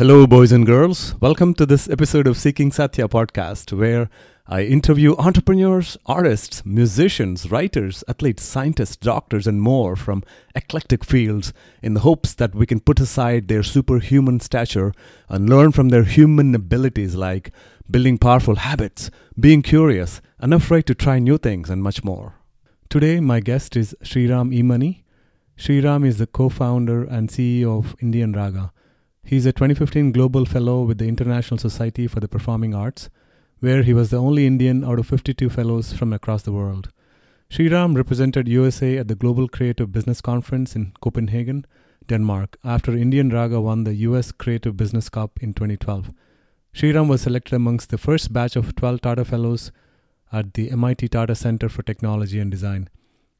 [0.00, 1.14] Hello, boys and girls.
[1.20, 4.08] Welcome to this episode of Seeking Satya podcast, where
[4.46, 10.22] I interview entrepreneurs, artists, musicians, writers, athletes, scientists, doctors, and more from
[10.54, 11.52] eclectic fields
[11.82, 14.94] in the hopes that we can put aside their superhuman stature
[15.28, 17.52] and learn from their human abilities like
[17.90, 22.36] building powerful habits, being curious, unafraid to try new things, and much more.
[22.88, 25.02] Today, my guest is Sriram Emani.
[25.58, 28.72] Sriram is the co founder and CEO of Indian Raga
[29.22, 33.10] He's a 2015 Global Fellow with the International Society for the Performing Arts,
[33.60, 36.90] where he was the only Indian out of 52 fellows from across the world.
[37.50, 41.66] Sriram represented USA at the Global Creative Business Conference in Copenhagen,
[42.08, 46.10] Denmark, after Indian Raga won the US Creative Business Cup in 2012.
[46.74, 49.70] Sriram was selected amongst the first batch of 12 Tata Fellows
[50.32, 52.88] at the MIT Tata Center for Technology and Design.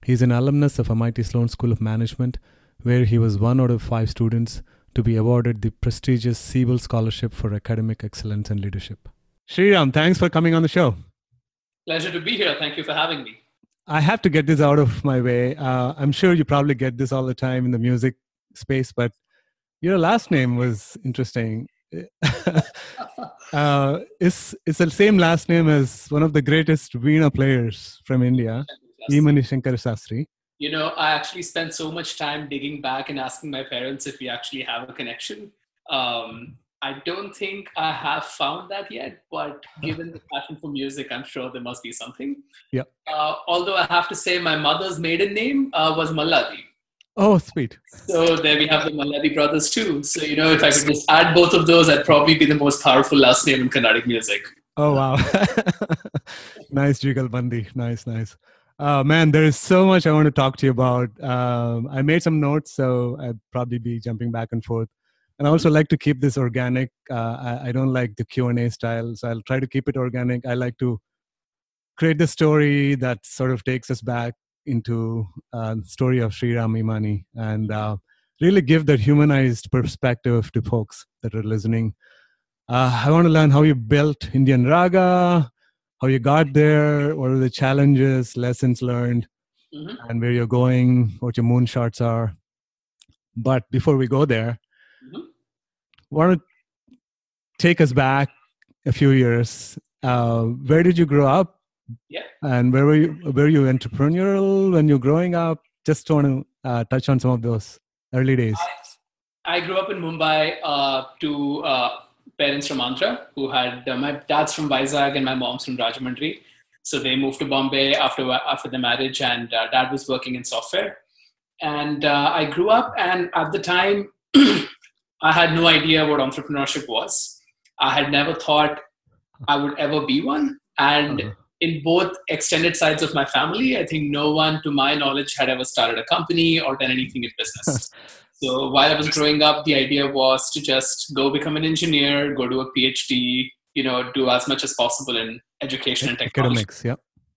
[0.04, 2.38] He is an alumnus of MIT Sloan School of Management,
[2.82, 4.62] where he was one out of five students
[4.94, 9.08] to be awarded the prestigious Siebel Scholarship for Academic Excellence and Leadership.
[9.48, 10.94] Sriram, thanks for coming on the show.
[11.86, 12.56] Pleasure to be here.
[12.58, 13.38] Thank you for having me.
[13.86, 15.56] I have to get this out of my way.
[15.56, 18.14] Uh, I'm sure you probably get this all the time in the music
[18.54, 19.12] space, but
[19.80, 21.66] your last name was interesting.
[23.52, 28.22] uh, it's, it's the same last name as one of the greatest Veena players from
[28.22, 28.64] India,
[29.10, 30.26] Emani Shankar Sastry
[30.60, 34.20] you know, I actually spent so much time digging back and asking my parents if
[34.20, 35.50] we actually have a connection.
[35.88, 41.08] Um, I don't think I have found that yet, but given the passion for music,
[41.10, 42.36] I'm sure there must be something.
[42.72, 42.82] Yeah.
[43.10, 46.64] Uh, although I have to say, my mother's maiden name uh, was Malladi.
[47.16, 47.78] Oh, sweet.
[48.06, 50.02] So there we have the Malladi brothers too.
[50.02, 52.54] So, you know, if I could just add both of those, I'd probably be the
[52.54, 54.42] most powerful last name in Carnatic music.
[54.76, 55.16] Oh, wow.
[56.70, 57.74] nice, Jugalbandi.
[57.74, 58.36] Nice, nice.
[58.80, 61.10] Uh, man, there is so much I want to talk to you about.
[61.22, 64.88] Um, I made some notes, so I'd probably be jumping back and forth.
[65.38, 66.90] And I also like to keep this organic.
[67.10, 69.86] Uh, I, I, don't like the Q and A style, so I'll try to keep
[69.86, 70.46] it organic.
[70.46, 70.98] I like to
[71.98, 74.32] create the story that sort of takes us back
[74.64, 77.98] into uh, the story of Sriram Emani and uh,
[78.40, 81.92] really give that humanized perspective to folks that are listening.
[82.66, 85.52] Uh, I want to learn how you built Indian Raga,
[86.00, 89.26] how you got there, what are the challenges, lessons learned,
[89.74, 89.96] mm-hmm.
[90.08, 92.34] and where you're going, what your moonshots are.
[93.36, 94.58] But before we go there,
[95.06, 95.26] mm-hmm.
[96.10, 96.96] want to
[97.58, 98.30] take us back
[98.86, 99.78] a few years.
[100.02, 101.60] Uh, where did you grow up?
[102.08, 102.22] Yeah.
[102.42, 103.18] And where were you?
[103.34, 105.58] Were you entrepreneurial when you were growing up?
[105.84, 107.78] Just want to uh, touch on some of those
[108.14, 108.56] early days.
[109.44, 111.90] I, I grew up in Mumbai uh, to uh,
[112.40, 116.40] parents from Andhra who had uh, my dad's from Vizag and my mom's from Rajahmundry.
[116.82, 120.44] So they moved to Bombay after after the marriage, and uh, dad was working in
[120.44, 120.98] software.
[121.60, 126.88] And uh, I grew up, and at the time, I had no idea what entrepreneurship
[126.88, 127.14] was.
[127.78, 128.80] I had never thought
[129.48, 130.58] I would ever be one.
[130.78, 131.32] And uh-huh.
[131.60, 135.50] in both extended sides of my family, I think no one, to my knowledge, had
[135.50, 137.90] ever started a company or done anything in business.
[138.42, 142.34] So while I was growing up, the idea was to just go become an engineer,
[142.34, 146.62] go do a PhD, you know, do as much as possible in education and technology.
[146.62, 146.94] Academics, yeah.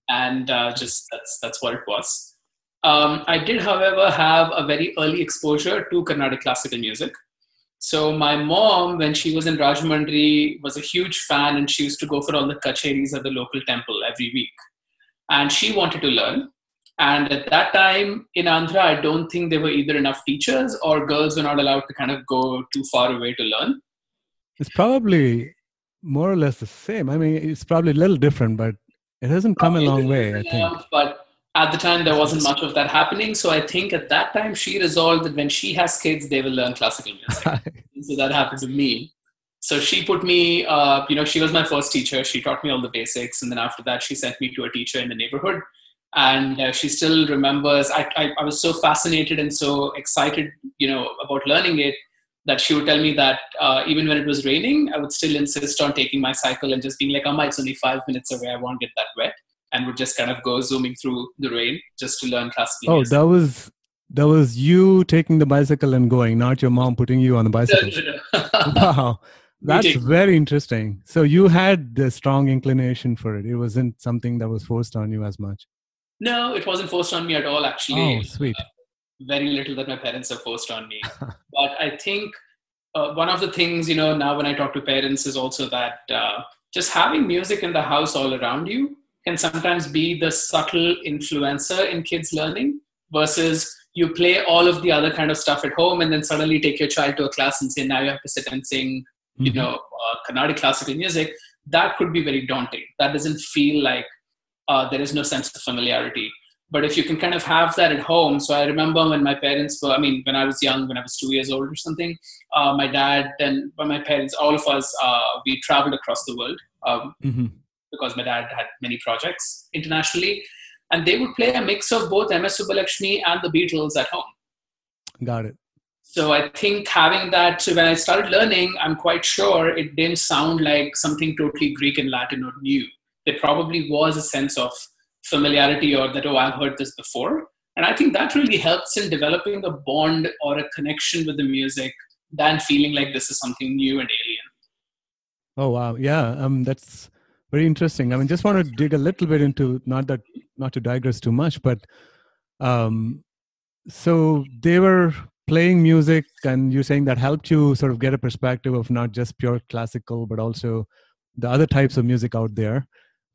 [0.10, 2.38] And uh, just that's that's what it was.
[2.86, 7.14] Um, I did, however, have a very early exposure to Carnatic classical music.
[7.80, 12.00] So my mom, when she was in Rajahmundry, was a huge fan, and she used
[12.00, 14.52] to go for all the kacheris at the local temple every week.
[15.30, 16.50] And she wanted to learn.
[17.00, 21.06] And at that time in Andhra, I don't think there were either enough teachers or
[21.06, 23.82] girls were not allowed to kind of go too far away to learn.
[24.60, 25.54] It's probably
[26.04, 27.10] more or less the same.
[27.10, 28.76] I mean, it's probably a little different, but
[29.22, 30.82] it hasn't come probably a long way, I think.
[30.92, 33.34] But at the time, there wasn't much of that happening.
[33.34, 36.52] So I think at that time, she resolved that when she has kids, they will
[36.52, 37.74] learn classical music.
[38.02, 39.14] so that happened to me.
[39.62, 42.24] So she put me, uh, you know, she was my first teacher.
[42.24, 43.42] She taught me all the basics.
[43.42, 45.62] And then after that, she sent me to a teacher in the neighborhood
[46.16, 50.88] and uh, she still remembers I, I, I, was so fascinated and so excited you
[50.88, 51.96] know about learning it
[52.46, 55.36] that she would tell me that uh, even when it was raining i would still
[55.36, 58.50] insist on taking my cycle and just being like amma it's only five minutes away.
[58.50, 59.34] I won't get that wet.
[59.76, 62.96] And would just kind of go zooming through the rain just to learn classical oh
[62.98, 63.18] music.
[63.18, 63.72] that was
[64.12, 67.50] that was you taking the bicycle and going not your mom putting you on the
[67.50, 67.90] bicycle.
[68.76, 69.20] Wow.
[69.66, 71.02] That's very interesting.
[71.06, 73.46] So you had the strong inclination for it.
[73.46, 75.66] It wasn't something that was forced on you as much
[76.24, 78.20] no, it wasn't forced on me at all, actually.
[78.20, 78.56] Oh, sweet.
[78.58, 78.64] Uh,
[79.22, 81.02] very little that my parents have forced on me.
[81.20, 82.34] but I think
[82.96, 85.70] uh, one of the things, you know, now when I talk to parents is also
[85.70, 86.44] that uh,
[86.74, 91.90] just having music in the house all around you can sometimes be the subtle influencer
[91.90, 92.80] in kids learning
[93.12, 96.60] versus you play all of the other kind of stuff at home and then suddenly
[96.60, 98.88] take your child to a class and say now you have to sit and sing
[99.00, 99.46] mm-hmm.
[99.46, 101.34] you know uh, Carnatic classical music,
[101.68, 102.84] that could be very daunting.
[103.00, 104.06] That doesn't feel like
[104.68, 106.32] uh, there is no sense of familiarity.
[106.72, 109.36] But if you can kind of have that at home, so I remember when my
[109.36, 111.76] parents were, I mean, when I was young, when I was two years old or
[111.76, 112.18] something,
[112.56, 116.60] uh, my dad and my parents, all of us, uh, we traveled across the world
[116.88, 117.46] um, mm-hmm.
[117.92, 120.44] because my dad had many projects internationally.
[120.92, 124.24] And they would play a mix of both MS Subbulakshmi and the Beatles at home.
[125.24, 125.56] Got it.
[126.02, 130.18] So I think having that, so when I started learning, I'm quite sure it didn't
[130.18, 132.86] sound like something totally Greek and Latin or new.
[133.26, 134.72] There probably was a sense of
[135.26, 137.48] familiarity or that, oh, I've heard this before.
[137.76, 141.44] And I think that really helps in developing a bond or a connection with the
[141.44, 141.94] music
[142.32, 144.44] than feeling like this is something new and alien.
[145.56, 147.10] Oh wow, yeah, um, that's
[147.52, 148.12] very interesting.
[148.12, 150.22] I mean, just want to dig a little bit into not that
[150.58, 151.80] not to digress too much, but
[152.60, 153.24] um,
[153.88, 155.14] so they were
[155.46, 159.12] playing music, and you're saying that helped you sort of get a perspective of not
[159.12, 160.88] just pure classical, but also
[161.38, 162.88] the other types of music out there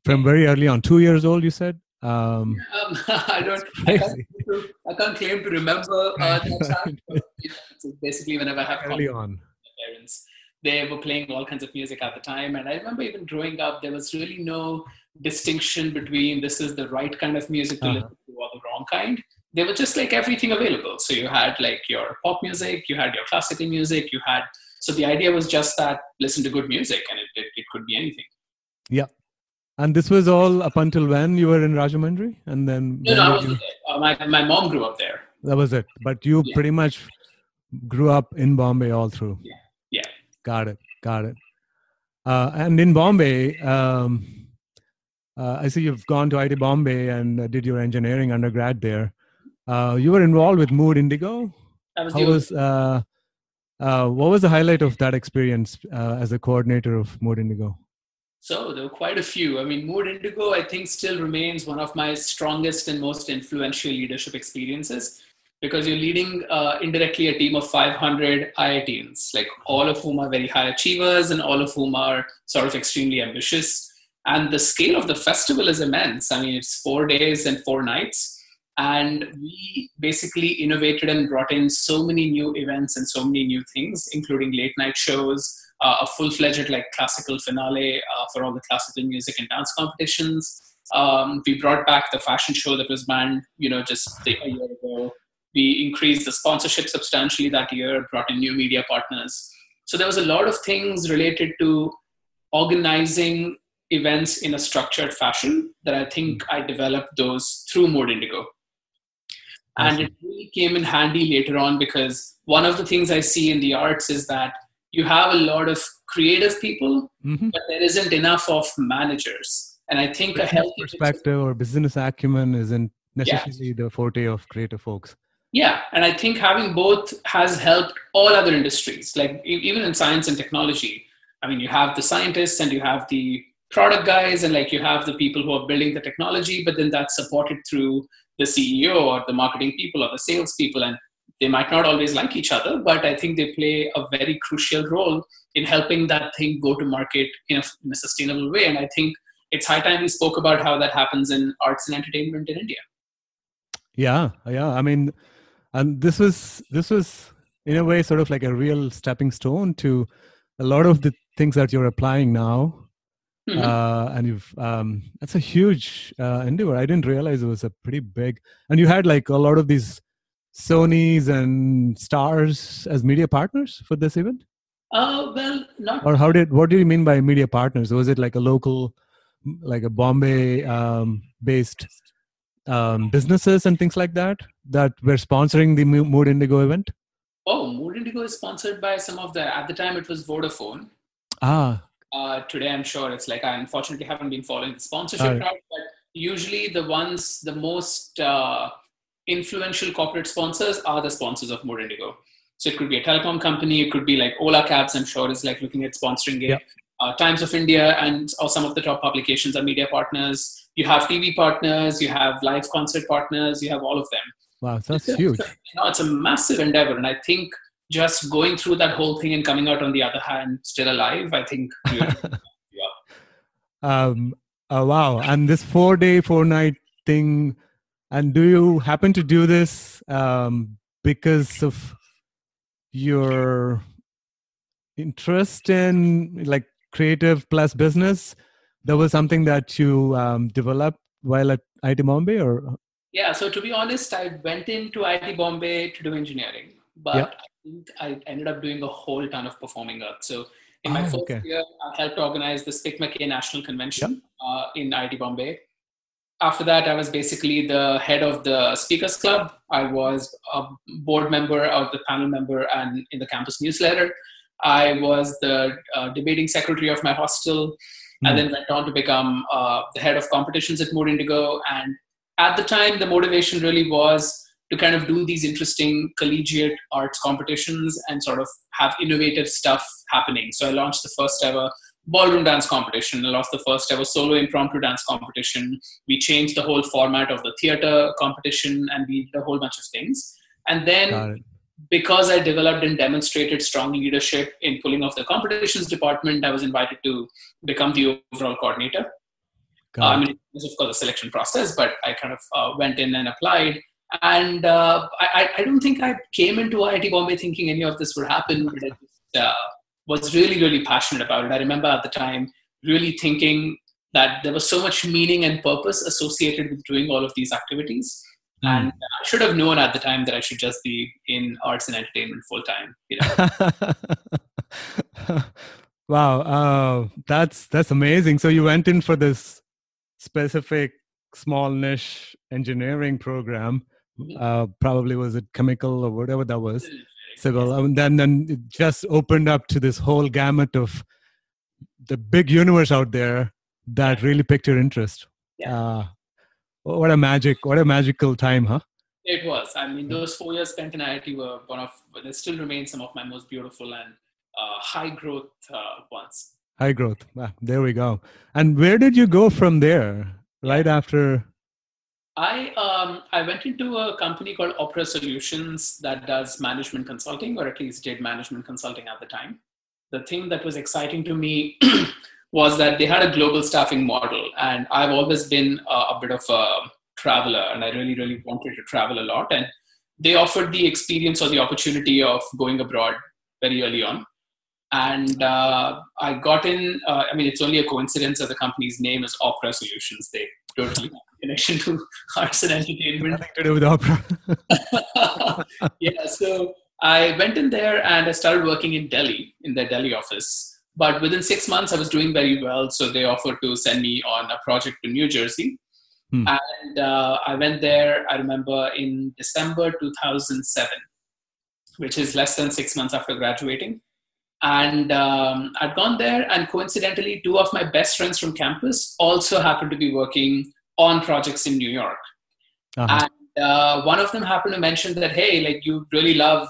[0.05, 0.81] from very early on.
[0.81, 1.79] Two years old, you said.
[2.01, 3.63] Um, um, I don't.
[3.87, 4.19] I can't,
[4.89, 6.97] I can't, claim to remember uh, that time.
[7.07, 9.39] But, you know, basically, whenever I have early on,
[9.85, 10.25] parents,
[10.63, 13.59] they were playing all kinds of music at the time, and I remember even growing
[13.59, 14.85] up, there was really no
[15.21, 17.95] distinction between this is the right kind of music to uh-huh.
[17.95, 19.21] listen to or the wrong kind.
[19.53, 20.99] They were just like everything available.
[20.99, 24.43] So you had like your pop music, you had your classical music, you had.
[24.79, 27.85] So the idea was just that listen to good music, and it, it, it could
[27.85, 28.25] be anything.
[28.89, 29.07] Yeah,
[29.79, 33.41] and this was all up until when you were in Rajahmundry, and then no, no,
[33.41, 33.57] you...
[33.87, 35.21] uh, my my mom grew up there.
[35.43, 35.85] That was it.
[36.03, 36.53] But you yeah.
[36.53, 37.07] pretty much
[37.87, 39.39] grew up in Bombay all through.
[39.41, 39.55] Yeah.
[39.91, 40.09] Yeah.
[40.43, 40.77] Got it.
[41.01, 41.35] Got it.
[42.25, 44.47] Uh, and in Bombay, um,
[45.37, 49.13] uh, I see you've gone to IIT Bombay and uh, did your engineering undergrad there.
[49.65, 51.53] Uh, you were involved with Mood Indigo.
[51.97, 53.01] Was How was uh,
[53.79, 57.77] uh, what was the highlight of that experience as a coordinator of Mood Indigo?
[58.41, 59.59] So there were quite a few.
[59.59, 63.91] I mean, Mood Indigo, I think, still remains one of my strongest and most influential
[63.91, 65.21] leadership experiences
[65.61, 70.29] because you're leading uh, indirectly a team of 500 IITians, like all of whom are
[70.29, 73.91] very high achievers and all of whom are sort of extremely ambitious.
[74.25, 76.31] And the scale of the festival is immense.
[76.31, 78.41] I mean, it's four days and four nights.
[78.77, 83.61] And we basically innovated and brought in so many new events and so many new
[83.73, 88.61] things, including late night shows, uh, a full-fledged like classical finale uh, for all the
[88.69, 90.75] classical music and dance competitions.
[90.93, 94.65] Um, we brought back the fashion show that was banned, you know, just a year
[94.65, 95.11] ago.
[95.55, 99.51] We increased the sponsorship substantially that year, brought in new media partners.
[99.85, 101.91] So there was a lot of things related to
[102.51, 103.57] organizing
[103.91, 108.45] events in a structured fashion that I think I developed those through Mood Indigo.
[109.77, 113.49] And it really came in handy later on because one of the things I see
[113.49, 114.53] in the arts is that
[114.91, 117.49] you have a lot of creative people, mm-hmm.
[117.49, 119.77] but there isn't enough of managers.
[119.89, 123.73] And I think business a healthy perspective or business acumen isn't necessarily yeah.
[123.77, 125.15] the forte of creative folks.
[125.51, 130.27] Yeah, and I think having both has helped all other industries, like even in science
[130.27, 131.05] and technology.
[131.41, 134.81] I mean, you have the scientists and you have the product guys, and like you
[134.81, 138.05] have the people who are building the technology, but then that's supported through
[138.37, 140.83] the CEO or the marketing people or the sales people.
[140.83, 140.97] And
[141.39, 144.85] they might not always like each other, but I think they play a very crucial
[144.87, 145.23] role
[145.55, 148.65] in helping that thing go to market in a, in a sustainable way.
[148.65, 149.15] And I think
[149.51, 152.77] it's high time we spoke about how that happens in arts and entertainment in India.
[153.95, 154.69] Yeah, yeah.
[154.69, 155.11] I mean,
[155.73, 157.31] and this was this was
[157.65, 160.07] in a way sort of like a real stepping stone to
[160.59, 162.85] a lot of the things that you're applying now.
[163.49, 163.61] Mm-hmm.
[163.61, 166.75] Uh, and you've um, that's a huge uh, endeavor.
[166.75, 168.39] I didn't realize it was a pretty big.
[168.69, 169.99] And you had like a lot of these
[170.59, 174.43] Sony's and Stars as media partners for this event?
[174.91, 176.05] Uh, well, not.
[176.05, 177.93] Or how did what do you mean by media partners?
[177.93, 178.93] Was it like a local,
[179.61, 181.87] like a Bombay um, based
[182.67, 184.39] um, businesses and things like that
[184.69, 186.89] that were sponsoring the Mood Indigo event?
[187.47, 189.55] Oh, Mood Indigo is sponsored by some of the.
[189.55, 190.89] At the time, it was Vodafone.
[191.41, 191.85] Ah.
[192.11, 195.81] Uh, today, I'm sure it's like I unfortunately haven't been following the sponsorship route, but
[196.13, 198.71] usually the ones the most uh,
[199.29, 202.17] influential corporate sponsors are the sponsors of Mood Indigo.
[202.57, 205.31] So it could be a telecom company, it could be like Ola Cabs, I'm sure
[205.31, 206.61] is like looking at sponsoring it.
[206.99, 210.67] Uh, Times of India and or some of the top publications are media partners.
[210.75, 214.21] You have TV partners, you have live concert partners, you have all of them.
[214.61, 215.39] Wow, that's it's huge.
[215.39, 217.53] A, you know, it's a massive endeavor, and I think
[217.89, 221.33] just going through that whole thing and coming out on the other hand still alive,
[221.33, 221.71] I think.
[221.93, 222.13] yeah.
[223.81, 224.33] Um.
[224.69, 227.55] Oh, wow, and this four-day, four-night thing
[228.11, 231.95] and do you happen to do this um, because of
[232.91, 233.81] your
[234.97, 238.35] interest in like creative plus business?
[238.85, 242.75] That was something that you um, developed while at IIT Bombay or?
[243.11, 247.25] Yeah so to be honest I went into IIT Bombay to do engineering but Yeah.
[247.25, 250.27] I think I ended up doing a whole ton of performing arts.
[250.27, 250.45] So
[250.83, 251.41] in my Oh, first okay.
[251.43, 255.59] year I helped organize the SPIC MACAY National Convention uh, in IIT Bombay
[256.41, 260.63] after that I was basically the head of the speakers club I was a
[260.99, 264.13] board member of the panel member and in the campus newsletter
[264.63, 267.77] I was the uh, debating secretary of my hostel
[268.23, 271.61] and then went on to become uh, the head of competitions at Mood Indigo.
[271.71, 271.95] And
[272.37, 277.19] at the time, the motivation really was to kind of do these interesting collegiate arts
[277.19, 280.51] competitions and sort of have innovative stuff happening.
[280.51, 281.71] So I launched the first ever
[282.09, 283.25] ballroom dance competition.
[283.25, 285.79] I launched the first ever solo impromptu dance competition.
[286.07, 289.77] We changed the whole format of the theater competition and we did a whole bunch
[289.77, 290.35] of things.
[290.67, 291.13] And then
[291.89, 296.63] because I developed and demonstrated strong leadership in pulling off the competitions department, I was
[296.63, 297.27] invited to
[297.65, 299.05] become the overall coordinator.
[299.97, 302.75] Uh, I mean, it was of course a selection process, but I kind of uh,
[302.77, 303.79] went in and applied.
[304.21, 308.13] And uh, I, I- don't think I came into IIT Bombay thinking any of this
[308.15, 309.53] would happen, but I just, uh,
[310.09, 311.51] was really, really passionate about it.
[311.51, 312.51] I remember at the time
[312.83, 313.77] really thinking
[314.13, 318.21] that there was so much meaning and purpose associated with doing all of these activities.
[318.63, 318.67] Hmm.
[318.67, 321.87] And I should have known at the time that I should just be in arts
[321.87, 322.95] and entertainment full time.
[323.09, 323.19] You
[325.29, 325.43] know?
[326.09, 328.39] wow, uh, that's that's amazing.
[328.39, 329.61] So you went in for this
[330.17, 330.93] specific
[331.35, 333.85] small niche engineering program.
[334.19, 334.41] Mhm.
[334.41, 336.89] Uh, probably was it chemical or whatever that was.
[337.39, 341.03] Civil and then then it just opened up to this whole gamut of
[342.07, 343.51] the big universe out there
[343.87, 345.27] that really picked your interest.
[345.57, 345.77] Yeah.
[345.77, 346.03] uh,
[346.83, 348.79] what a magic what a magical time huh?
[349.25, 349.73] It was.
[349.75, 351.91] I mean, those four years spent in IIT were one of,
[352.23, 354.13] they still remain some of my most beautiful and
[354.59, 356.53] uh, high growth uh, ones.
[356.79, 357.25] high growth.
[357.37, 358.21] Ah, there we go.
[358.55, 360.33] And where did you go from there?
[360.63, 361.45] Right after
[362.39, 367.67] I um, I went into a company called Opera Solutions that does management consulting, or
[367.67, 369.59] at least did management consulting at the time.
[370.13, 371.77] The thing that was exciting to me
[372.53, 376.31] was that they had a global staffing model, and I've always been a, a bit
[376.31, 376.65] of a
[377.17, 379.51] traveler, and I really, really wanted to travel a lot.
[379.51, 379.67] And
[380.17, 383.15] they offered the experience or the opportunity of going abroad
[383.61, 384.25] very early on.
[384.93, 387.01] And uh, I got in.
[387.05, 390.29] Uh, I mean, it's only a coincidence that the company's name is Opera Solutions.
[390.33, 390.47] They
[390.77, 391.11] totally
[391.41, 392.05] connection to
[392.37, 393.31] arts and entertainment.
[393.31, 394.23] nothing to do with opera
[395.99, 400.13] yeah, so I went in there and I started working in Delhi, in their Delhi
[400.13, 400.77] office.
[400.97, 402.89] But within six months, I was doing very well.
[402.89, 405.77] So they offered to send me on a project to New Jersey.
[406.31, 406.45] Hmm.
[406.47, 410.89] And uh, I went there, I remember, in December 2007,
[411.97, 414.01] which is less than six months after graduating.
[414.61, 419.61] And um, I'd gone there, and coincidentally, two of my best friends from campus also
[419.61, 422.17] happened to be working on projects in New York.
[422.97, 423.19] Uh-huh.
[423.21, 426.67] and uh, one of them happened to mention that hey like you really love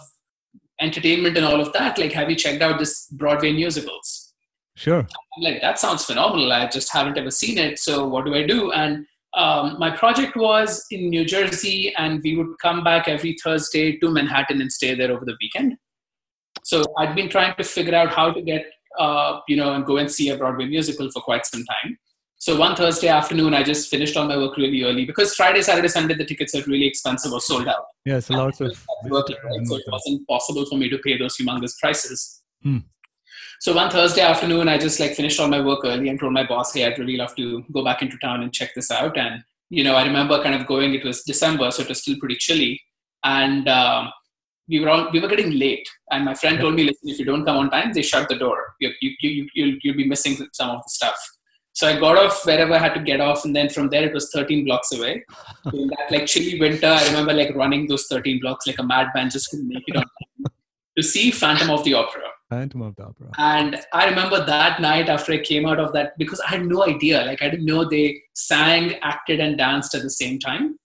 [0.82, 1.98] entertainment and all of that.
[1.98, 4.34] Like have you checked out this broadway musicals?
[4.76, 5.00] Sure.
[5.00, 6.52] I'm like that sounds phenomenal.
[6.52, 7.80] I just haven't ever seen it.
[7.80, 8.72] So what do i do?
[8.72, 9.06] And
[9.36, 14.10] um, my project was in new jersey and we would come back every thursday to
[14.10, 15.78] manhattan and stay there over the weekend
[16.70, 18.66] so i'd been trying to figure out how to get
[19.06, 21.98] uh, you know and go and see a broadway musical for quite some time
[22.42, 25.90] so one Thursday afternoon, I just finished all my work really early because Friday, Saturday,
[25.90, 27.84] Sunday, the tickets are really expensive or sold out.
[28.06, 28.72] yes lots of
[29.10, 29.68] Working, right?
[29.68, 32.42] So it wasn't possible for me to pay those humongous prices.
[32.64, 32.78] Hmm.
[33.60, 36.48] So one Thursday afternoon, I just like finished all my work early and told my
[36.48, 39.44] boss, "Hey, I'd really love to go back into town and check this out." And
[39.70, 40.94] you know, I remember kind of going.
[40.94, 42.82] It was December, so it was still pretty chilly,
[43.26, 44.12] and um,
[44.70, 45.88] we were all we were getting late.
[46.12, 48.36] And my friend told me, "Listen, if you don't come on time, they shut the
[48.36, 48.58] door.
[48.80, 51.20] You you you you you'll, you'll be missing some of the stuff."
[51.74, 54.14] So I got off wherever I had to get off, and then from there it
[54.14, 55.24] was 13 blocks away.
[55.74, 59.30] In that like chilly winter, I remember like running those 13 blocks like a madman,
[59.30, 60.52] just couldn't make it on time
[60.98, 62.24] to see Phantom of the Opera.
[62.50, 66.18] phantom of the opera And I remember that night after I came out of that
[66.18, 67.24] because I had no idea.
[67.24, 70.78] Like I didn't know they sang, acted, and danced at the same time.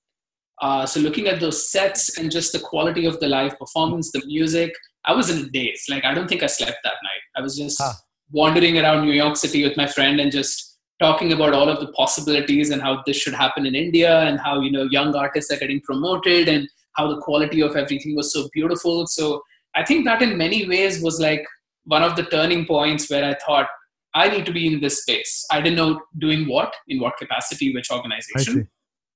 [0.62, 4.22] Uh, so looking at those sets and just the quality of the live performance, the
[4.26, 4.72] music,
[5.04, 5.84] I was in a daze.
[5.88, 7.22] Like I don't think I slept that night.
[7.36, 7.94] I was just Ah.
[8.32, 11.88] wandering around New York City with my friend and just talking about all of the
[11.92, 15.58] possibilities and how this should happen in India and how you know young artists are
[15.58, 19.06] getting promoted and how the quality of everything was so beautiful.
[19.06, 19.42] So
[19.74, 21.44] I think that in many ways was like
[21.84, 23.66] one of the turning points where I thought
[24.14, 25.44] I need to be in this space.
[25.50, 28.68] I didn't know doing what, in what capacity, which organization,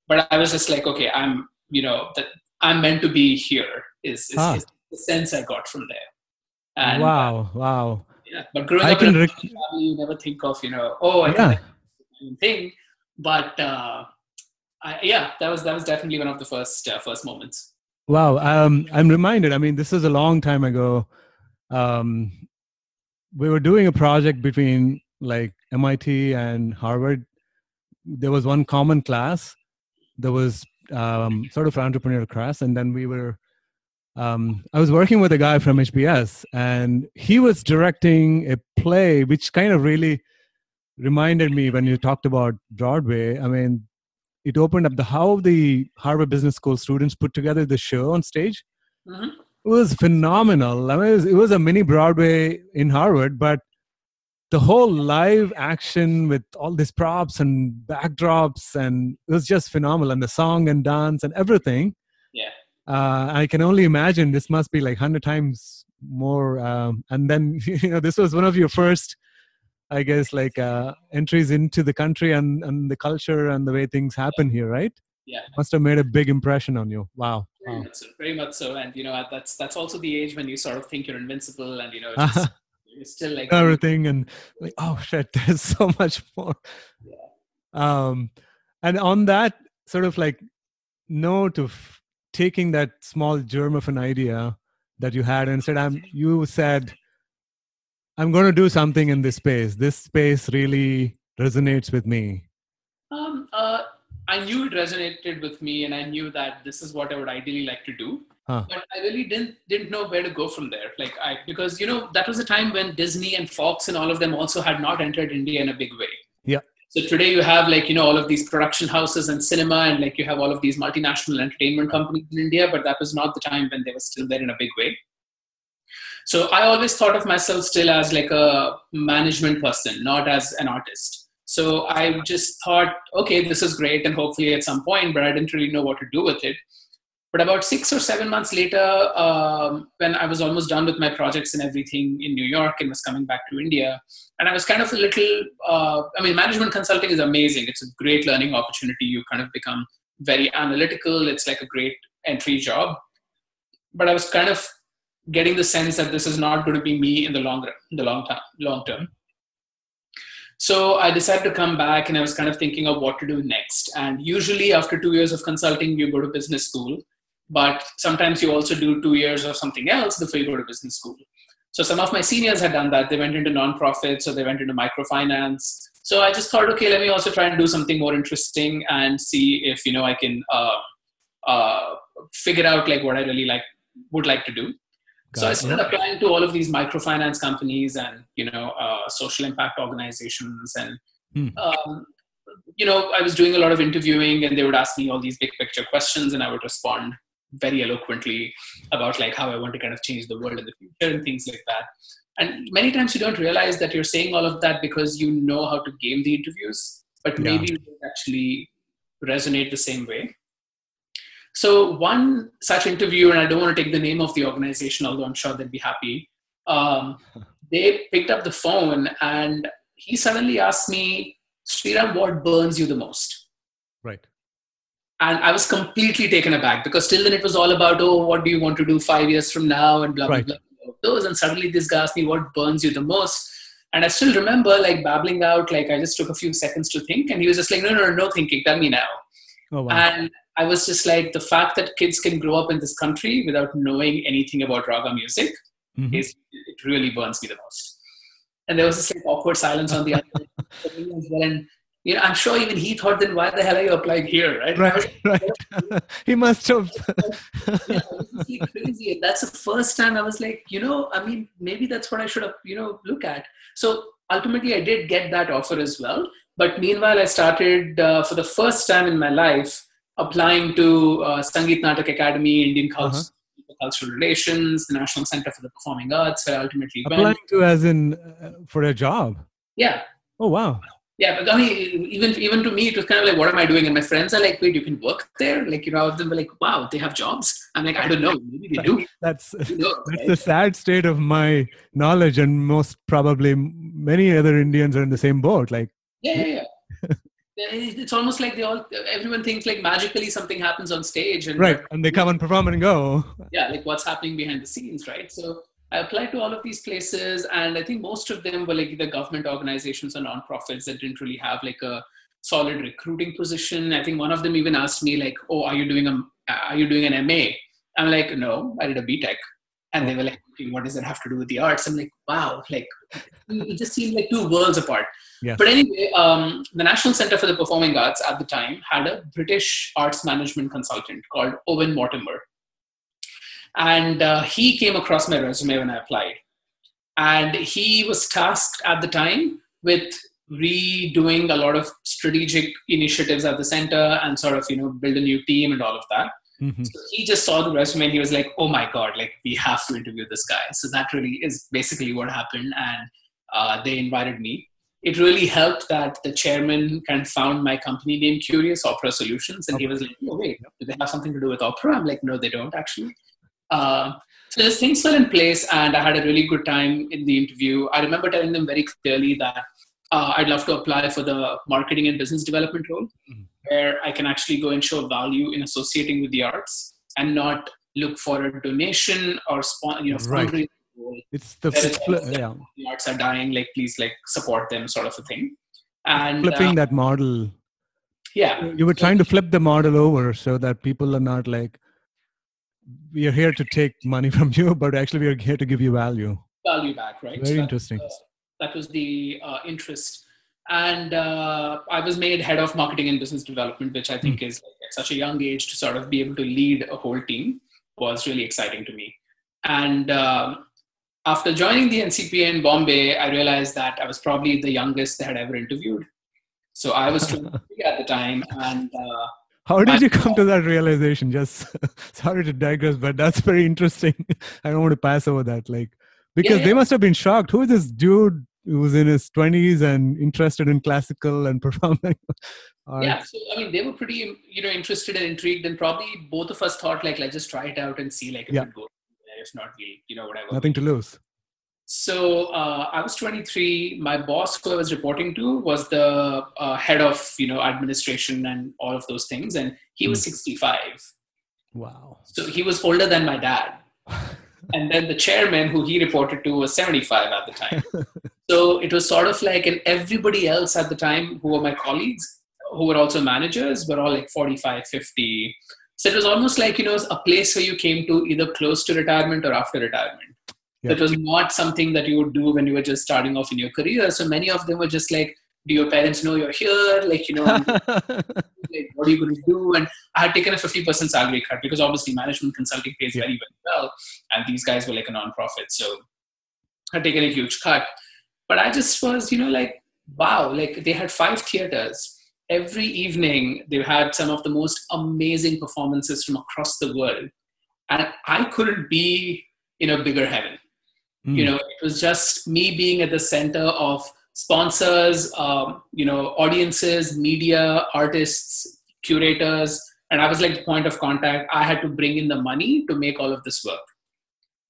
[0.09, 2.27] but I was just like, okay, I'm you know that
[2.61, 3.85] I'm meant to be here.
[4.03, 4.55] Is, is, Ah.
[4.55, 6.09] is the sense I got from there.
[6.77, 8.45] And wow wow yeah.
[8.55, 11.23] But growing I up can in rec- family, you never think of, you know, oh,
[11.23, 11.57] I Yeah.
[12.21, 12.73] can thing.
[13.19, 14.05] But uh,
[14.83, 17.75] I, yeah, that was that was definitely one of the first uh, first moments.
[18.07, 19.53] Wow, um, I'm reminded.
[19.53, 21.07] I mean, this is a long time ago.
[21.71, 22.49] Um,
[23.37, 27.27] we were doing a project between like MIT and Harvard.
[28.05, 29.55] There was one common class.
[30.19, 33.39] There was um, sort of entrepreneur class, and then we were.
[34.17, 39.23] Um, I was working with a guy from HBS, and he was directing a play,
[39.23, 40.21] which kind of really
[40.99, 43.39] reminded me when you talked about Broadway.
[43.39, 43.87] I mean,
[44.45, 48.23] it opened up the how the Harvard Business School students put together the show on
[48.23, 48.65] stage.
[49.07, 49.31] Mhm.
[49.65, 50.91] It was phenomenal.
[50.91, 53.61] I mean, it was, it was a mini Broadway in Harvard, but
[54.51, 60.11] the whole live action with all these props and backdrops, and it was just phenomenal.
[60.11, 61.95] And the song and dance and everything.
[62.33, 62.51] Yeah.
[62.87, 66.59] Uh, I can only imagine this must be like hundred times more.
[66.59, 69.17] Um, and then you know, this was one of your first
[69.91, 73.87] I guess like uh, entries into the country and, and the culture and the way
[73.87, 74.93] things happen here, right?
[75.27, 75.41] Yeah.
[75.57, 77.09] Must have made a big impression on you.
[77.17, 77.47] Wow.
[77.65, 77.83] Very wow.
[77.85, 78.07] much so.
[78.19, 78.77] Very much so.
[78.77, 81.81] And you know, that's that's also the age when you sort of think you're invincible,
[81.81, 82.49] and you know, just,
[82.99, 84.29] you're still like Everything and
[84.61, 86.55] like, oh shit, there's so much more.
[87.73, 88.31] Um,
[88.83, 89.55] and on that
[89.87, 90.41] sort of like
[91.09, 92.01] note of
[92.33, 94.57] taking that small germ of an idea
[94.99, 96.95] that you had and said, I'm, you said,
[98.17, 99.77] I'm going to do something in this space.
[99.77, 102.45] This space really resonates with me.
[103.13, 103.83] Um, uh,
[104.27, 107.29] I knew it resonated with me, and I knew that this is what I would
[107.29, 108.23] ideally like to do.
[108.49, 108.65] Huh.
[108.67, 110.93] But I really didn't didn't know where to go from there.
[110.99, 114.11] Like I because you know that was a time when Disney and Fox and all
[114.11, 116.09] of them also had not entered India in a big way.
[116.45, 116.61] Yeah.
[116.89, 120.01] So today you have like you know all of these production houses and cinema, and
[120.01, 122.69] like you have all of these multinational entertainment companies in India.
[122.73, 124.97] But that was not the time when they were still there in a big way.
[126.25, 130.69] So I always thought of myself still as like a management person, not as an
[130.69, 131.29] artist.
[131.45, 135.33] So I just thought, okay, this is great, and hopefully at some point, but I
[135.33, 136.57] didn't really know what to do with it.
[137.31, 141.15] But about six or seven months later, um, when I was almost done with my
[141.15, 144.01] projects and everything in New York and was coming back to India,
[144.39, 147.67] and I was kind of a little, uh, I mean, management consulting is amazing.
[147.69, 149.05] It's a great learning opportunity.
[149.05, 149.87] You kind of become
[150.21, 151.29] very analytical.
[151.29, 152.97] It's like a great entry job.
[153.93, 154.67] But I was kind of
[155.31, 157.75] getting the sense that this is not going to be me in the long run,
[157.91, 159.09] the long time, long term.
[160.59, 163.27] So I decided to come back, and I was kind of thinking of what to
[163.27, 163.93] do next.
[163.95, 166.99] And usually, after two years of consulting, you go to business school,
[167.51, 170.97] but sometimes you also do two years of something else before you go to business
[170.97, 171.17] school.
[171.73, 173.11] So some of my seniors had done that.
[173.11, 175.63] They went into nonprofits, or they went into microfinance.
[176.03, 179.21] So I just thought, okay, let me also try and do something more interesting and
[179.21, 180.79] see if you know I can uh,
[181.47, 181.95] uh,
[182.33, 183.63] figure out like what I really like
[184.13, 184.73] would like to do
[185.37, 189.45] so I started applying to all of these microfinance companies and you know uh, social
[189.45, 190.99] impact organizations and
[191.35, 191.49] Hmm.
[191.59, 192.07] um,
[192.77, 195.21] you know I was doing a lot of interviewing and they would ask me all
[195.21, 197.13] these big picture questions and I would respond
[197.53, 198.53] very eloquently
[198.93, 201.25] about like how I want to kind of change the world in the future and
[201.25, 201.85] things like that.
[202.39, 205.67] And many times you don't realize that you're saying all of that because you know
[205.67, 207.45] how to game the interviews, but Yeah.
[207.45, 208.71] maybe you don't actually
[209.25, 210.35] resonate the same way.
[211.55, 215.07] So one such interview, and I don't want to take the name of the organization,
[215.07, 216.31] although I'm sure they'd be happy.
[216.67, 217.19] Um,
[217.73, 221.37] they picked up the phone and he suddenly asked me,
[221.69, 223.49] Sriram, what burns you the most?
[224.05, 224.25] Right.
[225.21, 228.45] And I was completely taken aback because till then it was all about, oh, what
[228.45, 230.47] do you want to do five years from now and blah, Right.
[230.47, 230.95] blah, blah.
[231.03, 231.25] Those.
[231.25, 233.51] And suddenly this guy asked me, what burns you the most?
[233.93, 237.01] And I still remember like babbling out, like I just took a few seconds to
[237.01, 237.31] think.
[237.31, 239.07] And he was just like, no, no, no, no thinking, tell me now.
[239.73, 239.97] Oh wow.
[239.97, 243.45] And I was just like, the fact that kids can grow up in this country
[243.47, 245.53] without knowing anything about raga music
[245.99, 246.15] Mhm.
[246.17, 247.99] is it really burns me the most.
[248.69, 250.49] And there was this like awkward silence on the other end
[251.17, 251.43] as well.
[251.43, 251.67] And
[252.05, 254.61] you know, I'm sure even he thought, then why the hell are you applying here,
[254.61, 254.79] right?
[254.79, 255.15] Right.
[255.25, 256.03] Right.
[256.27, 256.91] he must have.
[257.89, 259.13] yeah, it was really crazy.
[259.13, 262.21] And that's the first time I was like, you know, I mean, maybe that's what
[262.21, 263.47] I should have, you know, look at.
[263.75, 266.31] So ultimately, I did get that offer as well.
[266.57, 269.85] But meanwhile, I started uh, for the first time in my life
[270.17, 273.23] applying to uh, Sangeet Natak Akademi, Indian Culture.
[273.81, 277.39] Cultural Relations, the National Center for the Performing Arts, where I ultimately Applying went.
[277.51, 279.37] to as in uh, for a job.
[279.77, 280.03] Yeah,
[280.41, 280.81] Oh wow.
[281.19, 281.39] Yeah.
[281.39, 283.67] But I mean, even even to me, it was kind of like, what am I
[283.67, 283.85] doing?
[283.87, 285.69] And my friends are like, wait, you can work there?
[285.69, 287.71] Like, you know, all of them were like, wow, they have jobs.
[287.75, 289.05] I'm like, I don't know, maybe they do.
[289.21, 290.27] That's that's right?
[290.27, 295.19] the sad state of my knowledge, and most probably many other Indians are in the
[295.19, 295.73] same boat.
[295.73, 295.91] Like
[296.23, 296.65] Yeah, yeah,
[297.03, 297.15] yeah.
[297.57, 301.81] it's almost like they all everyone thinks like magically something happens on stage and right,
[301.91, 303.25] and they come and perform and go.
[303.51, 306.83] yeah like what's happening behind the scenes right so I applied to all of these
[306.83, 311.01] places, and I think most of them were like either government organizations or nonprofits that
[311.01, 312.05] didn't really have like a
[312.43, 313.93] solid recruiting position.
[313.93, 316.77] I think one of them even asked me like, "Oh, are you doing a are
[316.77, 317.53] you doing an MA?"
[317.97, 319.37] I'm like, "No, I did a BTech."
[319.95, 322.11] And they were like, "What does that have to do with the arts?" I'm like,
[322.29, 322.89] "Wow, like
[323.49, 325.07] it just seemed like two worlds apart."
[325.43, 325.57] Yes.
[325.57, 329.23] But anyway, um, the National Center for the Performing Arts at the time had a
[329.35, 332.43] British arts management consultant called Owen Mortimer
[333.77, 336.35] and uh, he came across my resume when I applied.
[337.17, 340.15] And he was tasked at the time with
[340.51, 345.17] redoing a lot of strategic initiatives at the center and sort of, you know, build
[345.17, 346.31] a new team and all of that.
[346.61, 346.85] Mhm.
[346.87, 349.55] So he just saw the resume and he was like, oh my God, like we
[349.57, 350.61] have to interview this guy.
[350.73, 352.73] So that really is basically what happened.
[352.77, 353.09] And
[353.53, 354.69] uh, they invited me.
[355.03, 359.69] It really helped that the chairman kind of found my company name Curious Opera Solutions.
[359.69, 361.97] And he was like, oh, wait, do they have something to do with opera?
[361.97, 363.15] I'm like, no, they don't actually.
[363.71, 364.13] Uh,
[364.51, 367.37] so just things fell in place and I had a really good time in the
[367.37, 367.87] interview.
[367.93, 369.63] I remember telling them very clearly that
[370.11, 373.45] uh, I'd love to apply for the marketing and business development role, Mhm.
[373.69, 377.69] where I can actually go and show value in associating with the arts and not
[377.95, 380.49] look for a donation or spon- you know Right.
[380.49, 381.21] fundraising role.
[381.31, 384.71] It's the There is fli- also- yeah, The arts are dying, like please like support
[384.71, 385.57] them, sort of a thing.
[386.07, 387.51] And flipping uh, that model.
[388.35, 391.79] yeah, You were trying to flip the model over so that people are not like,
[393.13, 395.81] we are here to take money from you, but actually we are here to give
[395.81, 396.37] you value.
[396.67, 397.41] value back, right?
[397.43, 398.01] Very that- interesting.
[398.01, 398.09] uh,
[398.61, 400.25] that was the uh, interest.
[400.71, 404.59] And uh, I was made head of marketing and business development, which I think is
[404.59, 407.61] at such a young age to sort of be able to lead a whole team
[407.97, 409.15] was really exciting to me.
[409.65, 410.67] And um
[411.27, 415.25] after joining the NCPA in Bombay, I realized that I was probably the youngest they
[415.25, 416.05] had ever interviewed.
[416.73, 419.27] So I was 23 at the time, and uh,
[419.69, 421.31] How did you come to that realization?
[421.31, 421.67] Just
[422.15, 424.15] sorry to digress, but that's very interesting.
[424.65, 425.69] I don't want to pass over that.
[425.69, 425.91] Like,
[426.35, 426.65] because yeah.
[426.65, 427.51] they must have been shocked.
[427.51, 432.17] Who is this dude who's in his 20s and interested in classical and performing?
[432.87, 433.05] art?
[433.05, 436.51] yeah, so I mean, they were pretty, you know, interested and intrigued, and probably both
[436.51, 438.63] of us thought like, let's just try it out and see like if Yeah.
[438.63, 438.87] it goes.
[439.41, 440.49] If not, we, you know, whatever.
[440.51, 441.19] Nothing to lose.
[441.91, 443.99] So uh, I was 23.
[443.99, 448.45] My boss, who I was reporting to, was the uh, head of you know administration
[448.45, 450.77] and all of those things, and he was 65.
[451.73, 452.19] Wow.
[452.25, 453.73] So he was older than my dad.
[454.75, 457.83] And then the chairman, who he reported to, was 75 at the time.
[458.51, 461.75] so it was sort of like, and everybody else at the time, who were my
[461.75, 462.41] colleagues,
[462.73, 465.57] who were also managers, were all like 45, 50.
[465.97, 468.85] So it was almost like you know a place where you came to either close
[468.85, 470.35] to retirement or after retirement.
[470.83, 470.93] Yeah.
[470.93, 473.59] It was not something that you would do when you were just starting off in
[473.59, 474.11] your career.
[474.11, 475.37] So many of them were just like,
[475.67, 477.03] "Do your parents know you're here?
[477.05, 480.59] Like, you know, like, what are you going to do?" And I had taken a
[480.59, 483.23] fifty percent salary cut because obviously management consulting pays Yeah.
[483.23, 483.93] very very well,
[484.33, 485.97] and these guys were like a non-profit, so
[486.93, 487.85] I had taken a huge cut.
[488.49, 489.83] But I just was, you know, like,
[490.17, 492.15] wow, like they had five theaters.
[492.49, 497.29] Every evening, they had some of the most amazing performances from across the world.
[497.91, 499.45] And I couldn't be
[499.81, 500.59] in a bigger heaven.
[501.37, 501.47] You Mm.
[501.47, 507.19] know, it was just me being at the center of sponsors, um, you know, audiences,
[507.19, 509.81] media, artists, curators.
[510.11, 511.51] And I was like the point of contact.
[511.53, 513.81] I had to bring in the money to make all of this work.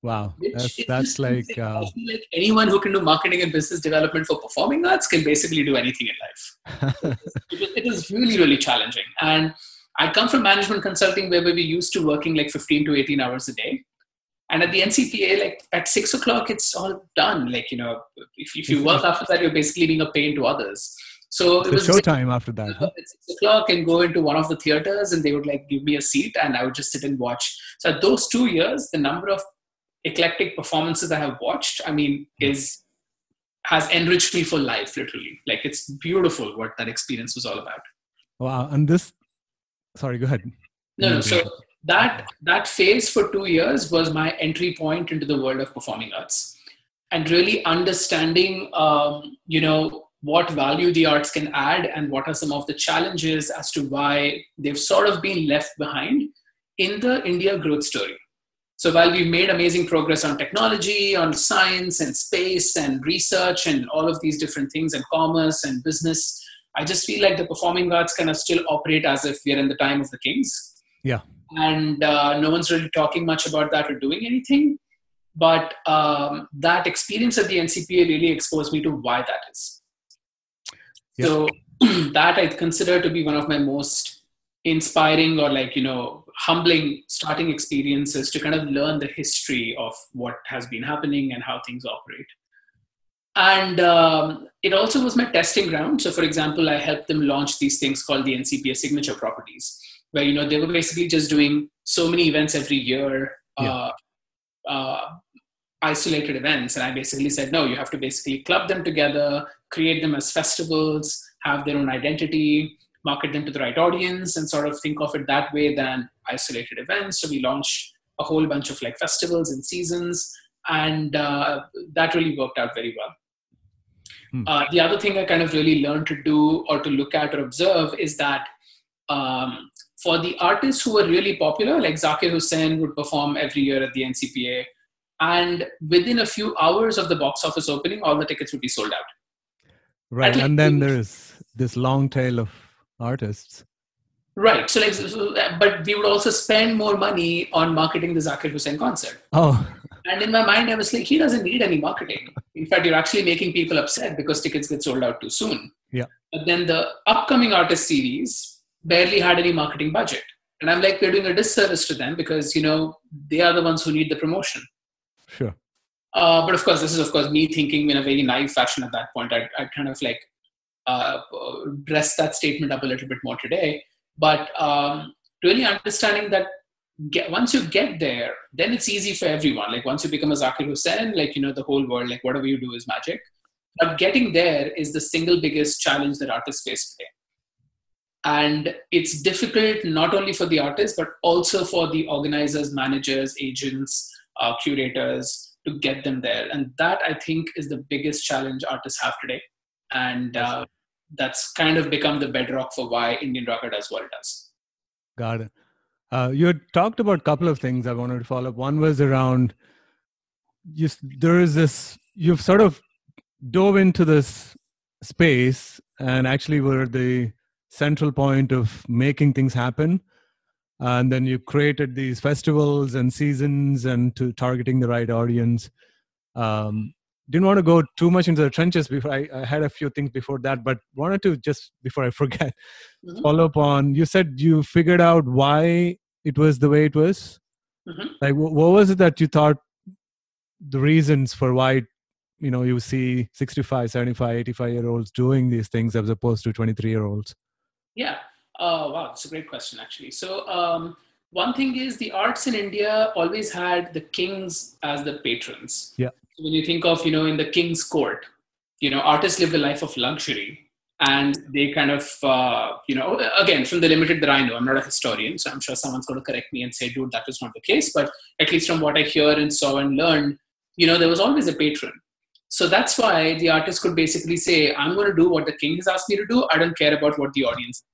[0.03, 0.35] Wow.
[0.39, 4.41] Which That's that's like uh, like anyone who can do marketing and business development for
[4.41, 6.43] performing arts can basically do anything in life.
[7.53, 9.09] It was, it was really, really challenging.
[9.21, 9.55] And
[9.99, 13.21] I come from management consulting where we were used to working like 15 to 18
[13.21, 13.85] hours a day.
[14.51, 17.53] And at the NCPA, like at six o'clock, it's all done.
[17.53, 18.01] Like, you know,
[18.37, 20.97] if, if you work after that, you're basically being a pain to others.
[21.31, 22.75] So it's it was showtime after that.
[22.77, 22.87] huh?
[22.87, 25.83] at six o'clock and go into one of the theaters and they would like give
[25.83, 27.55] me a seat and I would just sit and watch.
[27.79, 29.43] So at those two years, the number of
[30.05, 32.51] eclectic performances I have watched, I mean, hmm.
[32.51, 32.79] is
[33.67, 35.41] has enriched me for life, literally.
[35.47, 37.81] Like it's beautiful what that experience was all about.
[38.39, 38.69] Wow.
[38.71, 39.13] And this,
[39.95, 40.43] sorry, go ahead.
[40.97, 41.21] No, no.
[41.21, 41.43] So
[41.89, 46.13] that that phase for two years was my entry point into the world of performing
[46.13, 46.57] arts,
[47.11, 52.35] and really understanding, um, you know, what value the arts can add, and what are
[52.35, 56.29] some of the challenges as to why they've sort of been left behind
[56.79, 58.17] in the India growth story.
[58.77, 63.89] So while we've made amazing progress on technology, on science and space and research and
[63.89, 66.41] all of these different things and commerce and business,
[66.77, 69.69] I just feel like the performing arts kind of still operate as if we're in
[69.69, 70.69] the time of the kings
[71.03, 71.21] Yeah.
[71.53, 74.79] And uh, no one's really talking much about that or doing anything.
[75.37, 79.83] But um, that experience at the NCPA really exposed me to why that is.
[81.21, 81.49] So
[82.13, 84.23] that I consider to be one of my most
[84.65, 89.95] inspiring or like you know humbling starting experiences to kind of learn the history of
[90.13, 92.27] what has been happening and how things operate.
[93.35, 96.03] And um, it also was my testing ground.
[96.03, 99.81] So, for example, I helped them launch these things called the NCPA signature properties,
[100.13, 103.73] where you know they were basically just doing so many events every year, yeah.
[103.73, 103.93] uh,
[104.69, 105.01] uh,
[105.83, 106.77] isolated events.
[106.77, 110.31] And I basically said, no, you have to basically club them together, create them as
[110.31, 115.01] festivals, have their own identity, market them to the right audience, and sort of think
[115.01, 117.21] of it that way than isolated events.
[117.21, 120.31] So we launched a whole bunch of like festivals and seasons,
[120.69, 121.61] and uh,
[121.95, 123.15] that really worked out very well.
[124.33, 124.45] Hmm.
[124.47, 127.35] Uh, the other thing I kind of really learned to do or to look at
[127.35, 128.49] or observe is that
[129.09, 129.71] um,
[130.03, 133.93] for the artists who were really popular, like Zakir Hussain would perform every year at
[133.95, 134.65] the NCPA,
[135.21, 138.69] and within a few hours of the box office opening, all the tickets would be
[138.69, 139.73] sold out.
[140.11, 142.51] Right, and then there's this long tail of
[143.01, 143.65] artists.
[144.37, 144.71] Right.
[144.71, 148.79] So, like, so, but we would also spend more money on marketing the Zakir Hussain
[148.79, 149.21] concert.
[149.33, 149.67] Oh.
[150.05, 152.29] And in my mind, I was like, he doesn't need any marketing.
[152.55, 155.73] In fact, you're actually making people upset because tickets get sold out too soon.
[155.91, 156.05] Yeah.
[156.33, 158.58] But then the upcoming artist series
[158.89, 160.25] barely had any marketing budget.
[160.61, 162.97] And I'm like, we're doing a disservice to them because, you know,
[163.31, 164.63] they are the ones who need the promotion.
[165.29, 165.55] Sure.
[166.15, 168.83] Uh, but of course, this is, of course, me thinking in a very naive fashion
[168.83, 169.33] at that point.
[169.33, 170.21] I, I kind of like
[170.87, 171.21] uh,
[171.85, 173.85] dress that statement up a little bit more today.
[174.17, 176.47] But um, really understanding that
[177.11, 179.71] get, once you get there, then it's easy for everyone.
[179.71, 182.47] Like once you become a Zakir Hussain, like, you know, the whole world, like whatever
[182.47, 183.21] you do is magic.
[183.79, 187.11] But getting there is the single biggest challenge that artists face today.
[188.29, 194.15] And it's difficult not only for the artists, but also for the organizers, managers, agents,
[194.39, 196.47] uh, curators to get them there.
[196.53, 199.41] And that I think is the biggest challenge artists have today.
[199.93, 200.67] And uh,
[201.17, 204.51] that's kind of become the bedrock for why Indian Raga does what it does.
[205.17, 205.51] Got it.
[206.13, 208.57] Uh, you had talked about a couple of things I wanted to follow up.
[208.57, 209.55] One was around
[210.75, 212.83] just there is this you've sort of
[213.51, 214.55] dove into this
[215.03, 217.33] space and actually were the
[217.69, 220.01] central point of making things happen
[220.81, 225.71] and then you created these festivals and seasons and to targeting the right audience
[226.37, 226.95] um,
[227.31, 229.91] didn't want to go too much into the trenches before I, I, had a few
[229.91, 232.55] things before that but wanted to just before i forget
[233.07, 233.21] mm-hmm.
[233.23, 237.39] follow up on you said you figured out why it was the way it was
[237.89, 238.09] mm-hmm.
[238.21, 239.57] like what was it that you thought
[240.69, 241.83] the reasons for why
[242.39, 246.53] you know you see 65 75 85 year olds doing these things as opposed to
[246.53, 247.35] 23 year olds
[248.03, 248.17] yeah.
[248.61, 250.11] Uh, wow that's a great question actually.
[250.11, 250.97] So um,
[251.31, 255.95] one thing is the arts in india always had the kings as the patrons.
[255.97, 256.13] Yeah.
[256.39, 258.27] When you think of you know in the king's court
[258.81, 260.51] you know artists live a life of luxury
[261.01, 263.09] and they kind of uh, you know
[263.39, 266.07] again from the limited that i know i'm not a historian so i'm sure someone's
[266.07, 268.69] going to correct me and say dude that was not the case but at least
[268.69, 270.39] from what i hear and saw and learned
[270.77, 271.93] you know there was always a patron
[272.49, 275.77] so that's why the artist could basically say i'm going to do what the king
[275.77, 277.85] has asked me to do i don't care about what the audience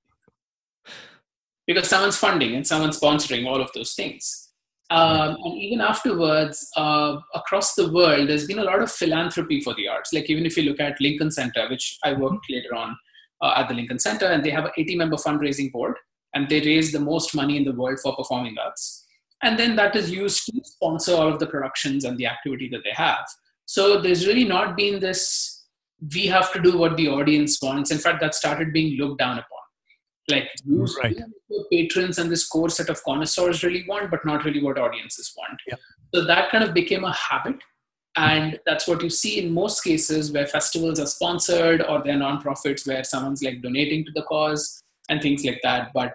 [1.66, 4.44] because someone's funding and someone's sponsoring all of those things
[4.90, 9.74] um, and even afterwards, uh, across the world, there's been a lot of philanthropy for
[9.74, 10.12] the arts.
[10.12, 12.54] Like even if you look at Lincoln Center, which I worked mm-hmm.
[12.54, 12.96] later on
[13.40, 15.96] uh, at the Lincoln Center, and they have an 80-member fundraising board,
[16.34, 19.06] and they raise the most money in the world for performing arts.
[19.42, 22.82] And then that is used to sponsor all of the productions and the activity that
[22.84, 23.24] they have.
[23.66, 25.64] So there's really not been this,
[26.14, 27.90] we have to do what the audience wants.
[27.90, 29.54] In fact, that started being looked down upon
[30.30, 30.50] like
[31.02, 31.16] right.
[31.70, 35.58] patrons and this core set of connoisseurs really want but not really what audiences want
[35.66, 35.74] yeah.
[36.14, 37.56] so that kind of became a habit
[38.16, 42.86] and that's what you see in most cases where festivals are sponsored or they're nonprofits
[42.86, 46.14] where someone's like donating to the cause and things like that but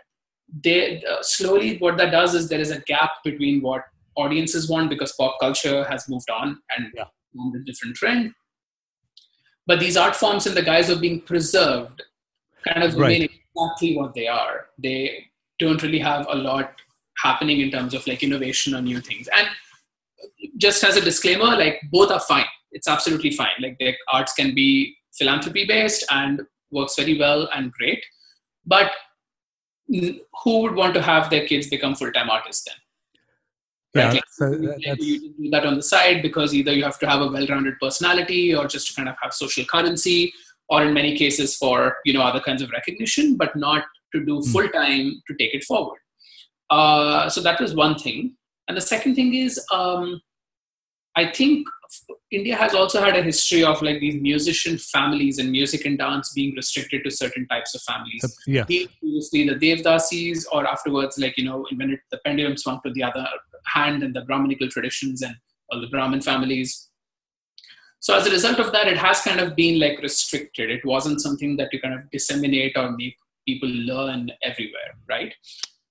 [0.63, 3.83] they uh, slowly what that does is there is a gap between what
[4.15, 7.03] audiences want because pop culture has moved on and yeah.
[7.37, 8.33] On a different trend
[9.69, 12.01] but these art forms and the guys are being preserved
[12.67, 13.21] kind of right.
[13.21, 14.67] remain exactly what they are.
[14.77, 15.25] They
[15.59, 16.73] don't really have a lot
[17.17, 19.27] happening in terms of like innovation or new things.
[19.35, 19.47] And
[20.57, 22.45] just as a disclaimer, like both are fine.
[22.71, 23.57] It's absolutely fine.
[23.59, 28.03] Like the arts can be philanthropy based and works very well and great.
[28.65, 28.91] But
[29.87, 32.75] who would want to have their kids become full time artists then?
[33.95, 34.13] Yeah, right?
[34.15, 34.51] like, so
[34.99, 38.53] you do that on the side because either you have to have a well-rounded personality
[38.53, 40.31] or just to kind of have social currency
[40.69, 44.35] or in many cases for you know other kinds of recognition but not to do
[44.41, 44.51] hmm.
[44.51, 45.97] full time to take it forward
[46.69, 48.35] uh, so that was one thing
[48.67, 50.21] and the second thing is um,
[51.15, 51.67] I think
[52.31, 56.31] India has also had a history of like these musician families and music and dance
[56.33, 58.23] being restricted to certain types of families.
[58.45, 58.63] yeah.
[58.63, 63.03] Previously, the Devdasis, or afterwards, like you know, when it, the pendulum swung to the
[63.03, 63.25] other
[63.65, 65.35] hand and the Brahminical traditions and
[65.71, 66.89] all the Brahmin families.
[67.99, 70.71] So as a result of that, it has kind of been like restricted.
[70.71, 75.33] It wasn't something that you kind of disseminate or make people learn everywhere, right?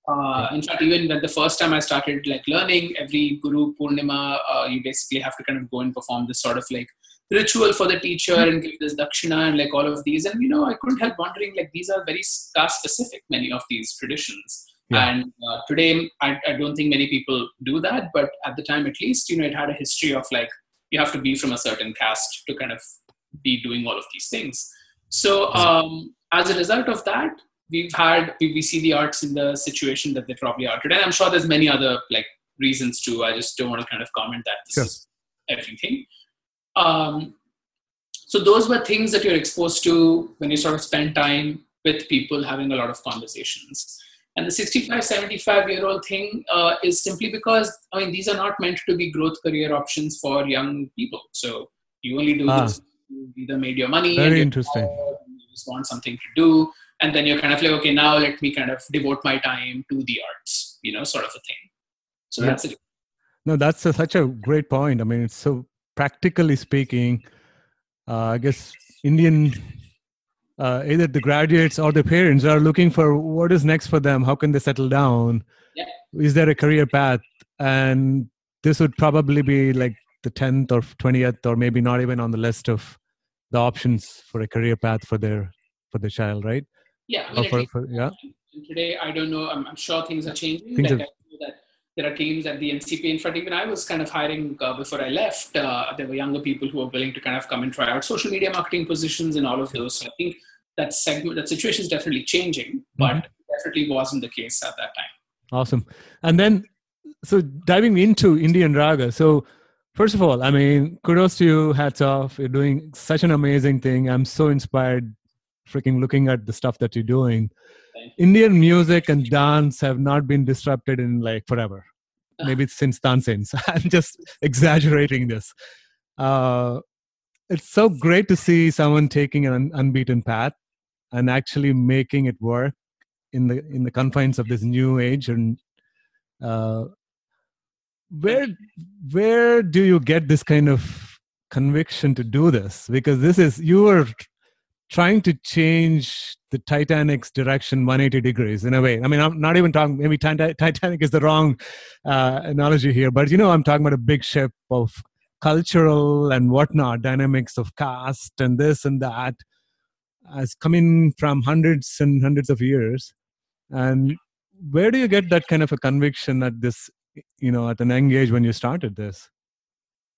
[0.09, 4.39] Uh, in fact, even when the first time I started like learning, every Guru Purnima,
[4.49, 6.89] uh, you basically have to kind of go and perform this sort of like
[7.31, 10.25] ritual for the teacher and give this dakshina and like all of these.
[10.25, 12.23] And you know, I couldn't help wondering like these are very
[12.57, 14.65] caste specific, many of these traditions.
[14.91, 15.11] Yeah.
[15.11, 18.87] And uh, today, I, I don't think many people do that, but at the time,
[18.87, 20.49] at least, you know, it had a history of like
[20.91, 22.81] you have to be from a certain caste to kind of
[23.43, 24.71] be doing all of these things.
[25.11, 27.33] So um, as a result of that,
[27.71, 30.97] we've had we, we see the arts in the situation that they probably are today.
[30.97, 32.27] And I'm sure there's many other like
[32.59, 33.25] reasons too.
[33.25, 34.85] I just don't want to kind of comment that this sure.
[34.85, 35.07] is
[35.49, 36.07] everything.
[36.77, 37.35] Um,
[38.13, 42.09] so those were things that you're exposed to when you sort of spend time with
[42.09, 43.99] people having a lot of conversations.
[44.39, 48.37] And the 65, 75 year old thing uh, is simply because, I mean, these are
[48.37, 51.21] not meant to be growth career options for young people.
[51.33, 51.71] So
[52.03, 52.63] you only do ah.
[52.63, 54.15] this, you either made your money.
[54.17, 54.85] Very interesting.
[54.85, 56.71] You just want something to do
[57.01, 59.85] and then you're kind of like okay now let me kind of devote my time
[59.91, 61.63] to the arts you know sort of a thing
[62.29, 62.49] so yeah.
[62.49, 62.79] that's it
[63.47, 67.23] no that's a, such a great point i mean it's so practically speaking
[68.09, 68.73] uh, i guess
[69.05, 69.53] indian
[70.59, 74.23] uh, either the graduates or the parents are looking for what is next for them
[74.23, 75.43] how can they settle down
[75.77, 75.85] yeah.
[76.15, 77.21] is there a career path
[77.59, 78.29] and
[78.63, 82.39] this would probably be like the 10th or 20th or maybe not even on the
[82.39, 82.99] list of
[83.51, 85.51] the options for a career path for their
[85.91, 86.65] for the child right
[87.09, 88.11] yeah, I mean, for, for, yeah.
[88.67, 89.49] Today, I don't know.
[89.49, 90.77] I'm, I'm sure things are changing.
[90.77, 91.09] Things like that
[91.99, 93.11] there are teams at the NCPA.
[93.11, 95.57] In fact, even I was kind of hiring uh, before I left.
[95.57, 98.05] Uh, there were younger people who were willing to kind of come and try out
[98.05, 99.97] social media marketing positions and all of those.
[99.97, 100.37] So I think
[100.77, 103.53] that segment, that situation is definitely changing, but mm-hmm.
[103.53, 105.13] definitely wasn't the case at that time.
[105.51, 105.85] Awesome.
[106.23, 106.63] And then,
[107.25, 109.11] so diving into Indian Raga.
[109.11, 109.45] So
[109.97, 111.73] first of all, I mean, kudos to you.
[111.73, 112.39] Hats off.
[112.39, 114.09] You're doing such an amazing thing.
[114.09, 115.13] I'm so inspired
[115.69, 117.51] freaking looking at the stuff that you're doing.
[118.19, 121.85] Indian music and dance have not been disrupted in like forever.
[122.45, 123.55] Maybe since Tansen's.
[123.67, 125.53] I'm just exaggerating this.
[126.17, 126.81] Uh,
[127.51, 130.53] it's so great to see someone taking an unbeaten path
[131.13, 132.75] and actually making it work
[133.33, 135.59] in the in the confines of this new age and
[136.43, 136.85] uh,
[138.11, 138.47] where
[139.13, 141.19] where do you get this kind of
[141.51, 144.07] conviction to do this because this is you were
[144.91, 149.01] trying to change the Titanic's direction 180 degrees in a way.
[149.03, 151.61] I mean, I'm not even talking, maybe Titanic is the wrong
[152.05, 154.93] uh, analogy here, but you know, I'm talking about a big ship of
[155.41, 159.35] cultural and whatnot, dynamics of caste and this and that,
[160.37, 163.13] as coming from hundreds and hundreds of years.
[163.71, 164.17] And
[164.71, 166.91] where do you get that kind of a conviction at this,
[167.39, 169.29] you know, at an age when you started this?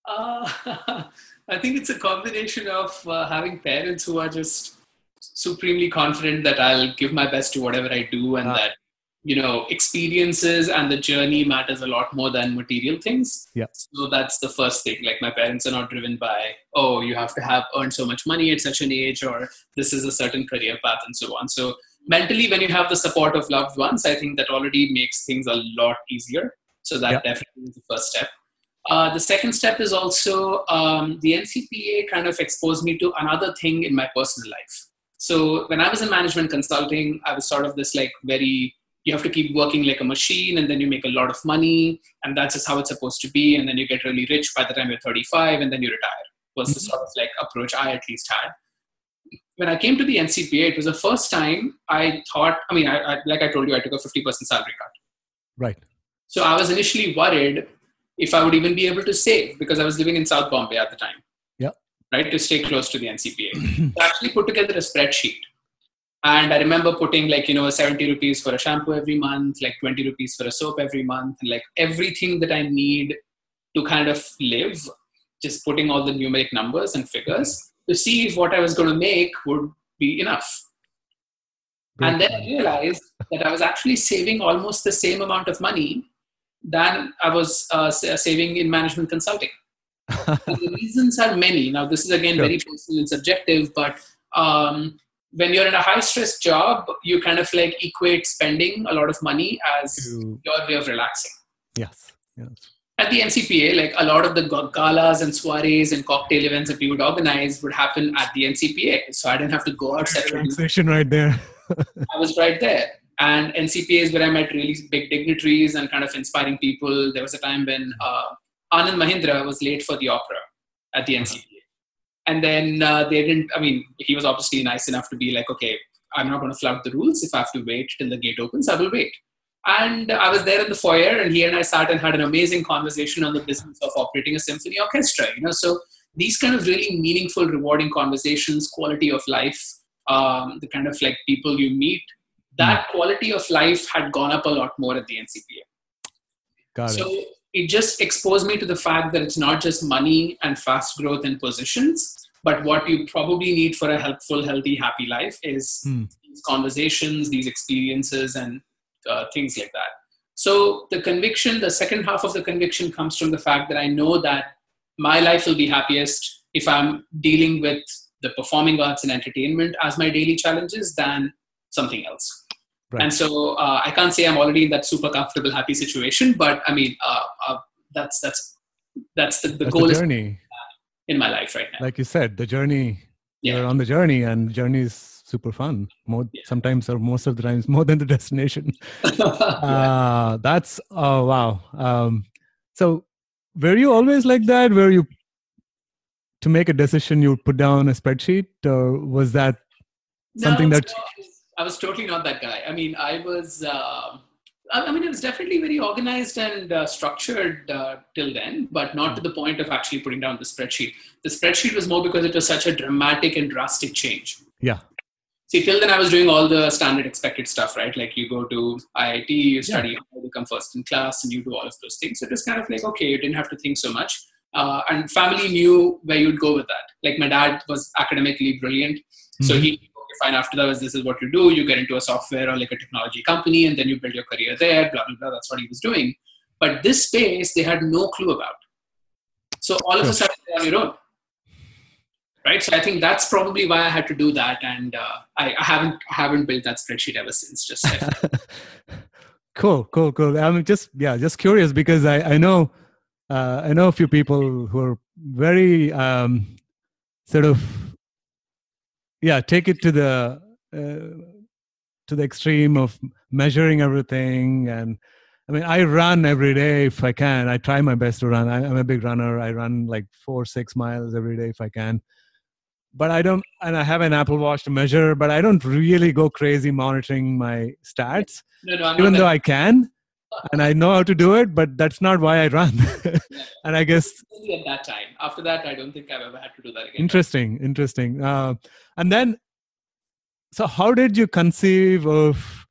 [0.06, 0.48] Uh,
[1.50, 4.76] I think it's a combination of uh, having parents who are just
[5.20, 8.54] supremely confident that I'll give my best to whatever I do and ah.
[8.54, 8.72] that
[9.22, 13.48] you know experiences and the journey matters a lot more than material things.
[13.54, 13.66] Yeah.
[13.72, 15.04] So that's the first thing.
[15.04, 18.26] Like my parents are not driven by oh you have to have earned so much
[18.26, 21.48] money at such an age or this is a certain career path and so on.
[21.48, 21.74] So
[22.06, 25.46] mentally when you have the support of loved ones i think that already makes things
[25.46, 26.54] a lot easier.
[26.82, 27.20] So that yeah.
[27.20, 28.30] definitely is the first step
[28.88, 33.52] uh, the second step is also um, the NCPA kind of exposed me to another
[33.54, 34.86] thing in my personal life.
[35.18, 39.14] So when I was in management consulting, I was sort of this like very you
[39.14, 42.00] have to keep working like a machine and then you make a lot of money
[42.22, 44.62] and that's just how it's supposed to be and then you get really rich by
[44.62, 46.90] the time you're 35 and then you retire was the mm-hmm.
[46.90, 48.50] sort of like approach I at least had.
[49.56, 52.88] When I came to the NCPA, it was the first time I thought, I mean,
[52.88, 54.90] I, I, like I told you, I took a 50% salary cut.
[55.58, 55.78] Right.
[56.28, 57.66] So I was initially worried
[58.20, 60.76] if I would even be able to save because I was living in South Bombay
[60.76, 61.16] at the time.
[61.58, 61.70] Yeah.
[62.12, 63.92] Right, to stay close to the NCPA.
[64.00, 65.38] I actually put together a spreadsheet.
[66.22, 69.76] And I remember putting like, you know, 70 rupees for a shampoo every month, like
[69.80, 73.16] 20 rupees for a soap every month, and like everything that I need
[73.74, 74.78] to kind of live,
[75.42, 78.90] just putting all the numeric numbers and figures to see if what I was going
[78.90, 80.62] to make would be enough.
[82.02, 86.09] And then I realized that I was actually saving almost the same amount of money
[86.62, 89.48] than I was uh, saving in management consulting.
[90.08, 91.70] the reasons are many.
[91.70, 92.44] Now, this is again sure.
[92.44, 93.98] very personal and subjective, but
[94.34, 94.98] um,
[95.32, 99.08] when you're in a high stress job, you kind of like equate spending a lot
[99.08, 100.40] of money as to...
[100.44, 101.30] your way of relaxing.
[101.76, 102.12] Yes.
[102.36, 102.48] yes.
[102.98, 104.42] at the NCPA, like a lot of the
[104.74, 109.14] galas and soirees and cocktail events that we would organize would happen at the NCPA.
[109.14, 110.40] So I didn't have to go out separately.
[110.40, 110.50] Right
[111.08, 111.40] there.
[112.12, 112.99] I was right there.
[113.20, 117.12] And NCPA is where I met really big dignitaries and kind of inspiring people.
[117.12, 118.22] There was a time when uh,
[118.72, 120.38] Anand Mahindra was late for the opera
[120.94, 121.44] at the NCPA.
[122.26, 125.50] And then uh, they didn't, I mean, he was obviously nice enough to be like,
[125.50, 125.78] okay,
[126.16, 127.22] I'm not going to flout the rules.
[127.22, 129.12] If I have to wait till the gate opens, I will wait.
[129.66, 132.22] And I was there in the foyer, and he and I sat and had an
[132.22, 135.26] amazing conversation on the business of operating a symphony orchestra.
[135.36, 135.78] You know, so
[136.16, 139.60] these kind of really meaningful, rewarding conversations, quality of life,
[140.08, 142.02] um, the kind of like people you meet,
[142.60, 142.90] that mm.
[142.90, 145.62] quality of life had gone up a lot more at the NCPA.
[146.76, 147.28] Got so it.
[147.54, 151.24] it just exposed me to the fact that it's not just money and fast growth
[151.24, 156.10] and positions, but what you probably need for a helpful, healthy, happy life is mm.
[156.22, 158.60] these conversations, these experiences, and
[159.08, 159.92] uh, things like that.
[160.34, 163.88] So the conviction, the second half of the conviction comes from the fact that I
[163.88, 164.56] know that
[164.98, 167.82] my life will be happiest if I'm dealing with
[168.22, 171.32] the performing arts and entertainment as my daily challenges than
[171.70, 172.46] something else.
[172.92, 173.04] Right.
[173.04, 176.62] And so uh, I can't say I'm already in that super comfortable, happy situation, but
[176.66, 177.58] I mean, uh, uh
[177.94, 178.56] that's that's
[179.14, 180.40] that's the, the that's goal the journey
[181.06, 181.78] in my life right now.
[181.80, 182.98] Like you said, the journey.
[183.42, 183.56] Yeah.
[183.56, 186.42] You're on the journey, and the journey is super fun more yeah.
[186.44, 188.72] sometimes or most of the times more than the destination
[189.04, 192.24] uh, that's oh wow um,
[192.74, 193.04] so
[193.62, 195.06] were you always like that were you
[196.40, 199.56] to make a decision you put down a spreadsheet or was that
[200.36, 200.92] something no, that
[201.60, 204.18] i was totally not that guy i mean i was uh,
[204.72, 209.16] I mean, it was definitely very organized and uh, structured uh, till then, but not
[209.16, 210.92] to the point of actually putting down the spreadsheet.
[211.24, 214.38] The spreadsheet was more because it was such a dramatic and drastic change.
[214.60, 214.78] Yeah
[215.50, 218.44] see till then i was doing all the standard expected stuff right like you go
[218.52, 220.22] to iit you study yeah.
[220.24, 222.42] you come first in class and you do all of those things so it was
[222.42, 224.12] kind of like okay you didn't have to think so much
[224.54, 228.96] uh, and family knew where you'd go with that like my dad was academically brilliant
[228.96, 229.44] mm-hmm.
[229.44, 229.89] so he okay,
[230.22, 232.56] fine after that was this is what you do you get into a software or
[232.56, 235.50] like a technology company and then you build your career there blah blah blah that's
[235.50, 236.14] what he was doing.
[236.58, 238.54] But this space they had no clue about.
[239.60, 240.94] So all of a sudden they're on your own.
[242.44, 242.62] Right?
[242.62, 245.64] So i think that's probably why i had to do that and uh, I, I,
[245.64, 247.84] haven't I haven't built that spreadsheet ever since just
[249.54, 250.38] cool cool cool.
[250.38, 252.70] I'm just yeah just curious because i i know
[253.28, 256.46] uh, i know a few people who are very um
[257.26, 257.62] sort of
[259.22, 260.40] yeah take it to the
[260.72, 261.24] uh,
[262.06, 262.98] to the extreme of
[263.30, 264.98] measuring everything and
[265.48, 267.48] I mean, I run every day if I can.
[267.48, 268.48] I try my best to run.
[268.48, 269.40] I, am a big runner.
[269.40, 272.00] I run like four, six miles every day if I can
[272.94, 276.12] but I don't, and I have an Apple Watch to measure, but I don't really
[276.12, 279.90] go crazy monitoring my stats, no, no, even though I can,
[280.52, 282.72] and I know how to do it, but that's not why I run.
[283.64, 286.62] and I guess at that time, after that, I don't think I've ever had to
[286.62, 286.94] do that again.
[286.96, 288.22] Interesting, interesting.
[288.22, 288.54] Uh,
[288.96, 289.38] and then,
[290.52, 292.66] so how did you conceive of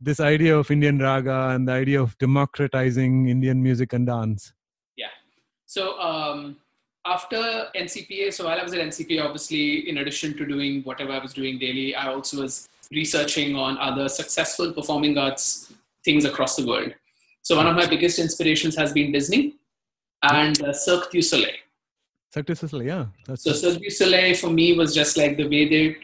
[0.00, 4.52] this idea of Indian raga and the idea of democratizing Indian music and dance?
[4.96, 5.06] Yeah.
[5.66, 5.98] So.
[6.00, 6.56] Um,
[7.06, 11.18] after NCPA, so while I was at NCPA, obviously, in addition to doing whatever I
[11.18, 15.73] was doing daily, I also was researching on other successful performing arts
[16.04, 16.92] things across the world.
[17.42, 19.56] So one of my biggest inspirations has been Disney
[20.22, 21.56] and uh, Cirque du Soleil.
[22.32, 23.06] Cirque du Soleil, yeah.
[23.26, 25.96] That's so Cirque du Soleil for me was just like the way they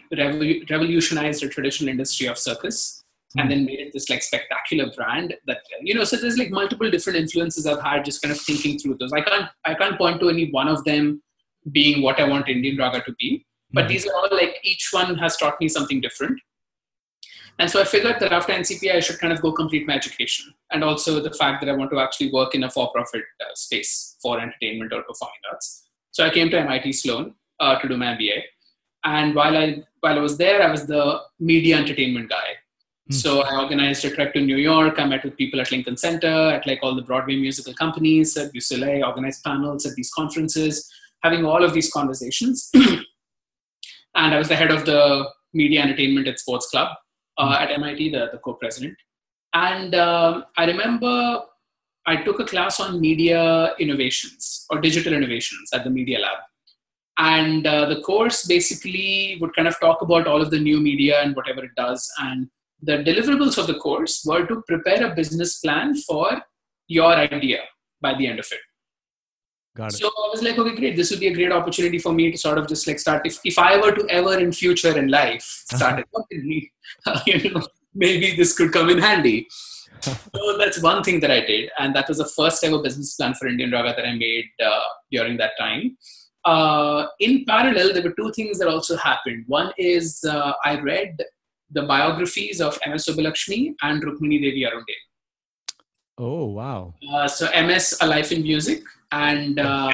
[0.68, 3.00] revolutionized the traditional industry of circus
[3.36, 3.48] and hmm.
[3.50, 7.18] then made it this like spectacular brand that you know so there's like multiple different
[7.18, 10.28] influences i've had just kind of thinking through those i can't i can't point to
[10.28, 11.22] any one of them
[11.72, 13.88] being what i want indian raga to be but mm-hmm.
[13.88, 16.38] these are all like each one has taught me something different
[17.60, 20.52] and so i figured that after ncpa i should kind of go complete my education
[20.72, 24.16] and also the fact that i want to actually work in a for-profit uh, space
[24.22, 25.68] for entertainment or performing arts
[26.10, 28.40] so i came to mit sloan uh, to do my mba
[29.04, 29.66] and while i
[30.00, 31.04] while i was there i was the
[31.52, 32.48] media entertainment guy
[33.10, 33.16] Hmm.
[33.16, 35.00] So I organized a trip to New York.
[35.00, 38.52] I met with people at Lincoln Center, at like all the Broadway musical companies, at
[38.52, 40.88] UCLA, organized panels at these conferences,
[41.24, 42.70] having all of these conversations.
[42.74, 46.96] and I was the head of the Media Entertainment and Sports Club
[47.40, 47.62] uh, hmm.
[47.62, 48.96] at MIT, the, the co-president.
[49.54, 51.40] And um, I remember
[52.06, 56.38] I took a class on media innovations or digital innovations at the Media Lab.
[57.18, 61.20] And uh, the course basically would kind of talk about all of the new media
[61.22, 62.10] and whatever it does.
[62.18, 62.48] And
[62.82, 66.40] the deliverables of the course were to prepare a business plan for
[66.88, 67.60] your idea
[68.00, 68.60] by the end of it.
[69.76, 69.98] Got it.
[69.98, 70.96] So I was like, okay, great.
[70.96, 73.26] This would be a great opportunity for me to sort of just like start.
[73.26, 76.02] If, if I were to ever in future in life start uh-huh.
[76.12, 76.72] a company,
[77.26, 79.46] you know, maybe this could come in handy.
[80.00, 83.34] so that's one thing that I did, and that was the first ever business plan
[83.34, 85.96] for Indian Raga that I made uh, during that time.
[86.44, 89.44] Uh, in parallel, there were two things that also happened.
[89.46, 91.22] One is uh, I read
[91.70, 95.04] the biographies of MS Subbulakshmi and Rukmini Devi Arundale.
[96.16, 96.94] Oh wow!
[97.12, 98.82] Uh, so MS A Life in Music
[99.12, 99.90] and uh,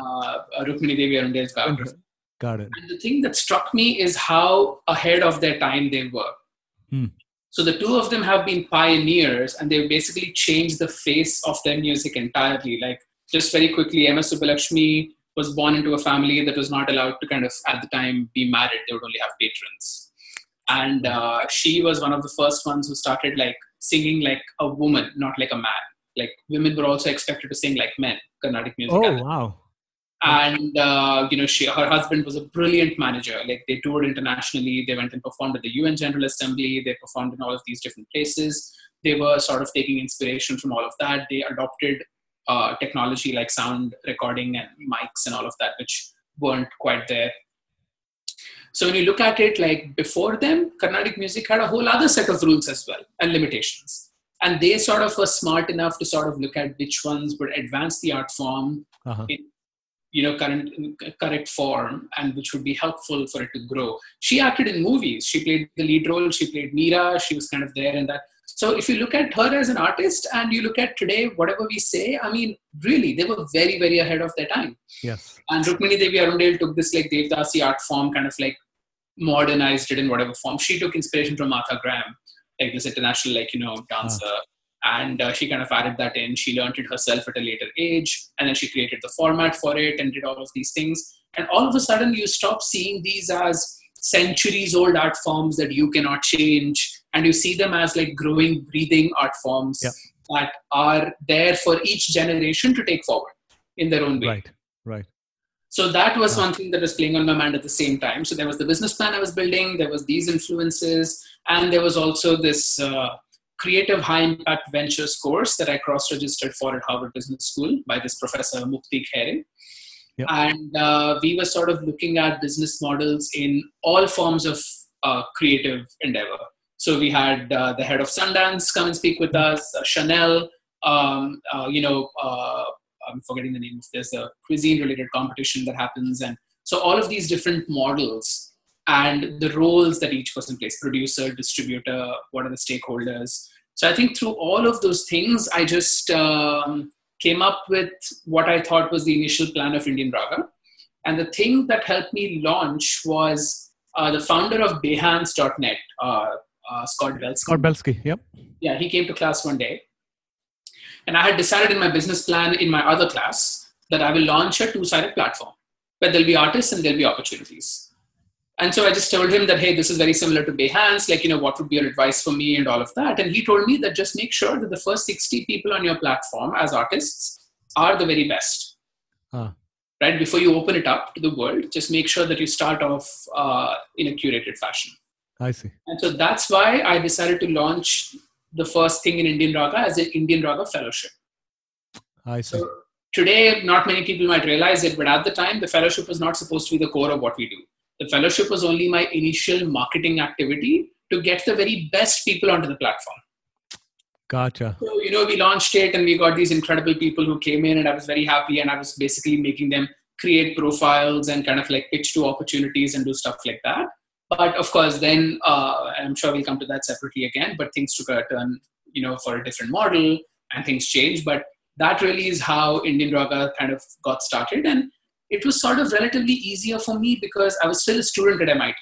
[0.61, 1.53] Rukmini Devi Arundale's.
[2.39, 2.69] Got it.
[2.77, 6.33] And the thing that struck me is how ahead of their time they were.
[6.91, 7.07] Hmm.
[7.51, 11.59] So the two of them have been pioneers and they've basically changed the face of
[11.65, 12.79] their music entirely.
[12.83, 13.01] Like
[13.33, 17.27] just very quickly, MS Subbulakshmi was born into a family that was not allowed to
[17.27, 18.81] kind of at the time be married.
[18.87, 20.13] They would only have patrons.
[20.69, 24.69] And uh, she was one of the first ones who started like singing like a
[24.69, 25.87] woman, not like a man.
[26.17, 28.99] Like women were also expected to sing like men, Carnatic music.
[29.03, 29.55] Oh wow!
[30.23, 33.39] and uh, you know she her husband was a brilliant manager.
[33.47, 37.35] Like they toured internationally they went and performed at the un general assembly they performed
[37.35, 38.75] in all of these different places.
[39.05, 41.27] They were sort of taking inspiration from all of that.
[41.31, 42.03] They adopted
[42.49, 47.33] uh, technology like sound recording and mics and all of that which weren't quite there.
[48.73, 52.09] So when you look at it like before them carnatic music had a whole other
[52.09, 54.06] set of rules as well and limitations
[54.43, 57.53] and they sort of were smart enough to sort of look at which ones would
[57.63, 58.69] advance the art form
[59.13, 59.27] Uh-huh.
[59.35, 59.41] in
[60.17, 60.67] you know current
[61.23, 63.89] correct form and which would be helpful for it to grow.
[64.27, 65.27] She acted in movies.
[65.31, 66.29] She played the lead role.
[66.39, 68.23] She played mira she was kind of there in that.
[68.61, 71.65] So if you look at her as an artist and you look at today whatever
[71.73, 72.51] we say i mean
[72.89, 74.73] really they were very very ahead of their time.
[75.09, 75.23] Yes.
[75.55, 78.57] and rukmini devi arundale took this like devadasi art form kind of like
[79.33, 80.59] modernized it in whatever form.
[80.59, 82.11] She took inspiration from martha graham
[82.61, 84.35] like this international like you know dancer.
[84.85, 86.37] And uh, she kind of added that in.
[86.37, 89.77] She learned it herself at a later age and then she created the format for
[89.77, 91.19] it and did all of these things.
[91.37, 95.73] And all of a sudden you stop seeing these as centuries old art forms that
[95.73, 99.81] you cannot change and you see them as like growing breathing art forms
[100.31, 103.33] that are there for each generation to take forward
[103.77, 104.29] in their own way.
[104.29, 104.51] Right.
[104.85, 105.07] Right.
[105.77, 108.25] So that was one thing that was playing on my mind at the same time.
[108.25, 111.83] So there was the business plan I was building, there was these influences, and there
[111.83, 113.09] was also this uh,
[113.59, 117.99] creative high impact ventures course that I cross registered for at Harvard Business School by
[117.99, 119.45] this professor Mukti Khaire.
[120.17, 120.29] Yep.
[120.31, 124.59] And uh, we were sort of looking at business models in all forms of
[125.03, 126.39] uh, creative endeavor.
[126.79, 130.49] So we had uh, the head of Sundance come and speak with us, uh, Chanel,
[130.85, 132.65] um, uh, you know, uh,
[133.11, 136.99] I'm forgetting the name of there's a cuisine related competition that happens and so all
[136.99, 138.53] of these different models
[138.89, 143.95] and the roles that each person plays producer distributor what are the stakeholders so i
[143.95, 146.91] think through all of those things i just um,
[147.21, 147.93] came up with
[148.25, 150.45] what i thought was the initial plan of indian raga
[151.05, 156.29] and the thing that helped me launch was uh, the founder of behance.net uh,
[156.71, 158.01] uh, scott belsky Scott Belsky.
[158.05, 158.21] Yep.
[158.61, 159.83] yeah, he came to class one day.
[161.07, 164.25] And I had decided in my business plan in my other class that I will
[164.25, 165.53] launch a two sided platform
[165.99, 167.91] where there'll be artists and there'll be opportunities.
[168.59, 171.11] And so I just told him that, hey, this is very similar to Behance.
[171.11, 173.21] Like, you know, what would be your advice for me and all of that?
[173.21, 175.99] And he told me that just make sure that the first 60 people on your
[175.99, 178.77] platform as artists are the very best.
[179.33, 179.53] Ah.
[180.01, 180.19] Right?
[180.19, 183.11] Before you open it up to the world, just make sure that you start off
[183.35, 184.93] uh, in a curated fashion.
[185.39, 185.71] I see.
[185.87, 188.17] And so that's why I decided to launch
[188.53, 191.11] the first thing in Indian Raga as an Indian Raga fellowship.
[192.25, 192.59] I see.
[192.59, 192.69] So
[193.13, 196.37] today, not many people might realize it, but at the time, the fellowship was not
[196.37, 197.57] supposed to be the core of what we do.
[198.01, 202.69] The fellowship was only my initial marketing activity to get the very best people onto
[202.69, 203.17] the platform.
[204.29, 204.77] Gotcha.
[204.81, 207.79] So, you know, we launched it and we got these incredible people who came in,
[207.79, 208.61] and I was very happy.
[208.61, 209.89] And I was basically making them
[210.19, 213.87] create profiles and kind of like pitch to opportunities and do stuff like that.
[214.29, 217.55] But of course, then uh, I'm sure we'll come to that separately again.
[217.57, 218.59] But things took a turn,
[218.93, 220.19] you know, for a different model
[220.53, 221.25] and things changed.
[221.25, 221.45] But
[221.77, 224.67] that really is how Indian Raga kind of got started.
[224.67, 224.91] And
[225.31, 228.49] it was sort of relatively easier for me because I was still a student at
[228.49, 228.77] MIT.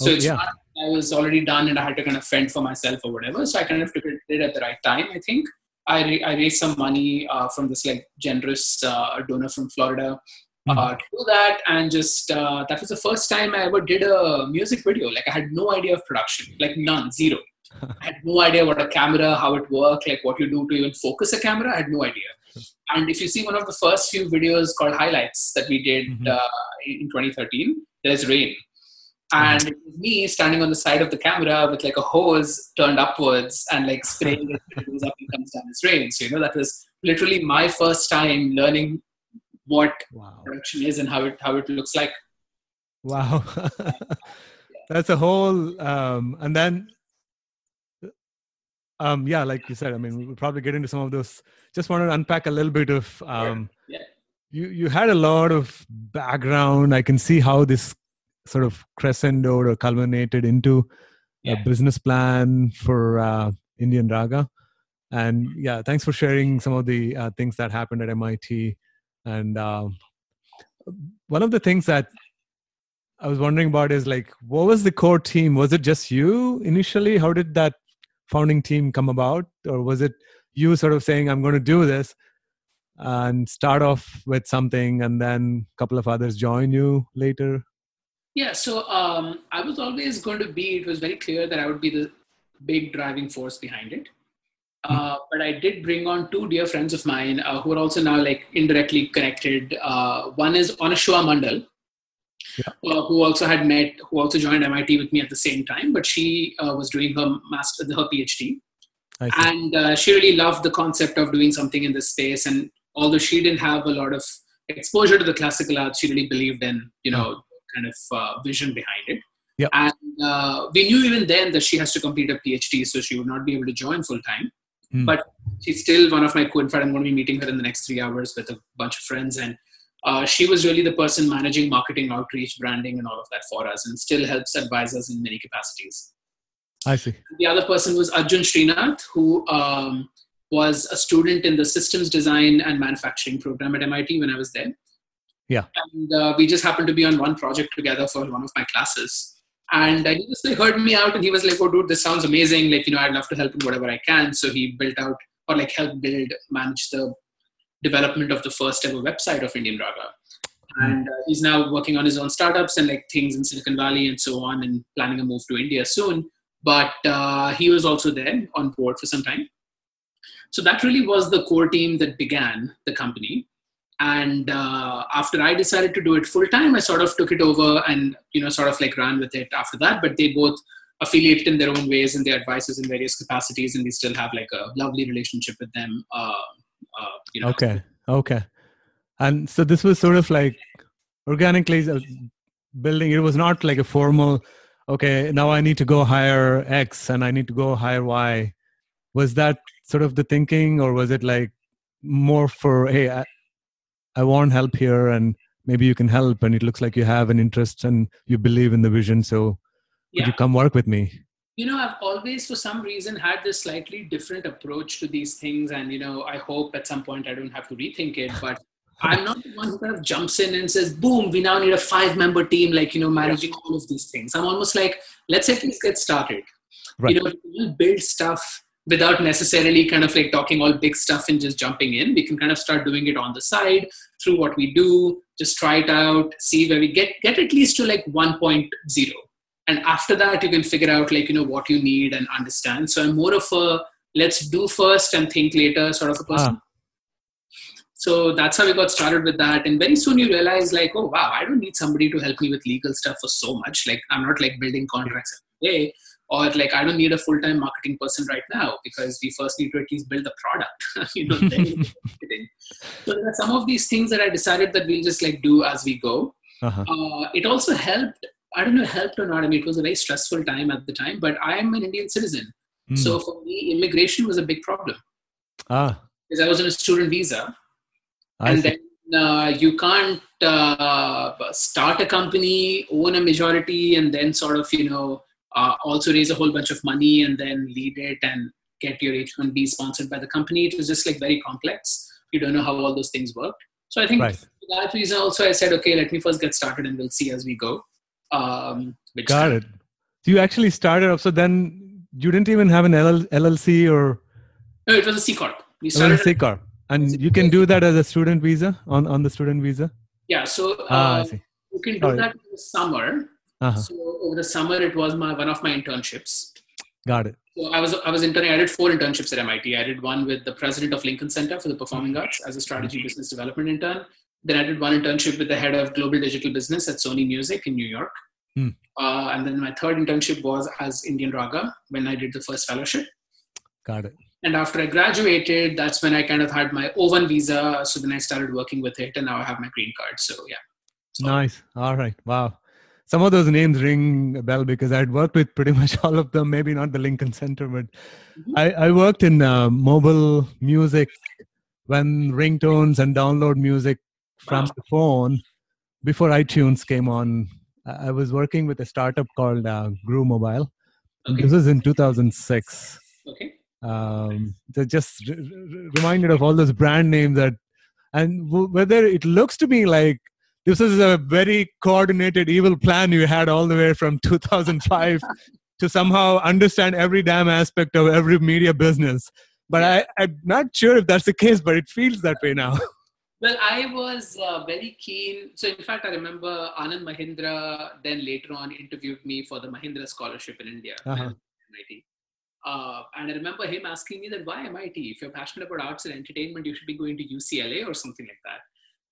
[0.00, 0.34] So Oh, it's yeah.
[0.34, 3.12] not I was already done and I had to kind of fend for myself or
[3.12, 3.46] whatever.
[3.46, 5.06] So I kind of took it at the right time.
[5.12, 5.46] I think
[5.86, 10.18] I, I raised some money uh, from this like generous uh, donor from Florida
[10.68, 10.98] uh, Mhm.
[10.98, 14.46] to do that, and just uh, that was the first time I ever did a
[14.46, 15.08] music video.
[15.10, 17.38] Like I had no idea of production, like none, zero.
[18.00, 20.74] I had no idea what a camera, how it worked, like what you do to
[20.74, 21.72] even focus a camera.
[21.72, 22.30] I had no idea.
[22.94, 26.06] And if you see one of the first few videos called highlights that we did
[26.06, 26.28] Mhm.
[26.28, 26.48] uh,
[26.86, 28.54] in 2013, there's rain.
[29.32, 32.70] And it was me standing on the side of the camera with like a hose
[32.76, 36.10] turned upwards and like spraying it, it goes up and comes down as rain.
[36.10, 39.02] So, you know, that was literally my first time learning
[39.66, 40.40] what Wow.
[40.44, 42.12] production is and how it how it looks like.
[43.02, 43.44] Wow.
[44.90, 46.88] That's a whole um and then
[49.00, 51.42] um, yeah, like you said, I mean, we'll probably get into some of those.
[51.74, 53.22] Just want to unpack a little bit of.
[53.26, 53.98] Um, yeah.
[54.52, 56.94] You you had a lot of background.
[56.94, 57.92] I can see how this
[58.46, 60.88] sort of crescendoed or culminated into
[61.42, 61.54] Yeah.
[61.60, 63.50] a business plan for uh,
[63.80, 64.48] Indian Raga.
[65.10, 68.76] And yeah, thanks for sharing some of the uh, things that happened at MIT.
[69.24, 69.96] And um,
[71.28, 72.08] one of the things that
[73.20, 75.54] I was wondering about is like, what was the core team?
[75.54, 77.16] Was it just you initially?
[77.16, 77.74] How did that
[78.28, 79.46] founding team come about?
[79.66, 80.12] Or was it
[80.52, 82.14] you sort of saying, I'm going to do this
[82.96, 87.64] and start off with something and then a couple of others join you later?
[88.34, 91.66] Yeah, so um, I was always going to be, it was very clear that I
[91.66, 92.10] would be the
[92.66, 94.08] big driving force behind it.
[94.84, 98.02] Uh, but I did bring on two dear friends of mine uh, who are also
[98.02, 99.76] now like indirectly connected.
[99.82, 101.66] Uh, one is Anashua Mandal,
[102.58, 102.72] Yeah.
[102.92, 105.92] uh, who also had met, who also joined MIT with me at the same time,
[105.92, 108.58] but she uh, was doing her master, her PhD
[109.20, 113.18] and uh, she really loved the concept of doing something in this space and although
[113.18, 114.24] she didn't have a lot of
[114.68, 117.40] exposure to the classical arts she really believed in you know
[117.74, 119.20] kind of uh, vision behind it
[119.56, 119.70] Yep.
[119.72, 123.16] and uh, we knew even then that she has to complete a phd so she
[123.16, 124.50] would not be able to join full time
[124.94, 125.06] Hmm.
[125.06, 125.26] but
[125.60, 127.56] she's still one of my co in fact i'm going to be meeting her in
[127.56, 129.56] the next three hours with a bunch of friends and
[130.06, 133.66] uh, she was really the person managing marketing outreach branding and all of that for
[133.66, 136.12] us and still helps advise us in many capacities
[136.86, 137.14] I see.
[137.38, 140.08] the other person was Arjun Srinath, who um,
[140.50, 144.52] was a student in the systems design and manufacturing program at MIT when I was
[144.52, 144.72] there.
[145.48, 145.64] Yeah.
[145.92, 148.64] And uh, we just happened to be on one project together for one of my
[148.64, 149.33] classes.
[149.72, 152.02] And uh, he just like heard me out and he was like, oh, dude, this
[152.02, 152.70] sounds amazing.
[152.70, 154.32] Like, you know, I'd love to help in whatever I can.
[154.32, 155.16] So he built out
[155.48, 157.12] or like helped build, manage the
[157.82, 160.10] development of the first ever website of Indian Raga.
[160.76, 164.08] And uh, he's now working on his own startups and like things in Silicon Valley
[164.08, 166.28] and so on and planning a move to India soon
[166.64, 169.48] but uh, he was also there on board for some time.
[170.50, 173.46] So that really was the core team that began the company.
[174.12, 177.40] And uh, after I decided to do it full time, I sort of took it
[177.40, 180.02] over and you know sort of like ran with it after that.
[180.02, 180.58] But they both
[181.00, 184.30] affiliated in their own ways and their advisors in various capacities, and we still have
[184.34, 186.04] like a lovely relationship with them.
[186.12, 186.44] Uh,
[187.00, 187.82] uh, you know, Okay.
[188.06, 188.42] Okay.
[189.20, 190.58] And so this was sort of like
[191.26, 192.00] organically uh,
[192.82, 193.10] building.
[193.12, 194.44] It was not like a formal,
[194.88, 198.52] okay, now I need to go hire X and I need to go hire Y.
[199.14, 201.52] Was that sort of the thinking, or was it like
[202.02, 203.24] more for, hey,
[204.16, 205.36] I, want help here and
[205.66, 208.72] maybe you can help and it looks like you have an interest and you believe
[208.72, 209.22] in the vision.
[209.22, 209.58] So
[210.14, 210.26] could yeah.
[210.26, 211.12] you come work with me?
[211.56, 215.70] you know i've always for some reason had this slightly different approach to these things
[215.70, 218.60] and you know i hope at some point i don't have to rethink it but
[219.02, 221.72] i'm not the one who kind of jumps in and says boom we now need
[221.72, 225.00] a five member team like you know managing all of these things i'm almost like
[225.28, 226.42] let's at least get started
[226.98, 227.14] Right.
[227.14, 231.40] you know we'll build stuff without necessarily kind of like talking all big stuff and
[231.40, 232.14] just jumping in.
[232.14, 233.88] We can kind of start doing it on the side
[234.22, 237.76] through what we do just try it out see where we get get at least
[237.76, 239.12] to like 1.0
[239.66, 242.90] and after that you can figure out like you know what you need and understand.
[242.90, 243.80] So i'm more of a
[244.14, 246.56] let's do first and think later sort of a person.
[246.56, 246.60] Ah.
[247.94, 249.66] So that's how we got started with that.
[249.66, 252.50] And very soon you realize like oh wow i don't need somebody to help me
[252.50, 253.86] with legal stuff for so much.
[253.88, 255.94] Like i'm not like building contracts every day
[256.34, 259.70] or like i don't need a full-time marketing person right now because we first need
[259.72, 261.38] to at least build the product you know
[263.04, 265.54] so there are some of these things that i decided that we'll just like do
[265.74, 266.16] as we go
[266.66, 266.82] Uh-huh.
[266.94, 268.22] uh, it also helped
[268.58, 270.82] i don't know helped or not i mean it was a very stressful time at
[270.88, 272.46] the time but i am an indian citizen
[272.92, 272.98] Mm.
[273.02, 274.96] so for me immigration was a big problem
[275.76, 275.92] ah,
[276.24, 277.38] because i was on a student visa
[278.40, 278.64] I and see.
[278.68, 278.80] then
[279.22, 282.58] uh, you can't uh, start a company
[282.98, 285.06] own a majority and then sort of you know
[285.54, 288.50] uh, also raise a whole bunch of money and then lead it and
[288.80, 292.52] get your h1b sponsored by the company it was just like very complex you don't
[292.52, 294.36] know how all those things worked so i think Right.
[294.36, 297.30] for that reason also i said okay let me first get started and we'll see
[297.30, 297.72] as we go
[298.32, 299.64] um, which Got it.
[300.24, 301.20] So you actually started up.
[301.20, 304.20] So then you didn't even have an LL, LLC or
[304.88, 307.84] no it was a c corp we started C corp, and you can do that
[307.84, 309.90] as a student visa on on the student visa.
[310.28, 311.40] yeah so Ah, uh, see.
[311.72, 312.16] you can do Sorry.
[312.22, 313.06] that in the summer
[313.64, 313.80] Uh-huh.
[313.80, 313.94] so
[314.24, 316.32] over the summer it was my one of my internships
[317.06, 317.36] Got it.
[317.56, 318.50] So I was I was interning.
[318.50, 319.76] I did four internships at MIT.
[319.76, 322.60] I did one with the president of Lincoln Center for the Performing Arts as a
[322.60, 324.06] strategy business development intern.
[324.42, 327.66] Then I did one internship with the head of global digital business at Sony Music
[327.66, 328.12] in New York.
[328.56, 328.68] Hmm.
[328.98, 332.66] Uh, and then my third internship was as Indian Raga when I did the first
[332.66, 333.06] fellowship.
[333.86, 334.14] Got it.
[334.42, 337.80] And after I graduated, that's when I kind of had my O1 visa.
[337.84, 340.18] So then I started working with it, and now I have my green card.
[340.18, 340.56] So yeah.
[341.12, 341.62] So, Nice.
[341.76, 342.14] All right.
[342.24, 342.58] Wow.
[343.06, 346.30] Some of those names ring a bell because I'd worked with pretty much all of
[346.32, 346.50] them.
[346.50, 348.52] Maybe not the Lincoln Center, but mm-hmm.
[348.56, 351.08] I, I, worked in uh, mobile music
[351.86, 353.98] when ringtones and download music
[354.38, 354.70] from wow.
[354.76, 355.40] the phone
[356.02, 357.48] before iTunes came on.
[357.86, 360.70] I was working with a startup called uh, Groove Mobile.
[361.28, 361.42] Okay.
[361.42, 362.98] This was in 2006.
[363.28, 363.52] Okay.
[363.82, 364.54] Um,
[364.86, 365.36] just r-
[365.96, 367.54] reminded of all those brand names that,
[368.14, 370.20] and w- whether it looks to me like
[370.66, 375.20] this is a very coordinated evil plan you had all the way from 2005
[375.78, 379.30] to somehow understand every damn aspect of every media business.
[379.68, 382.78] But I, I'm not sure if that's the case, but it feels that way now.
[383.40, 385.50] Well, I was uh, very keen.
[385.54, 390.08] So, in fact, I remember Anand Mahindra then later on interviewed me for the Mahindra
[390.08, 391.24] Scholarship in India, uh-huh.
[391.24, 392.04] MIT.
[392.64, 394.98] Uh, and I remember him asking me that why MIT?
[394.98, 398.24] If you're passionate about arts and entertainment, you should be going to UCLA or something
[398.24, 398.60] like that.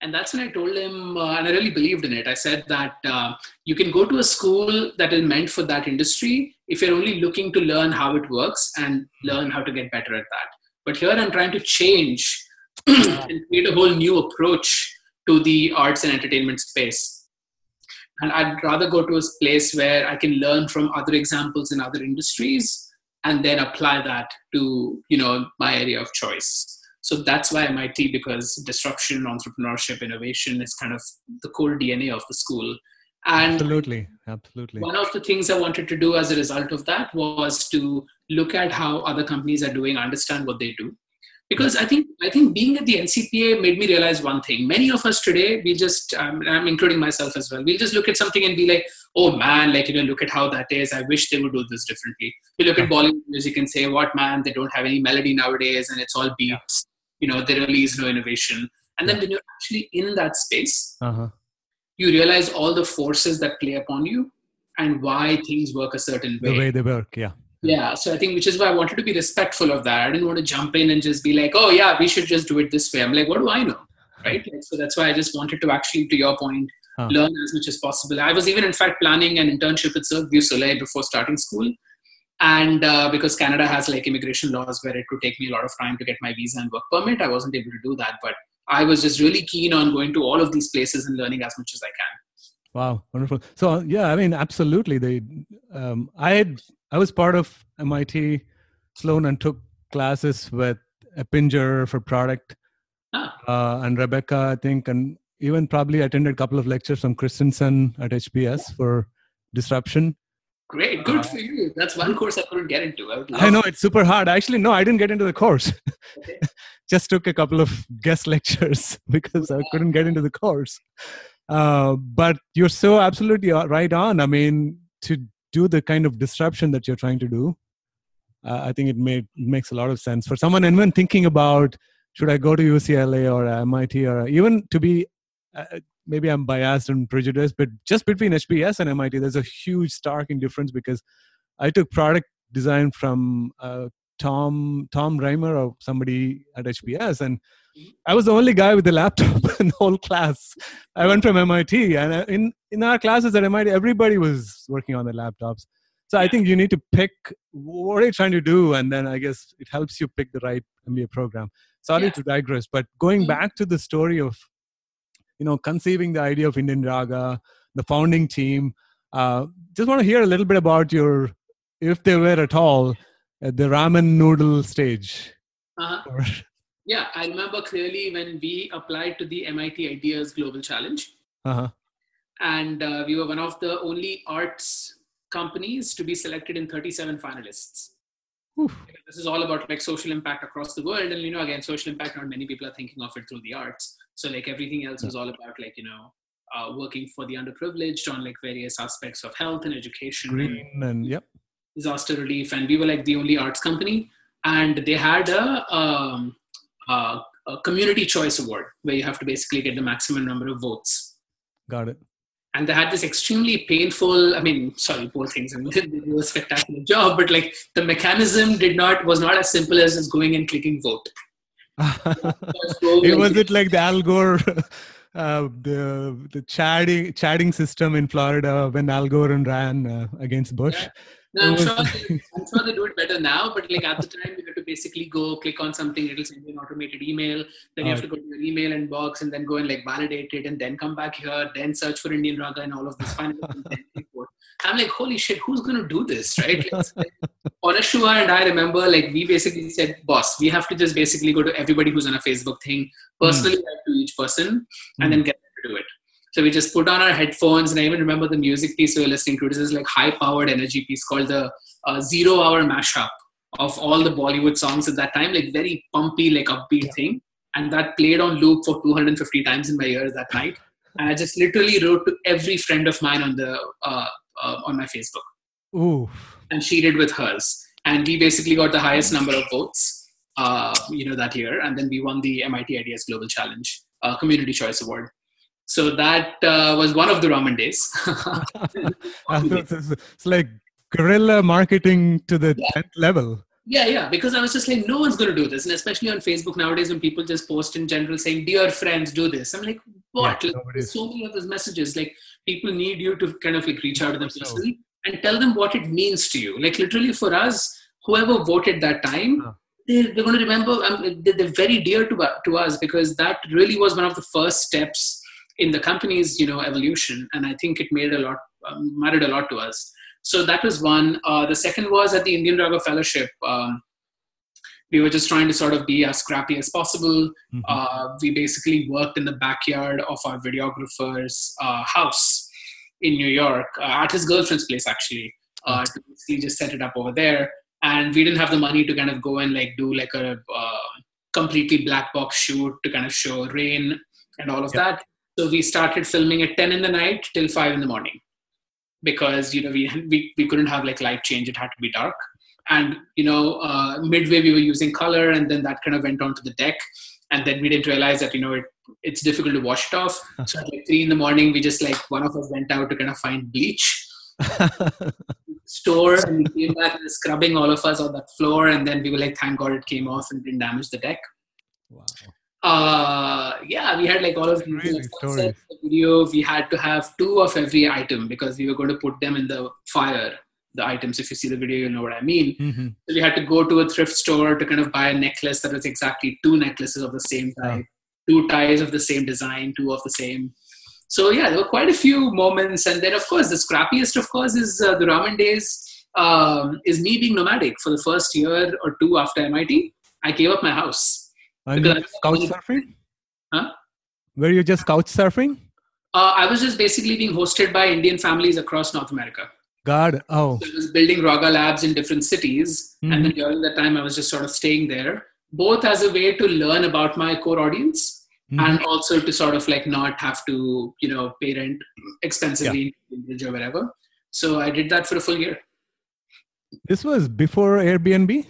[0.02, 2.26] And that's when I told him, uh, and I really believed in it.
[2.26, 3.34] I said that uh,
[3.64, 7.20] you can go to a school that is meant for that industry if you're only
[7.20, 10.48] looking to learn how it works and learn how to get better at that.
[10.84, 12.44] But here I'm trying to change
[12.86, 14.92] and create a whole new approach
[15.28, 17.28] to the arts and entertainment space.
[18.22, 21.80] And I'd rather go to a place where I can learn from other examples in
[21.80, 22.92] other industries
[23.22, 28.12] and then apply that to you know my area of choice so that's why MIT,
[28.12, 31.02] because disruption, entrepreneurship, innovation is kind of
[31.42, 32.76] the core DNA of the school.
[33.26, 34.80] And absolutely, absolutely.
[34.80, 38.06] One of the things I wanted to do as a result of that was to
[38.30, 40.96] look at how other companies are doing, understand what they do.
[41.50, 44.66] Because I think I think being at the NCPA made me realize one thing.
[44.66, 47.62] Many of us today, we just, um, I'm including myself as well.
[47.62, 50.30] We'll just look at something and be like, "Oh man, like you know, look at
[50.30, 50.94] how that is.
[50.94, 54.14] I wish they would do this differently." We look at Bollywood music and say, "What
[54.14, 54.42] man?
[54.42, 56.86] They don't have any melody nowadays, and it's all beats."
[57.22, 58.68] You know there really is no innovation.
[58.98, 61.28] And then when you're actually in that space uh-huh.
[61.96, 64.30] you realize all the forces that play upon you
[64.78, 67.32] and why things work a certain way the way they work yeah.
[67.62, 70.08] Yeah so i think which is why i wanted to be respectful of that.
[70.08, 72.48] I didn't want to jump in and just be like oh yeah we should just
[72.48, 73.02] do it this way.
[73.02, 73.80] I'm like what do i know?
[74.24, 74.46] Right?
[74.52, 77.08] Like, so that's why i just wanted to actually to your point huh.
[77.10, 78.20] learn as much as possible.
[78.20, 81.72] I was even in fact planning an internship at Cirque du Soleil before starting school
[82.42, 85.64] and uh, because canada has like immigration laws where it could take me a lot
[85.64, 88.18] of time to get my visa and work permit i wasn't able to do that.
[88.22, 88.34] But
[88.68, 91.54] i was just really keen on going to all of these places and learning as
[91.58, 92.12] much as i can.
[92.74, 93.40] Wow wonderful.
[93.54, 94.98] So uh, yeah i mean absolutely.
[94.98, 95.20] They
[95.72, 98.42] um, i had i was part of mit
[98.94, 99.58] sloan and took
[99.90, 100.78] classes with
[101.16, 102.56] Eppinger for product
[103.12, 103.36] ah.
[103.48, 107.94] uh, and rebecca i think and even probably attended a couple of lectures from christensen
[107.98, 109.08] at hbs for
[109.54, 110.16] disruption
[110.72, 111.70] Great, good uh, for you.
[111.76, 113.12] That's one course I couldn't get into.
[113.12, 114.26] I, I know it's super hard.
[114.26, 115.72] Actually, no, I didn't get into the course.
[116.18, 116.38] Okay.
[116.90, 120.78] Just took a couple of guest lectures because I couldn't get into the course.
[121.48, 124.20] Uh, but you're so absolutely uh, right on.
[124.20, 125.16] I mean, to
[125.52, 127.56] do the kind of disruption that you're trying to do,
[128.44, 130.64] uh, I think it, made, it makes a lot of sense for someone.
[130.64, 131.76] And when thinking about
[132.12, 135.06] should I go to UCLA or MIT or even to be
[135.56, 135.64] uh,
[136.06, 140.28] maybe I'm biased and prejudiced, but just between HBS and MIT, there's a huge stark
[140.38, 141.02] difference because
[141.58, 143.88] I took product design from uh,
[144.18, 147.38] Tom Tom Reimer or somebody at HBS, and
[148.06, 150.54] I was the only guy with the laptop in the whole class.
[150.94, 154.94] I went from MIT, and uh, in in our classes at MIT, everybody was working
[154.94, 155.66] on their laptops.
[156.08, 157.10] So I think you need to pick
[157.52, 160.40] what are you trying to do, and then I guess it helps you pick the
[160.42, 161.50] right MBA program.
[161.80, 162.10] Sorry yeah.
[162.10, 163.28] to digress, but going mm-hmm.
[163.28, 164.36] back to the story of
[165.38, 167.40] you know conceiving the idea of indian raga
[167.74, 168.74] the founding team.
[169.12, 171.30] Uh, just want to hear a little bit about your
[171.80, 172.94] if they were at all
[173.42, 175.32] at the ramen noodle stage.
[175.78, 176.24] Uh-huh.
[176.84, 181.12] yeah i remember clearly when we applied to the mit ideas global challenge.
[181.44, 181.68] Uh-huh.
[182.40, 184.98] and uh, we were one of the only arts
[185.30, 187.90] companies to be selected in 37 finalists.
[189.06, 191.10] This is all about like social impact across the world.
[191.10, 193.54] And you know again social impact not many people are thinking of it through the
[193.54, 196.12] arts so like everything else is all about like you know
[196.54, 200.30] uh, working for the underprivileged on like various aspects of health and education.
[200.30, 201.24] Green and, and yep.
[201.76, 202.52] Disaster relief.
[202.52, 204.10] And we were like the only arts company.
[204.44, 206.36] And they had a, um,
[206.88, 210.60] a, a community choice award where you have to basically get the maximum number of
[210.60, 211.16] votes.
[211.70, 211.98] Got it.
[212.54, 215.54] And they had this extremely painful i mean sorry poor things.
[215.56, 219.38] I mean, they did a spectacular job but like the mechanism did not was not
[219.38, 221.08] as simple as just going and clicking vote
[222.82, 224.38] it was it like the al gore
[225.14, 230.82] uh, the the chatting chatting system in florida when al gore ran uh, against bush
[230.82, 230.88] yeah.
[231.34, 234.06] No, I'm sure, they, I'm sure they do it better now, but like at the
[234.06, 237.42] time, you had to basically go click on something, it'll send you an automated email.
[237.74, 240.30] Then you have to go to your email inbox and then go and like validate
[240.34, 243.16] it and then come back here, then search for Indian Raga and all of this.
[244.64, 246.70] I'm like, holy shit, who's going to do this, right?
[246.72, 247.12] Like,
[247.64, 251.42] Anashua and I remember, like, we basically said, boss, we have to just basically go
[251.42, 253.62] to everybody who's on a Facebook thing, personally mm.
[253.86, 254.66] to each person,
[255.00, 255.10] and mm.
[255.10, 255.86] then get them to do it.
[256.32, 259.02] So we just put on our headphones, and I even remember the music piece we
[259.02, 259.48] were listening to.
[259.48, 261.52] This is like high-powered energy piece called the
[261.86, 263.10] uh, Zero Hour Mashup
[263.58, 266.92] of all the Bollywood songs at that time, like very pumpy, like upbeat yeah.
[266.92, 267.20] thing.
[267.54, 270.56] And that played on loop for 250 times in my ears that night.
[270.98, 274.06] And I just literally wrote to every friend of mine on the uh,
[274.42, 275.28] uh, on my Facebook.
[275.76, 276.08] Ooh.
[276.50, 280.74] And she did with hers, and we basically got the highest number of votes, uh,
[280.90, 284.52] you know, that year, and then we won the MIT Ideas Global Challenge uh, Community
[284.52, 285.08] Choice Award.
[285.66, 287.90] So that uh, was one of the ramen days.
[290.14, 290.48] it's like
[290.90, 292.68] guerrilla marketing to the yeah.
[292.82, 293.44] 10th level.
[293.64, 295.66] Yeah, yeah, because I was just like, no one's going to do this.
[295.66, 299.30] And especially on Facebook nowadays, when people just post in general saying, Dear friends, do
[299.30, 299.54] this.
[299.54, 300.42] I'm like, what?
[300.42, 301.96] Yeah, like, so many of those messages.
[301.96, 305.38] Like, people need you to kind of like reach out to them personally and tell
[305.38, 306.60] them what it means to you.
[306.60, 307.72] Like, literally, for us,
[308.04, 309.54] whoever voted that time,
[309.86, 313.78] they're, they're going to remember, um, they're very dear to, to us because that really
[313.78, 315.21] was one of the first steps
[315.62, 318.38] in the company's you know evolution and i think it made a lot
[318.68, 319.92] um, mattered a lot to us
[320.22, 321.20] so that was one.
[321.24, 323.28] Uh, the second was at the Indian Raga Fellowship.
[323.44, 323.82] Um,
[324.92, 327.30] we were just trying to sort of be as scrappy as possible.
[327.54, 327.60] Mm-hmm.
[327.66, 332.48] Uh, we basically worked in the backyard of our videographer's uh, house
[333.00, 335.34] in New York, uh, at his girlfriend's place actually.
[335.64, 337.48] Uh, to basically just set it up over there,
[337.84, 340.36] and we didn't have the money to kind of go and like do like a
[340.52, 340.78] uh,
[341.32, 343.98] completely black box shoot to kind of show rain
[344.40, 345.04] and all of that.
[345.38, 348.20] So we started filming at 10 in the night till 5 in the morning
[349.02, 351.48] because you know we, we we couldn't have like light change.
[351.48, 352.14] It had to be dark.
[352.68, 356.22] And you know uh, midway we were using color and then that kind of went
[356.22, 356.76] onto the deck.
[357.30, 358.64] And then we didn't realize that you know it,
[359.02, 360.20] it's difficult to wash it off.
[360.46, 362.90] So at like three in the morning we just like one of us went out
[362.90, 364.08] to kind of find bleach.
[365.64, 368.68] Store and we came back and scrubbing all of us on that floor.
[368.68, 371.18] And then we were like thank god it came off and didn't damage the deck.
[371.88, 372.04] Wow
[372.62, 375.02] uh, yeah, we had like all of these really
[375.82, 376.26] video.
[376.30, 379.36] We had to have two of every item because we were going to put them
[379.36, 380.38] in the fire.
[380.74, 382.56] The items, if you see the video, you know what I mean.
[382.56, 382.88] Mm-hmm.
[383.06, 385.60] So we had to go to a thrift store to kind of buy a necklace
[385.60, 387.84] that was exactly two necklaces of the same type,
[388.26, 390.54] two ties of the same design, two of the same.
[391.08, 394.30] So yeah, there were quite a few moments, and then of course the scrappiest, of
[394.30, 395.88] course, is uh, the ramen days.
[396.14, 399.94] Um, is me being nomadic for the first year or two after MIT.
[400.22, 401.21] I gave up my house
[401.66, 401.84] and
[402.22, 402.94] couch surfing?
[403.52, 403.72] Huh?
[404.36, 405.58] Were you just couch surfing?
[406.14, 409.48] Uh, I was just basically being hosted by Indian families across North America.
[409.84, 410.58] God, oh.
[410.62, 412.96] So I was building Raga labs in different cities.
[413.02, 413.12] Mm-hmm.
[413.12, 416.12] And then during that time, I was just sort of staying there, both as a
[416.12, 418.60] way to learn about my core audience mm-hmm.
[418.64, 421.82] and also to sort of like not have to, you know, pay rent
[422.22, 423.48] expensively yeah.
[423.48, 423.90] or whatever.
[424.30, 425.58] So I did that for a full year.
[426.84, 428.46] This was before Airbnb?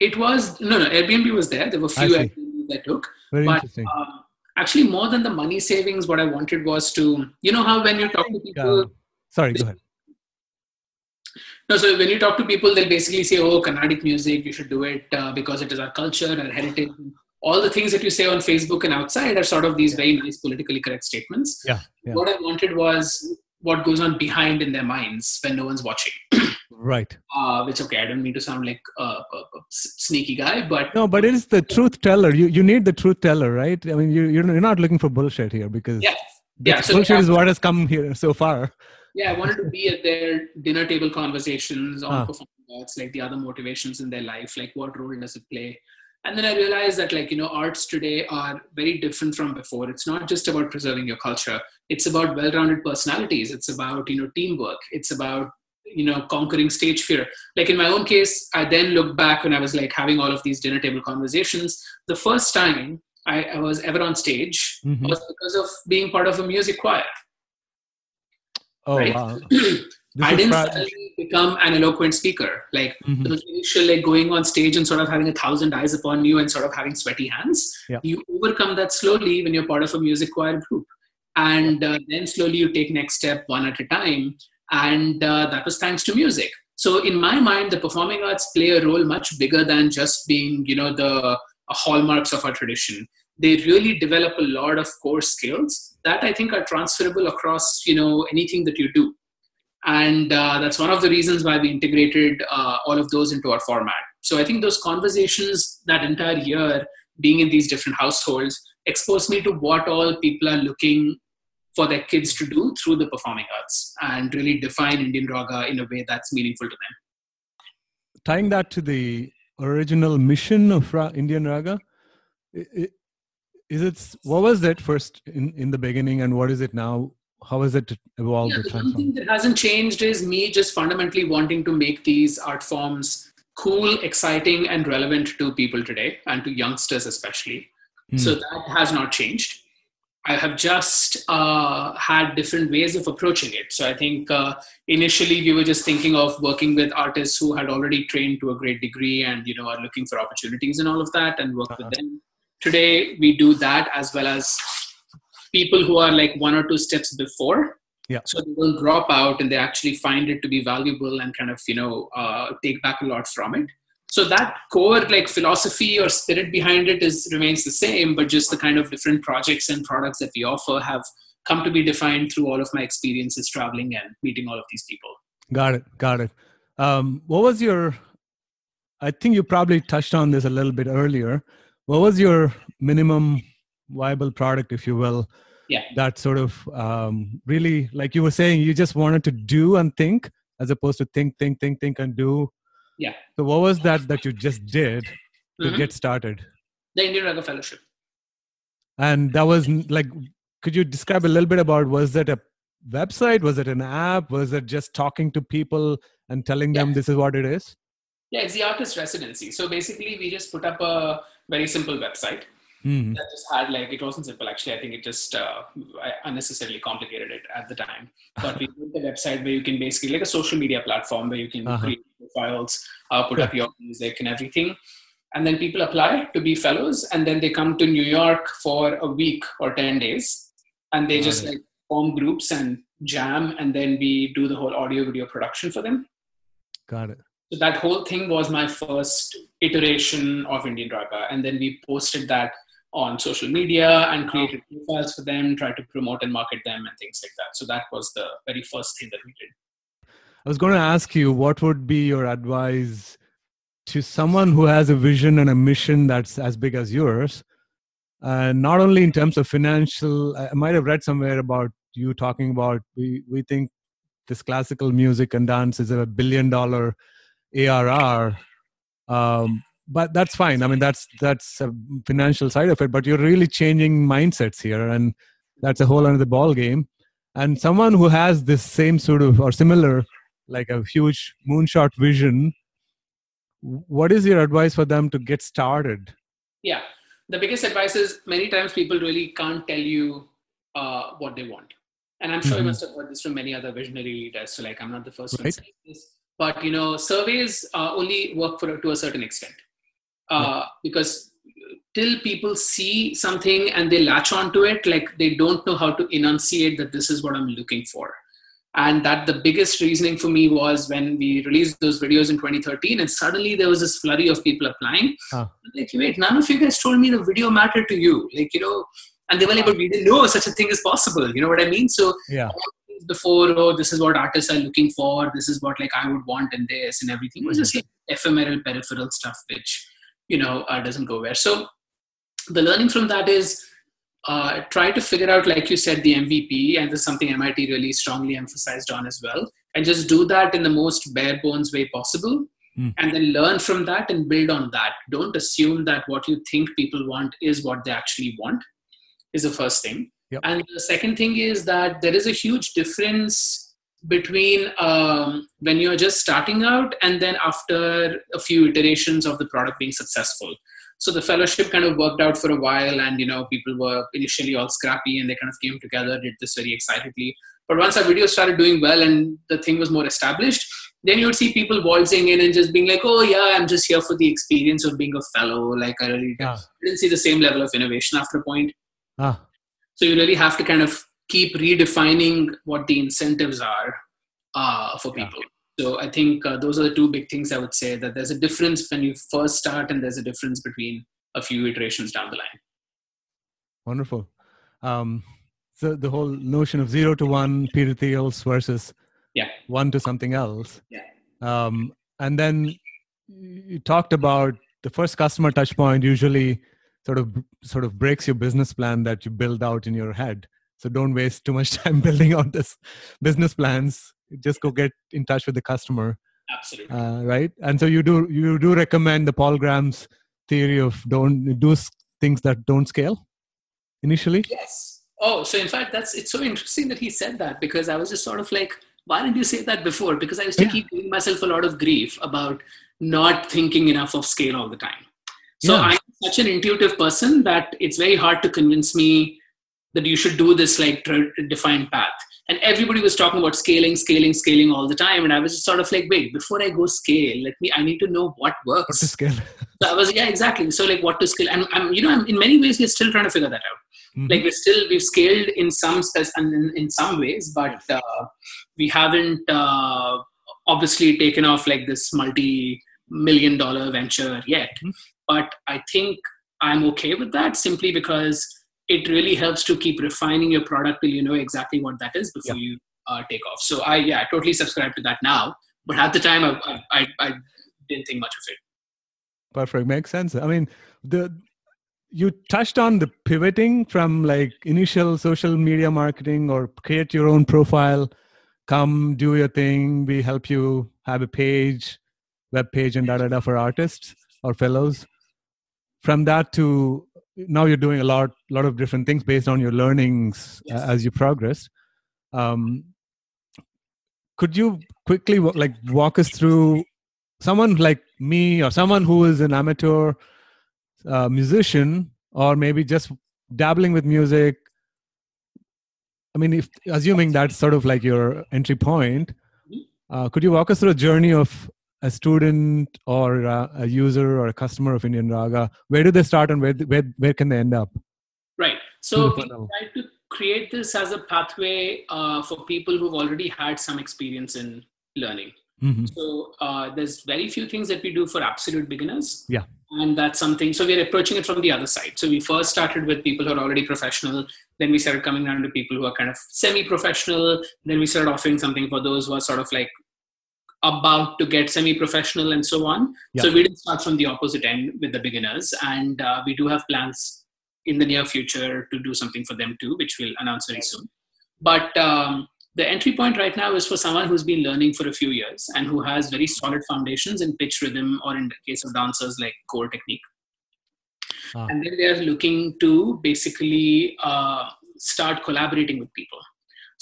[0.00, 0.86] It was no, no.
[0.86, 1.70] Airbnb was there.
[1.70, 3.86] There were few Airbnb that took, Very but interesting.
[3.96, 4.04] Uh,
[4.56, 7.98] actually, more than the money savings, what I wanted was to, you know, how when
[7.98, 8.80] you talk to people.
[8.80, 8.86] Uh,
[9.30, 9.76] sorry, go ahead.
[11.68, 14.68] No, so when you talk to people, they'll basically say, "Oh, Carnatic music, you should
[14.68, 16.90] do it uh, because it is our culture, our heritage."
[17.40, 20.16] All the things that you say on Facebook and outside are sort of these very
[20.16, 21.62] nice politically correct statements.
[21.66, 22.14] Yeah, yeah.
[22.14, 26.12] What I wanted was what goes on behind in their minds when no one's watching.
[26.84, 27.16] right.
[27.34, 27.98] Uh, which okay.
[27.98, 31.34] I don't mean to sound like a, a, a, sneaky guy but no but it
[31.34, 32.34] is the truth teller.
[32.34, 33.84] You you need the truth teller right?
[33.86, 36.14] I mean you, you're not looking for bullshit here because yeah
[36.60, 38.72] yeah so bullshit is what has come here so far.
[39.14, 42.24] Yeah i wanted to be at their dinner table conversations on ah.
[42.26, 45.80] performance arts like the other motivations in their life like what role does it play?
[46.26, 49.90] And then i realized that like you know arts today are very different from before.
[49.90, 51.60] It's not just about preserving your culture.
[51.88, 53.52] It's about well-rounded personalities.
[53.52, 54.78] It's about you know teamwork.
[54.90, 55.50] It's about
[55.84, 57.26] you know conquering stage fear
[57.56, 60.32] like in my own case i then look back when i was like having all
[60.32, 65.06] of these dinner table conversations the first time i, I was ever on stage mm-hmm.
[65.06, 67.04] was because of being part of a music choir
[68.86, 69.14] oh right?
[69.14, 69.38] wow
[70.22, 72.66] I didn't suddenly become an eloquent speaker.
[72.72, 73.24] Like mm-hmm.
[73.24, 76.38] the initial, like going on stage and sort of having a thousand eyes upon you
[76.38, 77.76] and sort of having sweaty hands.
[77.88, 77.98] Yeah.
[78.04, 80.86] You overcome that slowly when you're part of a music choir group,
[81.34, 84.36] and uh, then slowly you take next step one at a time
[84.70, 86.50] and uh, that was thanks to music.
[86.76, 90.64] So in my mind the performing arts play a role much bigger than just being
[90.66, 91.36] you know the uh,
[91.70, 93.06] hallmarks of our tradition.
[93.38, 97.94] They really develop a lot of core skills that i think are transferable across you
[97.94, 99.14] know anything that you do.
[99.86, 103.52] And uh, that's one of the reasons why we integrated uh, all of those into
[103.52, 104.02] our format.
[104.22, 106.86] So I think those conversations that entire year,
[107.20, 111.18] being in these different households, exposed me to what all people are looking
[111.74, 115.80] for their kids to do through the performing arts and really define Indian Raga in
[115.80, 116.94] a way that's meaningful to them.
[118.24, 121.78] Tying that to the original mission of Indian Raga,
[122.52, 127.12] is it what was it first in, in the beginning and what is it now?
[127.44, 128.54] How has it evolved?
[128.56, 132.38] Yeah, the one thing that hasn't changed is me just fundamentally wanting to make these
[132.38, 137.68] art forms cool, exciting, and relevant to people today and to youngsters especially.
[138.12, 138.20] Mm.
[138.20, 139.63] So that has not changed.
[140.26, 143.72] I have just uh, had different ways of approaching it.
[143.72, 144.54] So I think uh,
[144.88, 148.54] initially we were just thinking of working with artists who had already trained to a
[148.54, 151.70] great degree and you know are looking for opportunities and all of that and work
[151.70, 151.84] uh-huh.
[151.84, 152.22] with them.
[152.62, 154.56] Today we do that as well as
[155.52, 157.78] people who are like one or two steps before.
[158.08, 158.20] Yeah.
[158.24, 161.50] So they don't drop out and they actually find it to be valuable and kind
[161.50, 163.66] of you know uh, take back a lot from it
[164.14, 168.48] so that core like philosophy or spirit behind it is remains the same but just
[168.52, 171.02] the kind of different projects and products that we offer have
[171.48, 174.84] come to be defined through all of my experiences traveling and meeting all of these
[174.88, 175.10] people.
[175.52, 176.30] Got it got it.
[176.78, 177.94] Um, what was your
[179.00, 181.42] i think you probably touched on this a little bit earlier.
[181.86, 183.42] What was your minimum
[183.90, 185.28] viable product if you will
[185.68, 185.82] yeah.
[185.96, 189.96] that sort of um, really like you were saying you just wanted to do and
[189.96, 192.48] think as opposed to think think think think and do
[192.98, 193.14] yeah.
[193.38, 195.04] So what was that that you just did
[195.60, 195.76] to mm-hmm.
[195.76, 196.44] get started?
[196.94, 197.80] The Indian Raga Fellowship.
[198.98, 200.06] And that was like,
[200.62, 202.38] could you describe a little bit about was that a
[202.88, 203.42] website?
[203.42, 204.30] Was it an app?
[204.30, 205.96] Was it just talking to people
[206.28, 207.74] and telling them this is what it is?
[208.30, 209.50] Yeah, it's the artist residency.
[209.50, 212.44] So basically, we just put up a very simple website
[212.84, 213.12] mm-hmm.
[213.14, 214.74] that just had like it wasn't simple actually.
[214.74, 215.62] I think it just uh,
[216.24, 218.10] unnecessarily complicated it at the time.
[218.40, 221.38] But we built a website where you can basically like a social media platform where
[221.38, 221.84] you can uh-huh.
[221.84, 224.76] create profiles, uh, put up your music and everything.
[225.34, 228.94] And then people apply to be fellows, and then they come to New York for
[228.96, 230.52] a week or 10 days.
[230.92, 231.58] And they just like
[231.88, 236.06] form groups and jam, and then we do the whole audio video production for them.
[236.88, 237.18] Got it.
[237.52, 241.26] So that whole thing was my first iteration of Indian Raga.
[241.30, 242.52] And then we posted that
[242.92, 246.98] on social media and created profiles for them, tried to promote and market them and
[246.98, 247.54] things like that.
[247.54, 249.50] So that was the very first thing that we did.
[250.46, 253.16] I was going to ask you what would be your advice
[253.86, 257.42] to someone who has a vision and a mission that's as big as yours,
[258.20, 260.36] and not only in terms of financial.
[260.36, 263.70] I might have read somewhere about you talking about we we think
[264.28, 266.94] this classical music and dance is a billion dollar
[267.56, 268.36] ARR.
[269.08, 270.62] Um, but that's fine.
[270.62, 271.72] I mean, that's that's a
[272.06, 272.90] financial side of it.
[272.90, 275.14] But you're really changing mindsets here, and
[275.62, 276.88] that's a whole other ball game.
[277.34, 280.04] And someone who has this same sort of or similar
[280.48, 282.52] like a huge moonshot vision
[283.62, 286.12] what is your advice for them to get started
[286.62, 286.80] yeah
[287.28, 290.28] the biggest advice is many times people really can't tell you
[290.74, 291.72] uh, what they want
[292.20, 292.60] and i'm sure mm-hmm.
[292.60, 295.12] you must have heard this from many other visionary leaders so like i'm not the
[295.12, 295.44] first right.
[295.44, 299.54] one saying this but you know surveys uh, only work for to a certain extent
[300.30, 300.64] uh, yeah.
[300.82, 301.32] because
[301.94, 306.06] till people see something and they latch onto it like they don't know how to
[306.14, 308.14] enunciate that this is what i'm looking for
[308.76, 313.00] and that the biggest reasoning for me was when we released those videos in 2013
[313.00, 315.16] and suddenly there was this flurry of people applying.
[315.30, 315.46] Huh.
[315.74, 318.28] like wait none of you guys told me the video mattered to you.
[318.34, 318.84] Like you know
[319.30, 321.34] and they were like but we didn't know such a thing is possible.
[321.34, 321.88] You know what i mean?
[321.88, 322.50] So yeah.
[323.06, 325.30] before oh this is what artists are looking for.
[325.34, 327.44] This is what like i would want in this and everything.
[327.44, 329.88] It was just like ephemeral peripheral stuff which
[330.28, 331.34] you know uh, doesn't go where.
[331.34, 331.68] So
[332.48, 333.64] the learning from that is
[334.26, 337.70] uh, try to figure out, like you said, the MVP, and this is something MIT
[337.70, 341.72] really strongly emphasized on as well, and just do that in the most bare bones
[341.72, 342.46] way possible.
[342.78, 342.92] Mm.
[342.98, 344.94] And then learn from that and build on that.
[345.10, 348.64] Don't assume that what you think people want is what they actually want,
[349.32, 350.10] is the first thing.
[350.32, 350.40] Yep.
[350.42, 353.64] And the second thing is that there is a huge difference
[354.08, 359.46] between um, when you're just starting out and then after a few iterations of the
[359.46, 360.54] product being successful
[360.98, 364.06] so the fellowship kind of worked out for a while and you know people were
[364.14, 367.34] initially all scrappy and they kind of came together did this very excitedly
[367.68, 370.66] but once our video started doing well and the thing was more established
[371.02, 373.86] then you would see people waltzing in and just being like oh yeah i'm just
[373.86, 376.56] here for the experience of being a fellow like i really yeah.
[376.82, 378.72] didn't see the same level of innovation after a point
[379.18, 379.40] ah.
[379.94, 383.94] so you really have to kind of keep redefining what the incentives are
[384.54, 385.53] uh, for people yeah.
[385.78, 388.30] So I think uh, those are the two big things I would say that there's
[388.30, 391.04] a difference when you first start and there's a difference between
[391.34, 392.60] a few iterations down the line.
[393.84, 394.28] Wonderful.
[394.82, 395.24] Um,
[395.74, 398.94] so the whole notion of zero to one Peter Thiels versus
[399.34, 400.80] yeah one to something else.
[400.90, 401.02] Yeah.
[401.42, 402.76] Um, and then
[403.26, 406.60] you talked about the first customer touch point usually
[407.04, 410.46] sort of sort of breaks your business plan that you build out in your head.
[410.76, 412.76] So don't waste too much time building out this
[413.20, 414.12] business plans.
[414.40, 416.16] Just go get in touch with the customer.
[416.50, 416.96] Absolutely.
[416.96, 417.50] Uh, right.
[417.62, 420.08] And so you do you do recommend the Paul Graham's
[420.48, 421.74] theory of don't do
[422.20, 423.26] things that don't scale
[424.02, 424.44] initially.
[424.50, 425.02] Yes.
[425.20, 428.10] Oh, so in fact, that's it's so interesting that he said that because I was
[428.10, 428.72] just sort of like,
[429.06, 430.16] why didn't you say that before?
[430.16, 430.70] Because I used to yeah.
[430.70, 432.62] keep giving myself a lot of grief about
[433.00, 435.04] not thinking enough of scale all the time.
[435.62, 435.80] So yeah.
[435.80, 439.40] I'm such an intuitive person that it's very hard to convince me
[439.94, 441.06] that you should do this like
[441.48, 442.12] defined path.
[442.48, 445.24] And everybody was talking about scaling, scaling, scaling all the time.
[445.24, 447.82] And I was just sort of like, wait, before I go scale, let me, I
[447.82, 448.86] need to know what works.
[448.86, 449.32] What to scale.
[449.82, 450.70] so I was, yeah, exactly.
[450.70, 451.48] So like what to scale.
[451.50, 454.18] And I'm, you know, I'm, in many ways, we're still trying to figure that out.
[454.18, 454.26] Mm-hmm.
[454.30, 456.02] Like we're still, we've scaled in some,
[456.36, 458.00] in, in some ways, but uh,
[458.76, 460.18] we haven't uh,
[460.66, 464.70] obviously taken off like this multi million dollar venture yet.
[464.84, 464.90] Mm-hmm.
[465.28, 466.18] But I think
[466.60, 468.46] I'm okay with that simply because
[468.88, 472.30] it really helps to keep refining your product till you know exactly what that is
[472.32, 472.62] before yeah.
[472.62, 473.60] you uh, take off.
[473.60, 475.54] So I yeah, I totally subscribe to that now.
[475.86, 477.32] But at the time, I, I, I
[477.88, 478.58] didn't think much of it.
[479.52, 480.34] Perfect, makes sense.
[480.34, 480.68] I mean,
[481.02, 481.36] the
[482.10, 487.44] you touched on the pivoting from like initial social media marketing or create your own
[487.44, 488.08] profile,
[488.66, 490.06] come do your thing.
[490.06, 491.98] We help you have a page,
[492.52, 495.06] web page, and da da da for artists or fellows.
[496.02, 497.06] From that to
[497.36, 500.82] now you're doing a lot lot of different things based on your learnings uh, yes.
[500.82, 501.68] uh, as you progress
[502.32, 502.84] um,
[504.36, 506.84] could you quickly like walk us through
[507.40, 510.12] someone like me or someone who is an amateur
[511.06, 513.12] uh, musician or maybe just
[513.54, 514.56] dabbling with music
[516.34, 519.32] i mean if assuming that's sort of like your entry point
[519.70, 520.14] mm-hmm.
[520.14, 521.70] uh, could you walk us through a journey of
[522.04, 525.70] a student or a, a, user or a customer of Indian Raga?
[525.88, 527.90] Where do they start and where, where, where can they end up?
[528.58, 528.76] Right.
[529.00, 533.80] So we try to create this as a pathway uh, for people who've already had
[533.80, 534.84] some experience in
[535.16, 535.52] learning.
[535.82, 536.06] Mm-hmm.
[536.06, 539.46] So uh, there's very few things that we do for absolute beginners.
[539.48, 539.64] Yeah.
[539.90, 542.12] And that's something, so we're approaching it from the other side.
[542.16, 544.46] So we first started with people who are already professional.
[544.78, 547.62] Then we started coming down to people who are kind of semi professional.
[547.84, 549.90] Then we started offering something for those who are sort of like
[550.84, 553.14] about to get semi-professional and so on.
[553.32, 553.42] Yeah.
[553.42, 556.68] So we didn't start from the opposite end with the beginners, and uh, we do
[556.68, 557.44] have plans
[557.86, 561.08] in the near future to do something for them too, which we'll announce very soon.
[561.60, 565.12] But um, the entry point right now is for someone who's been learning for a
[565.12, 568.84] few years and who has very solid foundations in pitch rhythm, or in the case
[568.84, 570.20] of dancers, like core technique.
[571.56, 571.66] Ah.
[571.68, 574.68] And then they are looking to basically uh,
[574.98, 576.38] start collaborating with people.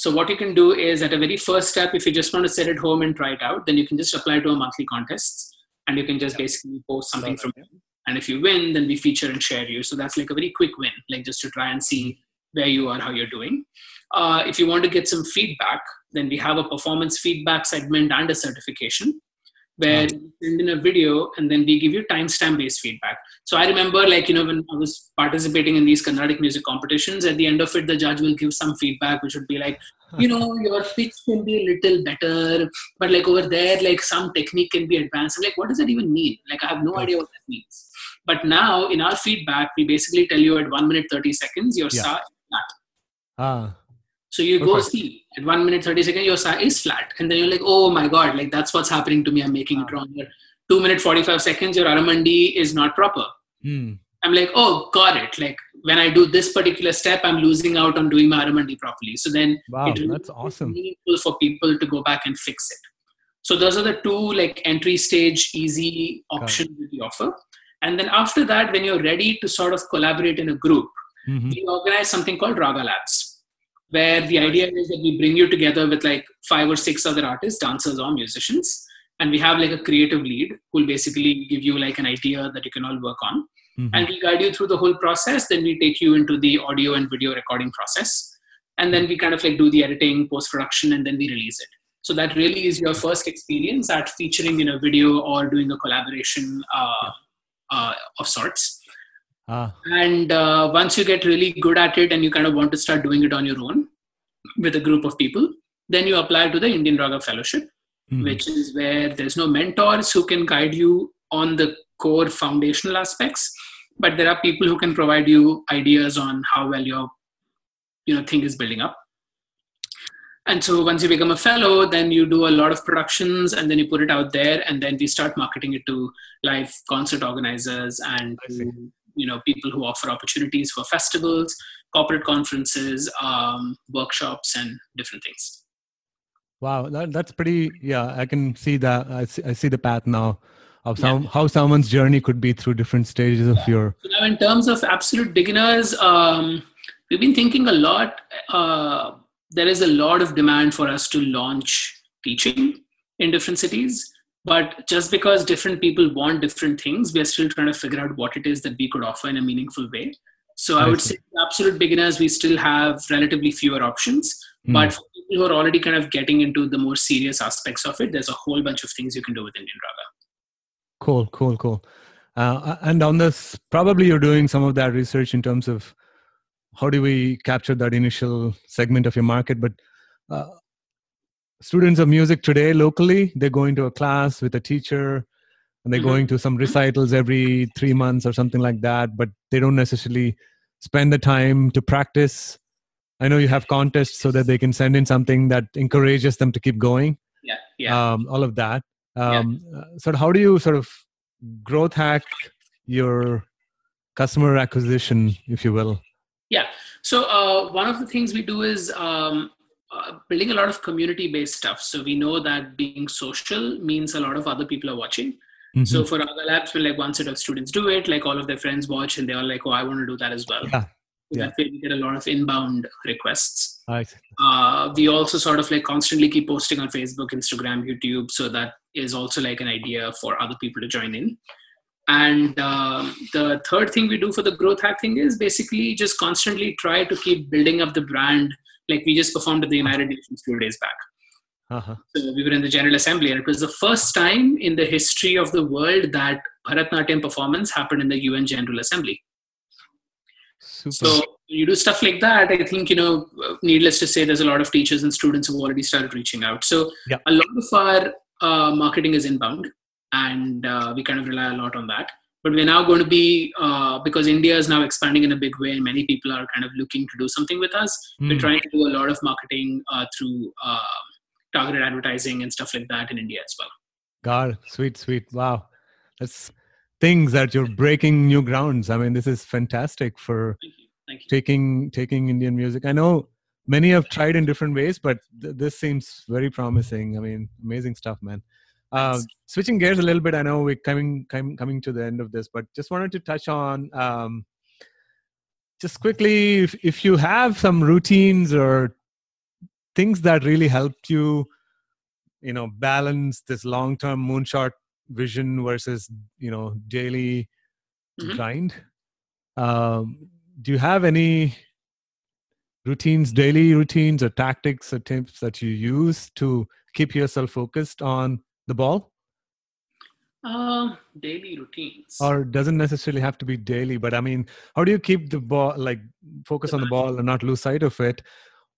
[0.03, 2.44] So what you can do is at a very first step, if you just want
[2.44, 4.57] to sit at home and try it out, then you can just apply to a
[4.57, 7.68] monthly contest and you can just basically post something from it.
[8.09, 9.84] And if you win, then we feature and share you.
[9.84, 12.18] So that's like a very quick win, like just to try and see
[12.50, 13.64] where you are, how you're doing.
[14.12, 18.11] Uh, if you want to get some feedback, then we have a performance feedback segment
[18.11, 19.20] and a certification
[19.77, 23.18] where you send in a video and then we give you timestamp based feedback.
[23.45, 27.25] So I remember like, you know, when I was participating in these Carnatic music competitions,
[27.25, 29.79] at the end of it, the judge will give some feedback, which would be like,
[30.18, 34.31] you know, your pitch can be a little better, but like over there, like some
[34.35, 35.39] technique can be advanced.
[35.39, 36.37] I'm like, what does that even mean?
[36.51, 37.89] Like, I have no idea what that means.
[38.27, 41.89] But now in our feedback, we basically tell you at one minute, 30 seconds, your
[41.93, 42.03] yeah.
[42.03, 42.23] flat.
[43.39, 43.77] Ah.
[44.33, 47.12] So you go see at one minute, 30 seconds, your sa is flat.
[47.18, 49.43] And then you're like, oh my God, like that's what's happening to me.
[49.43, 50.09] I'm making it wrong.
[50.70, 53.26] Two minute, 45 seconds, your Aramandi is not proper.
[53.62, 53.93] Hmm.
[54.24, 55.39] I'm like, oh, got it.
[55.39, 59.16] Like when I do this particular step, I'm losing out on doing my Aramandi properly.
[59.16, 60.73] So then wow, it really that's awesome.
[60.73, 62.78] meaningful for people to go back and fix it.
[63.43, 67.35] So those are the two like entry stage easy options that we offer.
[67.82, 70.89] And then after that, when you're ready to sort of collaborate in a group,
[71.28, 71.51] mm-hmm.
[71.51, 73.31] we organize something called Raga Labs
[73.93, 77.24] where the idea is that we bring you together with like five or six other
[77.24, 78.86] artists, dancers, or musicians,
[79.20, 82.51] and we have like a creative lead who will basically give you like an idea
[82.55, 83.47] that you can all work on.
[83.78, 83.94] Mm-hmm.
[83.94, 85.47] And we guide you through the whole process.
[85.48, 88.36] Then we take you into the audio and video recording process.
[88.78, 91.60] And then we kind of like do the editing, post production, and then we release
[91.60, 91.69] it.
[92.02, 95.77] So that really is your first experience at featuring in a video or doing a
[95.77, 97.10] collaboration uh,
[97.70, 98.81] uh, of sorts.
[99.55, 99.74] Ah.
[99.85, 102.79] And uh, once you get really good at it and you kind of want to
[102.79, 103.89] start doing it on your own
[104.57, 105.47] with a group of people,
[105.91, 107.69] then you apply to the Indian Raga Fellowship,
[108.11, 108.24] mm.
[108.24, 113.55] which is where there's no mentors who can guide you on the core foundational aspects,
[113.99, 117.09] but there are people who can provide you ideas on how well your
[118.07, 118.97] you know thing is building up.
[120.53, 123.70] and so once you become a fellow then you do a lot of productions and
[123.70, 125.97] then you put it out there and then we start marketing it to
[126.49, 128.41] live concert organizers and
[129.14, 131.55] you know people who offer opportunities for festivals
[131.94, 135.64] corporate conferences um, workshops and different things.
[136.60, 140.06] Wow that, that's pretty yeah i can see that i see, I see the path
[140.06, 140.39] now
[140.84, 141.30] of some, yeah.
[141.30, 145.34] how someone's journey could be through different stages of your now in terms of absolute
[145.34, 146.62] beginners um,
[147.10, 149.12] we've been thinking a lot uh,
[149.51, 152.80] there is a lot of demand for us to launch teaching
[153.18, 154.11] in different cities
[154.44, 158.16] but just because different people want different things we are still trying to figure out
[158.16, 160.12] what it is that we could offer in a meaningful way
[160.56, 161.14] so i, I would see.
[161.14, 164.35] say absolute beginners we still have relatively fewer options
[164.66, 164.73] mm.
[164.73, 168.01] but for people who are already kind of getting into the more serious aspects of
[168.01, 170.09] it there's a whole bunch of things you can do with indian raga
[171.01, 171.85] cool cool cool
[172.36, 175.94] uh, and on this probably you're doing some of that research in terms of
[176.74, 179.73] how do we capture that initial segment of your market but
[180.31, 180.47] uh,
[181.62, 185.24] students of music today locally they're going to a class with a teacher
[185.84, 186.09] and they're mm-hmm.
[186.09, 190.36] going to some recitals every three months or something like that but they don't necessarily
[190.80, 192.59] spend the time to practice.
[193.20, 196.51] I know you have contests so that they can send in something that encourages them
[196.51, 197.18] to keep going.
[197.44, 198.12] Yeah yeah.
[198.12, 198.82] Um, all of that.
[199.16, 199.82] Um, yeah.
[199.98, 200.89] So how do you sort of
[201.62, 202.22] growth hack
[202.86, 203.44] your
[204.14, 206.01] customer acquisition if you will?
[206.48, 206.66] Yeah.
[207.02, 209.51] So uh, one of the things we do is um,
[209.93, 211.81] uh, building a lot of community based stuff.
[211.81, 215.32] So we know that being social means a lot of other people are watching.
[215.77, 215.85] Mm-hmm.
[215.85, 218.47] So for other labs, when like one set of students do it, like all of
[218.47, 220.62] their friends watch and they're like, oh, I want to do that as well.
[220.69, 220.85] Yeah.
[221.35, 221.51] Yeah.
[221.56, 223.82] we get a lot of inbound requests.
[224.39, 228.31] Uh, we also sort of like constantly keep posting on Facebook, Instagram, YouTube.
[228.31, 231.39] So that is also like an idea for other people to join in.
[232.09, 236.19] And um, the third thing we do for the growth hack thing is basically just
[236.19, 238.52] constantly try to keep building up the brand
[238.88, 240.96] like we just performed at the United Nations two days back.
[241.70, 241.96] Uh-huh.
[242.14, 244.84] So we were in the General Assembly, and it was the first time in the
[244.84, 249.22] history of the world that Bharatnatyam performance happened in the UN General Assembly.
[250.60, 250.92] Super.
[250.92, 252.50] So you do stuff like that.
[252.50, 253.26] I think you know,
[253.62, 256.62] needless to say, there's a lot of teachers and students who already started reaching out.
[256.64, 257.18] So yeah.
[257.26, 259.68] a lot of our uh, marketing is inbound,
[260.12, 262.10] and uh, we kind of rely a lot on that
[262.43, 265.59] but we're now going to be uh, because india is now expanding in a big
[265.59, 268.28] way and many people are kind of looking to do something with us mm.
[268.28, 268.40] we're hmm.
[268.40, 270.78] trying to do a lot of marketing uh, through uh,
[271.55, 273.73] targeted advertising and stuff like that in india as well
[274.24, 275.66] god sweet sweet wow
[276.20, 276.51] that's
[277.01, 280.86] things that you're breaking new grounds i mean this is fantastic for Thank you.
[281.09, 281.28] Thank you.
[281.28, 283.28] taking taking indian music i know
[283.66, 287.94] many have tried in different ways but th- this seems very promising i mean amazing
[287.94, 288.43] stuff man
[288.93, 292.20] uh, switching gears a little bit, I know we're coming, coming coming to the end
[292.20, 294.44] of this, but just wanted to touch on um,
[295.81, 298.97] just quickly if, if you have some routines or
[299.94, 301.47] things that really helped you,
[302.40, 304.70] you know, balance this long term moonshot
[305.09, 306.09] vision versus
[306.39, 307.48] you know daily
[308.20, 308.36] mm-hmm.
[308.36, 308.74] grind.
[309.56, 310.28] Um,
[310.60, 311.56] do you have any
[312.85, 318.40] routines, daily routines, or tactics or tips that you use to keep yourself focused on
[318.66, 319.12] the ball?
[320.44, 322.18] Uh, daily routines.
[322.20, 325.40] Or doesn't necessarily have to be daily, but I mean, how do you keep the
[325.40, 326.01] ball, like
[326.44, 328.22] focus on the ball and not lose sight of it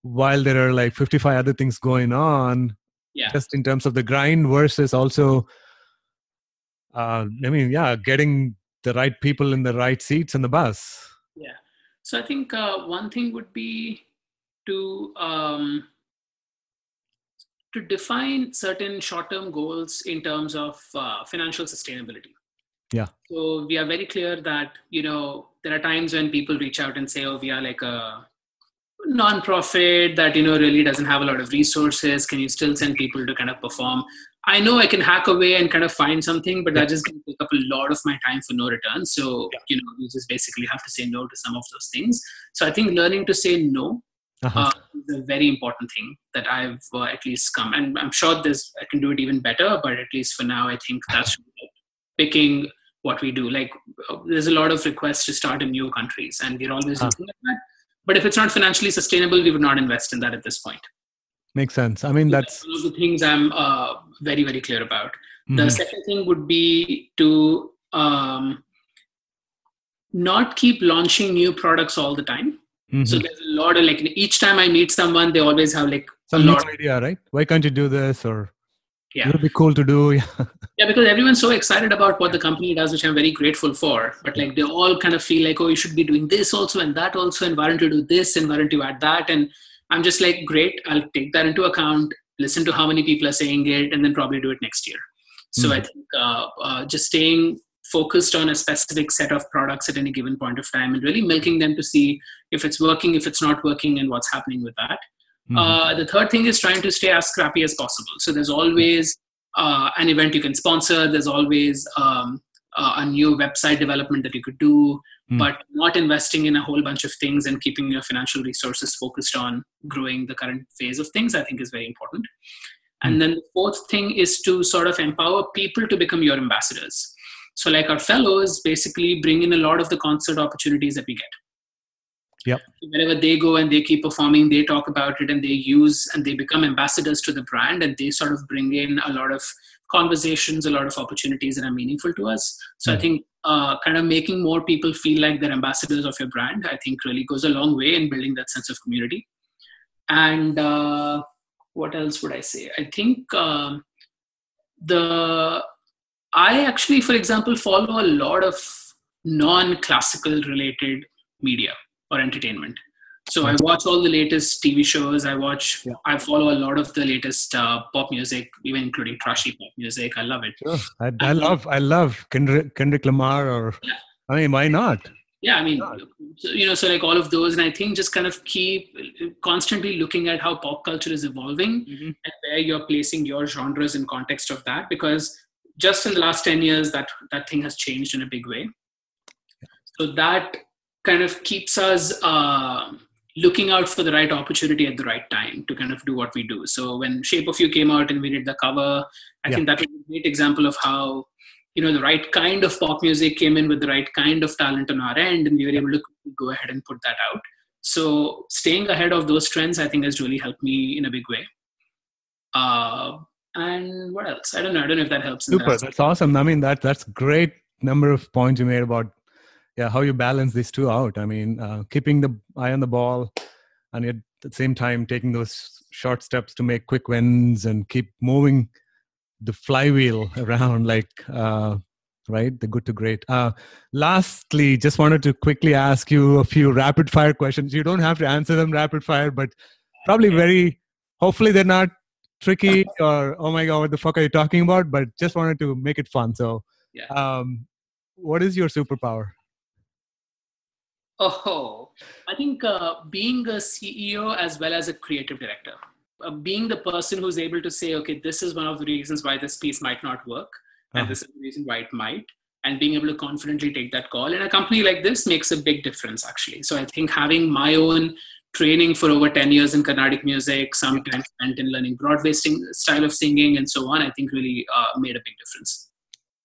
[0.03, 2.77] while there are like 55 other things going on?
[3.15, 3.31] Yeah.
[3.33, 5.47] Just in terms of the grind versus also,
[6.95, 11.09] uh, I mean, yeah, getting the right people in the right seats in the bus.
[11.35, 11.53] Yeah.
[12.03, 14.03] So I think uh, one thing would be
[14.67, 15.89] to um,
[17.75, 22.33] to define certain short-term goals in terms of uh, financial sustainability.
[22.93, 23.09] Yeah.
[23.29, 26.97] So we are very clear that you know there are times when people reach out
[26.97, 28.27] and say oh we are like a
[29.07, 32.27] non-profit that you know really doesn't have a lot of resources.
[32.27, 34.05] Can you still send people to kind of perform?
[34.47, 36.81] I know i can hack away and kind of find something but yeah.
[36.81, 39.05] that just going to take up a lot of my time for no return.
[39.05, 39.59] So yeah.
[39.69, 42.23] you know you just basically have to say no to some of those things.
[42.53, 44.03] So i think learning to say no
[44.45, 44.71] uh-huh.
[44.71, 48.73] uh, a very important thing that I've uh, at least come, and I'm sure this
[48.81, 49.81] I can do it even better.
[49.83, 51.37] But at least for now, I think that's
[52.19, 52.69] picking
[53.03, 53.51] what we do.
[53.51, 53.73] Like
[54.09, 57.11] uh, there's a lot of requests to start in new countries, and we're always uh-huh.
[57.19, 57.59] looking at that.
[58.07, 60.81] But if it's not financially sustainable, we would not invest in that at this point.
[61.55, 62.05] Makes sense.
[62.05, 65.13] I mean, so that's one of the things I'm uh, very very clear about.
[65.49, 65.57] Mm-hmm.
[65.57, 68.65] The second thing would be to um,
[70.13, 72.59] not keep launching new products all the time
[72.95, 73.05] Mm-hmm.
[73.07, 76.09] So there's a lot of like each time I meet someone, they always have like
[76.29, 77.19] some new idea, right?
[77.33, 78.25] Why can't you do this?
[78.25, 78.53] Or
[79.15, 80.13] yeah, it would be cool to do.
[80.79, 84.15] yeah, because everyone's so excited about what the company does, which I'm very grateful for.
[84.25, 86.79] But like they all kind of feel like, oh, you should be doing this also
[86.79, 89.29] and that also, and why don't you do this and why don't you add that?
[89.29, 89.51] And
[89.91, 93.33] I'm just like, great, I'll take that into account, listen to how many people are
[93.33, 94.99] saying it, and then probably do it next year.
[95.51, 95.73] So mm-hmm.
[95.73, 97.59] I think uh, uh, just staying
[97.93, 101.21] focused on a specific set of products at any given point of time and really
[101.21, 102.21] milking them to see
[102.55, 104.99] if it's working, if it's not working, and what's happening with that.
[105.51, 105.59] Mm-hmm.
[105.59, 108.13] Uh, the third thing is trying to stay as scrappy as possible.
[108.19, 109.17] So there's always
[109.57, 111.07] uh, an event you can sponsor.
[111.11, 112.41] There's always um,
[112.77, 115.01] uh, a new website development that you could do,
[115.31, 115.39] mm.
[115.39, 119.37] but not investing in a whole bunch of things and keeping your financial resources focused
[119.37, 122.25] on growing the current phase of things, I think is very important.
[122.25, 123.09] Mm.
[123.09, 127.15] And then the fourth thing is to sort of empower people to become your ambassadors.
[127.55, 131.15] So, like our fellows, basically bring in a lot of the concert opportunities that we
[131.15, 131.29] get.
[132.47, 132.61] Yep.
[132.83, 136.25] Wherever they go and they keep performing, they talk about it and they use and
[136.25, 139.43] they become ambassadors to the brand and they sort of bring in a lot of
[139.91, 142.59] conversations, a lot of opportunities that are meaningful to us.
[142.79, 142.99] So mm-hmm.
[142.99, 146.67] I think uh, kind of making more people feel like they're ambassadors of your brand,
[146.71, 149.27] I think really goes a long way in building that sense of community.
[150.09, 151.23] And uh,
[151.73, 152.71] what else would I say?
[152.77, 153.85] I think um,
[154.83, 155.63] the
[156.35, 158.55] I actually, for example, follow a lot of
[159.25, 161.05] non-classical related
[161.41, 161.73] media
[162.11, 162.79] or entertainment.
[163.31, 165.25] So I watch all the latest TV shows.
[165.25, 165.83] I watch.
[165.87, 165.95] Yeah.
[166.05, 170.19] I follow a lot of the latest uh, pop music, even including trashy pop music.
[170.19, 170.55] I love it.
[170.63, 170.79] Sure.
[171.01, 171.67] I, I love.
[171.67, 173.49] I love Kendrick, Kendrick Lamar.
[173.49, 173.95] Or yeah.
[174.29, 175.09] I mean, why not?
[175.41, 175.83] Yeah, I mean,
[176.39, 178.97] you know, so like all of those, and I think just kind of keep
[179.43, 182.07] constantly looking at how pop culture is evolving mm-hmm.
[182.07, 185.39] and where you're placing your genres in context of that, because
[185.79, 188.69] just in the last ten years, that that thing has changed in a big way.
[189.99, 190.57] So that
[191.05, 192.93] kind of keeps us uh,
[193.37, 196.35] looking out for the right opportunity at the right time to kind of do what
[196.35, 196.67] we do.
[196.67, 199.05] So when Shape of You came out and we did the cover,
[199.45, 199.55] I yeah.
[199.55, 201.25] think that was a great example of how
[201.75, 204.57] you know the right kind of pop music came in with the right kind of
[204.57, 206.03] talent on our end, and we were able to
[206.39, 207.41] go ahead and put that out.
[207.81, 211.25] So staying ahead of those trends, I think, has really helped me in a big
[211.29, 211.47] way.
[212.55, 213.19] Uh,
[213.57, 214.55] and what else?
[214.55, 214.83] I don't know.
[214.83, 215.47] I don't know if that helps.
[215.47, 215.71] Super.
[215.71, 216.37] That that's awesome.
[216.37, 217.53] I mean, that that's great
[217.83, 219.13] number of points you made about
[219.77, 221.19] yeah how you balance these two out.
[221.19, 223.33] I mean uh, keeping the eye on the ball
[223.93, 228.13] and at the same time taking those short steps to make quick wins and keep
[228.21, 228.69] moving
[229.41, 231.77] the flywheel around like uh,
[232.29, 233.25] right the good to great.
[233.29, 233.53] Uh,
[233.93, 237.75] lastly just wanted to quickly ask you a few rapid fire questions.
[237.75, 239.51] You don't have to answer them rapid fire but
[240.07, 240.81] probably very
[241.21, 241.91] hopefully they're not
[242.41, 244.91] tricky or oh my god what the fuck are you talking about?
[244.91, 246.35] But just wanted to make it fun.
[246.35, 247.07] So yeah.
[247.07, 247.67] um,
[248.17, 249.33] what is your superpower
[251.21, 251.91] Oh,
[252.29, 255.75] I think uh, being a CEO as well as a creative director,
[256.25, 259.23] uh, being the person who's able to say, okay, this is one of the reasons
[259.23, 261.01] why this piece might not work, uh-huh.
[261.01, 262.27] and this is the reason why it might,
[262.65, 265.57] and being able to confidently take that call in a company like this makes a
[265.57, 266.63] big difference, actually.
[266.65, 268.17] So I think having my own
[268.55, 272.67] training for over 10 years in Carnatic music, some time spent in learning Broadway sing-
[272.73, 275.91] style of singing, and so on, I think really uh, made a big difference.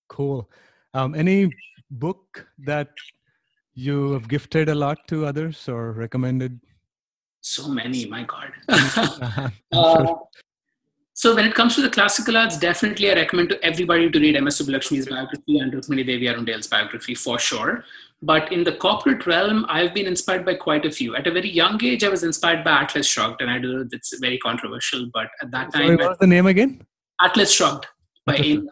[0.09, 0.49] Cool.
[0.93, 1.49] Um, any
[1.91, 2.89] book that
[3.79, 6.59] you have gifted a lot to others or recommended?
[7.41, 8.51] So many, my God.
[8.69, 9.49] uh-huh.
[9.71, 10.13] uh,
[11.13, 14.37] so when it comes to the classical arts, definitely I recommend to everybody to read
[14.37, 14.61] M.S.
[14.61, 17.83] Subbulakshmi's biography and Rukmini Devi Arundale's biography for sure.
[18.21, 21.15] But in the corporate realm, I've been inspired by quite a few.
[21.15, 24.17] At a very young age, I was inspired by Atlas Shrugged, and I know that's
[24.19, 26.85] very controversial, but at that time, Sorry, what's the name again?
[27.21, 27.87] Atlas Shrugged
[28.25, 28.65] by Ayn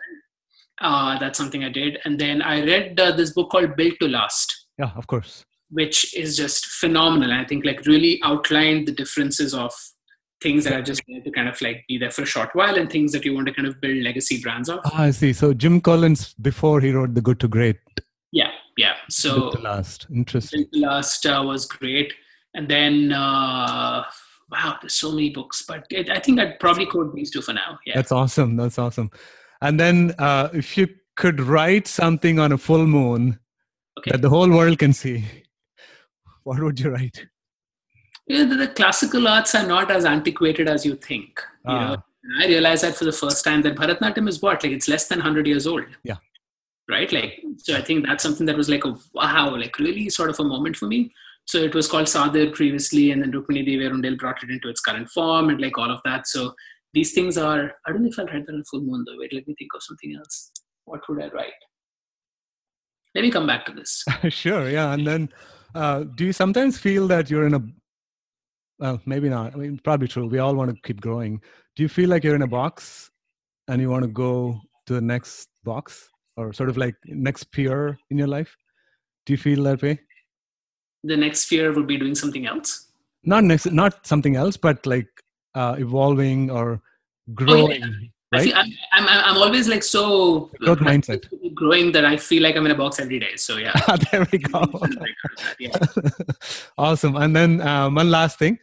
[0.80, 4.08] uh, That's something I did, and then I read uh, this book called Built to
[4.08, 5.46] Last yeah of course.
[5.70, 7.34] Which is just phenomenal.
[7.34, 9.74] I think like really outlined the differences of
[10.40, 12.90] things that are just to kind of like be there for a short while and
[12.90, 15.34] things that you want to kind of build legacy brands of ah, i see.
[15.34, 17.78] So jim collins before he wrote the good to great.
[18.32, 18.94] Yeah yeah.
[19.10, 20.08] So the last.
[20.14, 20.68] Interesting.
[20.72, 22.14] The last uh, was great.
[22.54, 24.04] And then uh
[24.50, 27.54] wow there's so many books but it, i think i'd probably quote these two for
[27.54, 27.78] now.
[27.86, 27.96] Yeah.
[27.96, 28.56] That's awesome.
[28.56, 29.12] That's awesome.
[29.62, 33.40] And then uh if you could write something on a full moon
[33.98, 34.12] okay.
[34.12, 35.26] that the whole world can see,
[36.44, 37.26] what would you write?
[38.28, 41.42] You know, the, classical arts are not as antiquated as you think.
[41.66, 41.96] You ah.
[41.96, 42.04] know,
[42.42, 45.20] I realized that for the first time that Bharatanatyam is what like it's less than
[45.20, 45.86] hundred years old.
[46.04, 46.18] Yeah.
[46.90, 47.12] Right.
[47.12, 50.40] Like so, I think that's something that was like a wow, like really sort of
[50.40, 51.14] a moment for me.
[51.46, 54.82] So it was called Sadir previously, and then Rukmini Devi Arundale brought it into its
[54.82, 56.28] current form, and like all of that.
[56.28, 56.54] So
[56.94, 57.72] these things are.
[57.86, 59.18] I don't know if I'll write that on full moon though.
[59.18, 60.52] Wait, let me think of something else.
[60.86, 61.54] What would I write?
[63.18, 64.06] Let me come back to this.
[64.30, 65.30] Sure yeah and then
[65.74, 67.64] uh, do you sometimes feel that you're in a
[68.80, 71.42] well maybe not i mean probably true we all want to keep growing.
[71.76, 73.12] Do you feel like you're in a box
[73.68, 77.98] and you want to go to the next box or sort of like next peer
[78.10, 78.56] in your life?
[79.26, 80.00] Do you feel that way?
[81.04, 82.88] The next sphere would be doing something else?
[83.24, 85.08] Not next, not something else, but like
[85.54, 86.82] uh, evolving or
[87.36, 87.84] growing.
[87.84, 88.08] Oh, yeah.
[88.34, 88.44] I Right?
[88.44, 91.26] feel, I'm, I'm, I'm always like so Growth mindset.
[91.54, 93.36] growing that I feel like I'm in a box every day.
[93.38, 93.72] So yeah.
[94.12, 94.66] there we go.
[95.60, 95.72] yeah.
[96.78, 97.16] awesome.
[97.16, 98.60] And then um, one last thing,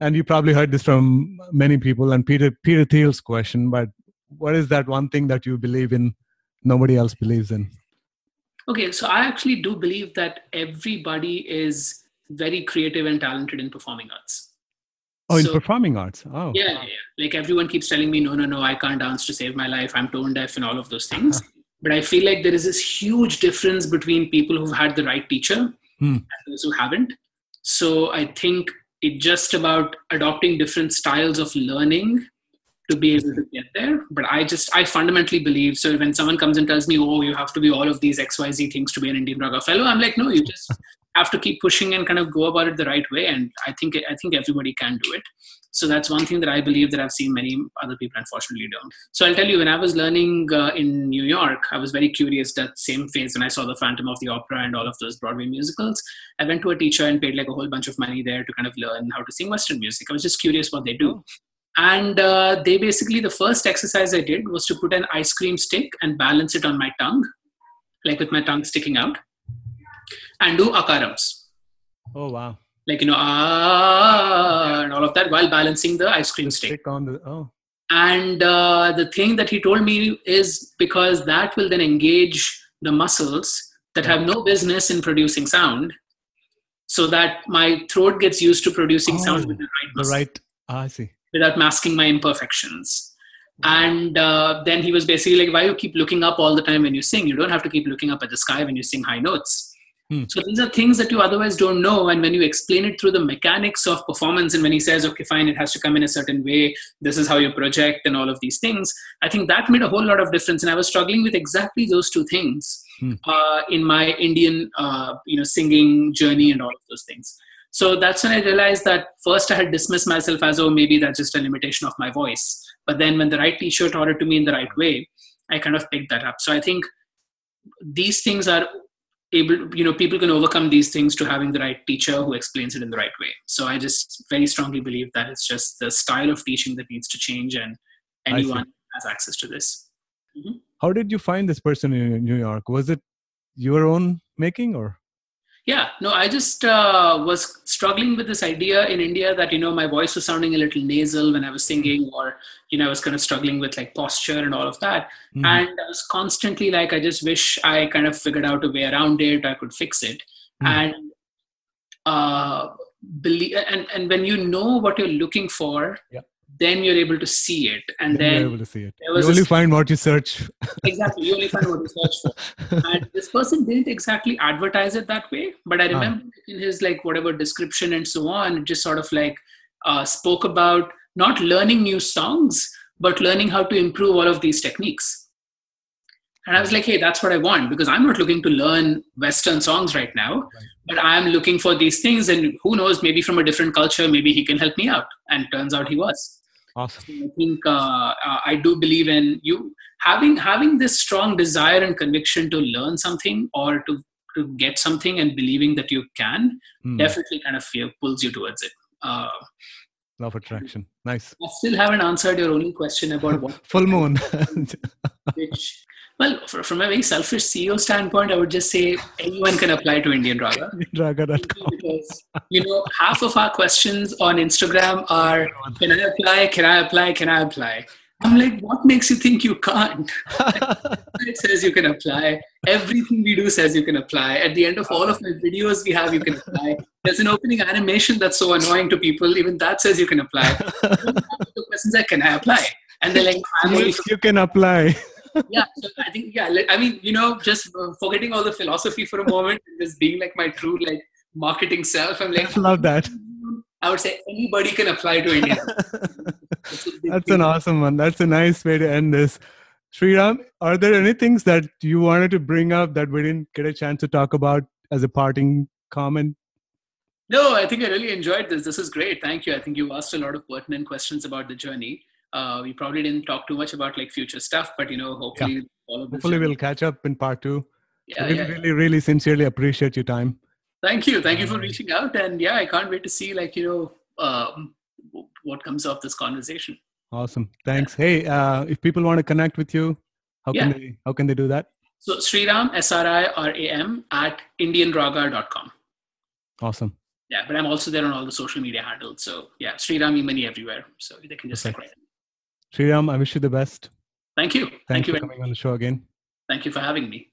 [0.00, 3.70] and you probably heard this from many people, and Peter Peter Thiel's question.
[3.70, 3.88] But
[4.36, 6.14] what is that one thing that you believe in?
[6.62, 7.70] Nobody else believes in.
[8.68, 14.10] Okay, so I actually do believe that everybody is very creative and talented in performing
[14.10, 14.47] arts.
[15.30, 16.24] Oh, in So- performing arts.
[16.32, 17.24] Oh, Yeah, yeah, yeah.
[17.24, 19.92] Like everyone keeps telling me, no, no, no, I can't dance to save my life.
[19.94, 21.42] I'm tone deaf and all of those things.
[21.82, 25.28] But I feel like there is this huge difference between people who've had the right
[25.28, 26.14] teacher Hmm.
[26.16, 27.12] and those who haven't.
[27.62, 28.70] So I think
[29.02, 32.26] it's just about adopting different styles of learning
[32.90, 34.00] to be able to get there.
[34.10, 35.76] But I just, I fundamentally believe.
[35.76, 38.18] So when someone comes and tells me, oh, you have to be all of these
[38.18, 40.72] XYZ things to be an Indian Raga fellow, I'm like, no, you just
[41.18, 43.26] have to keep pushing and kind of go about it the right way.
[43.26, 45.22] And I think, I think everybody can do it.
[45.70, 48.92] So that's one thing that I believe that I've seen many other people unfortunately don't.
[49.12, 52.10] So I'll tell you, when I was learning uh, in New York, I was very
[52.10, 54.96] curious that same phase when I saw the Phantom of the Opera and all of
[55.00, 56.02] those Broadway musicals.
[56.38, 58.52] I went to a teacher and paid like a whole bunch of money there to
[58.54, 60.08] kind of learn how to sing Western music.
[60.10, 61.22] I was just curious what they do.
[61.76, 65.56] And uh, they basically, the first exercise I did was to put an ice cream
[65.56, 67.24] stick and balance it on my tongue,
[68.04, 69.16] like with my tongue sticking out,
[70.40, 71.24] and do akarams
[72.14, 72.58] Oh wow.
[72.86, 77.04] like you know ah and all of that while balancing the ice cream stick on
[77.04, 77.50] the oh.
[77.90, 82.42] and uh, the thing that he told me is because that will then engage
[82.82, 83.48] the muscles
[83.94, 85.92] that have no business in producing sound
[86.86, 90.40] so that my throat gets used to producing sound Oh, with the right The right.
[90.70, 91.10] Ah, I see.
[91.34, 93.14] without masking my imperfections
[93.64, 96.82] and uh, then he was basically like why you keep looking up all the time
[96.82, 98.82] when you sing you don't have to keep looking up at the sky when you
[98.82, 99.67] sing high notes
[100.10, 100.24] Hmm.
[100.26, 103.10] so these are things that you otherwise don't know and when you explain it through
[103.10, 106.02] the mechanics of performance and when he says okay fine it has to come in
[106.02, 109.48] a certain way this is how you project and all of these things i think
[109.48, 112.24] that made a whole lot of difference and i was struggling with exactly those two
[112.24, 113.12] things Hmm.
[113.26, 117.38] uh, in my indian uh, you know singing journey and all of those things
[117.70, 121.18] so that's when I realized that first I had dismissed myself as, oh, maybe that's
[121.18, 122.64] just a limitation of my voice.
[122.86, 125.08] But then when the right teacher taught it to me in the right way,
[125.50, 126.36] I kind of picked that up.
[126.40, 126.84] So I think
[127.80, 128.66] these things are
[129.32, 132.74] able, you know, people can overcome these things to having the right teacher who explains
[132.74, 133.28] it in the right way.
[133.46, 137.08] So I just very strongly believe that it's just the style of teaching that needs
[137.08, 137.76] to change and
[138.26, 138.64] anyone
[138.94, 139.90] has access to this.
[140.36, 140.58] Mm-hmm.
[140.80, 142.68] How did you find this person in New York?
[142.68, 143.00] Was it
[143.56, 144.97] your own making or?
[145.68, 149.70] Yeah, no, I just uh, was struggling with this idea in India that, you know,
[149.80, 152.26] my voice was sounding a little nasal when I was singing, or,
[152.70, 155.10] you know, I was kind of struggling with like posture and all of that.
[155.36, 155.44] Mhm.
[155.44, 158.84] And I was constantly like, I just wish I kind of figured out a way
[158.84, 160.22] around it, I could fix it.
[160.62, 160.66] Hmm.
[160.66, 161.12] And,
[162.06, 162.68] uh,
[163.20, 166.22] believe, and, and when you know what you're looking for, Yeah.
[166.60, 167.82] Then you're able to see it.
[168.00, 168.94] And Then you're able to see it.
[169.00, 170.48] You only this- find what you search.
[170.84, 175.06] exactly you only find what you search for and this person didn't exactly advertise it
[175.08, 175.88] that way but i Ah.
[175.94, 179.36] remember in his like whatever description and so on it just sort of like
[179.86, 182.70] uh, spoke about not learning new songs
[183.00, 185.28] but learning how to improve all of these techniques
[186.46, 189.02] and i was like hey that's what i want because i'm not looking to learn
[189.16, 190.48] western songs right now
[190.88, 194.32] but i'm looking for these things and who knows maybe from a different culture maybe
[194.32, 196.37] he can help me out and turns out he was
[196.78, 197.04] Awesome.
[197.06, 199.56] so I think uh, uh, I do believe in you
[200.08, 203.98] having having this strong desire and conviction to learn something or to
[204.36, 206.42] to get something and believing that you can
[206.84, 206.96] Hmm.
[206.98, 208.72] definitely kind of feel, pulls you towards it.
[209.02, 209.28] Uh,
[210.26, 210.84] of attraction.
[211.04, 211.26] Nice.
[211.44, 214.16] I still haven't answered your only question about what Full moon.
[215.34, 215.84] which.
[216.18, 220.00] Well, fr- from a very selfish CEO standpoint, I would just say anyone can apply
[220.00, 220.70] to Indian Raga.
[220.96, 221.38] Raga.com.
[221.70, 226.46] because you know half of our questions on instagram are can i apply?
[226.48, 227.12] Can i apply?
[227.12, 227.86] Can i apply?
[228.24, 230.10] I'm like what makes you think you can't?
[231.20, 232.40] It says you can apply.
[232.66, 234.36] Everything we do says you can apply.
[234.38, 236.78] At the end of all of my videos we have you can apply.
[237.04, 240.48] There's an opening animation that's so annoying to people even that says you can apply.
[240.82, 242.64] The questions are can i apply?
[243.02, 244.96] And they're like Yes, you can apply.
[245.50, 247.68] Yeah so i think yeah i mean you know just
[248.00, 251.02] forgetting all the philosophy for a moment and just being like my true like
[251.34, 253.08] marketing self i'm like Love that.
[253.82, 255.56] i would say anybody can apply to india
[257.04, 257.96] That's an awesome one.
[257.96, 259.38] That's a nice way to end this.
[259.94, 263.64] Sriram, are there any things that you wanted to bring up that we didn't get
[263.64, 266.36] a chance to talk about as a parting comment?
[267.30, 269.92] no i think i really enjoyed this this is great thank you i think you
[269.92, 272.02] asked a lot of pertinent questions about the journey
[272.32, 275.62] uh, we probably didn't talk too much about like future stuff but you know hopefully
[275.86, 277.64] all of Hopefully, we'll catch up in part two.
[278.06, 278.54] yeah, really, yeah, yeah.
[278.54, 280.38] really, really sincerely appreciate your time.
[280.82, 283.28] thank you thank you for Um, reaching out and yeah i can't wait to see
[283.34, 283.92] like you know
[284.26, 284.74] um,
[285.44, 286.76] what comes of this conversation.
[287.12, 287.48] Awesome.
[287.64, 287.94] Thanks.
[287.94, 289.96] Hey, uh, if people want to connect with you,
[290.44, 290.64] how Yeah.
[290.64, 291.70] can they how can they do that?
[292.00, 295.70] So Sriram, S-R-I-R-A-M at indianraga.com.
[296.60, 296.96] Awesome.
[297.30, 299.22] Yeah, but I'm also there on all the social media handles.
[299.22, 300.84] So yeah, Sriram Emani everywhere.
[300.98, 301.78] So they can just Perfect.
[301.78, 301.96] like right.
[302.74, 303.90] Sriram, I wish you the best.
[304.36, 304.66] Thank you.
[304.66, 305.14] Thanks Thank you.
[305.14, 306.04] for coming on the show again.
[306.48, 307.27] Thank you for having me.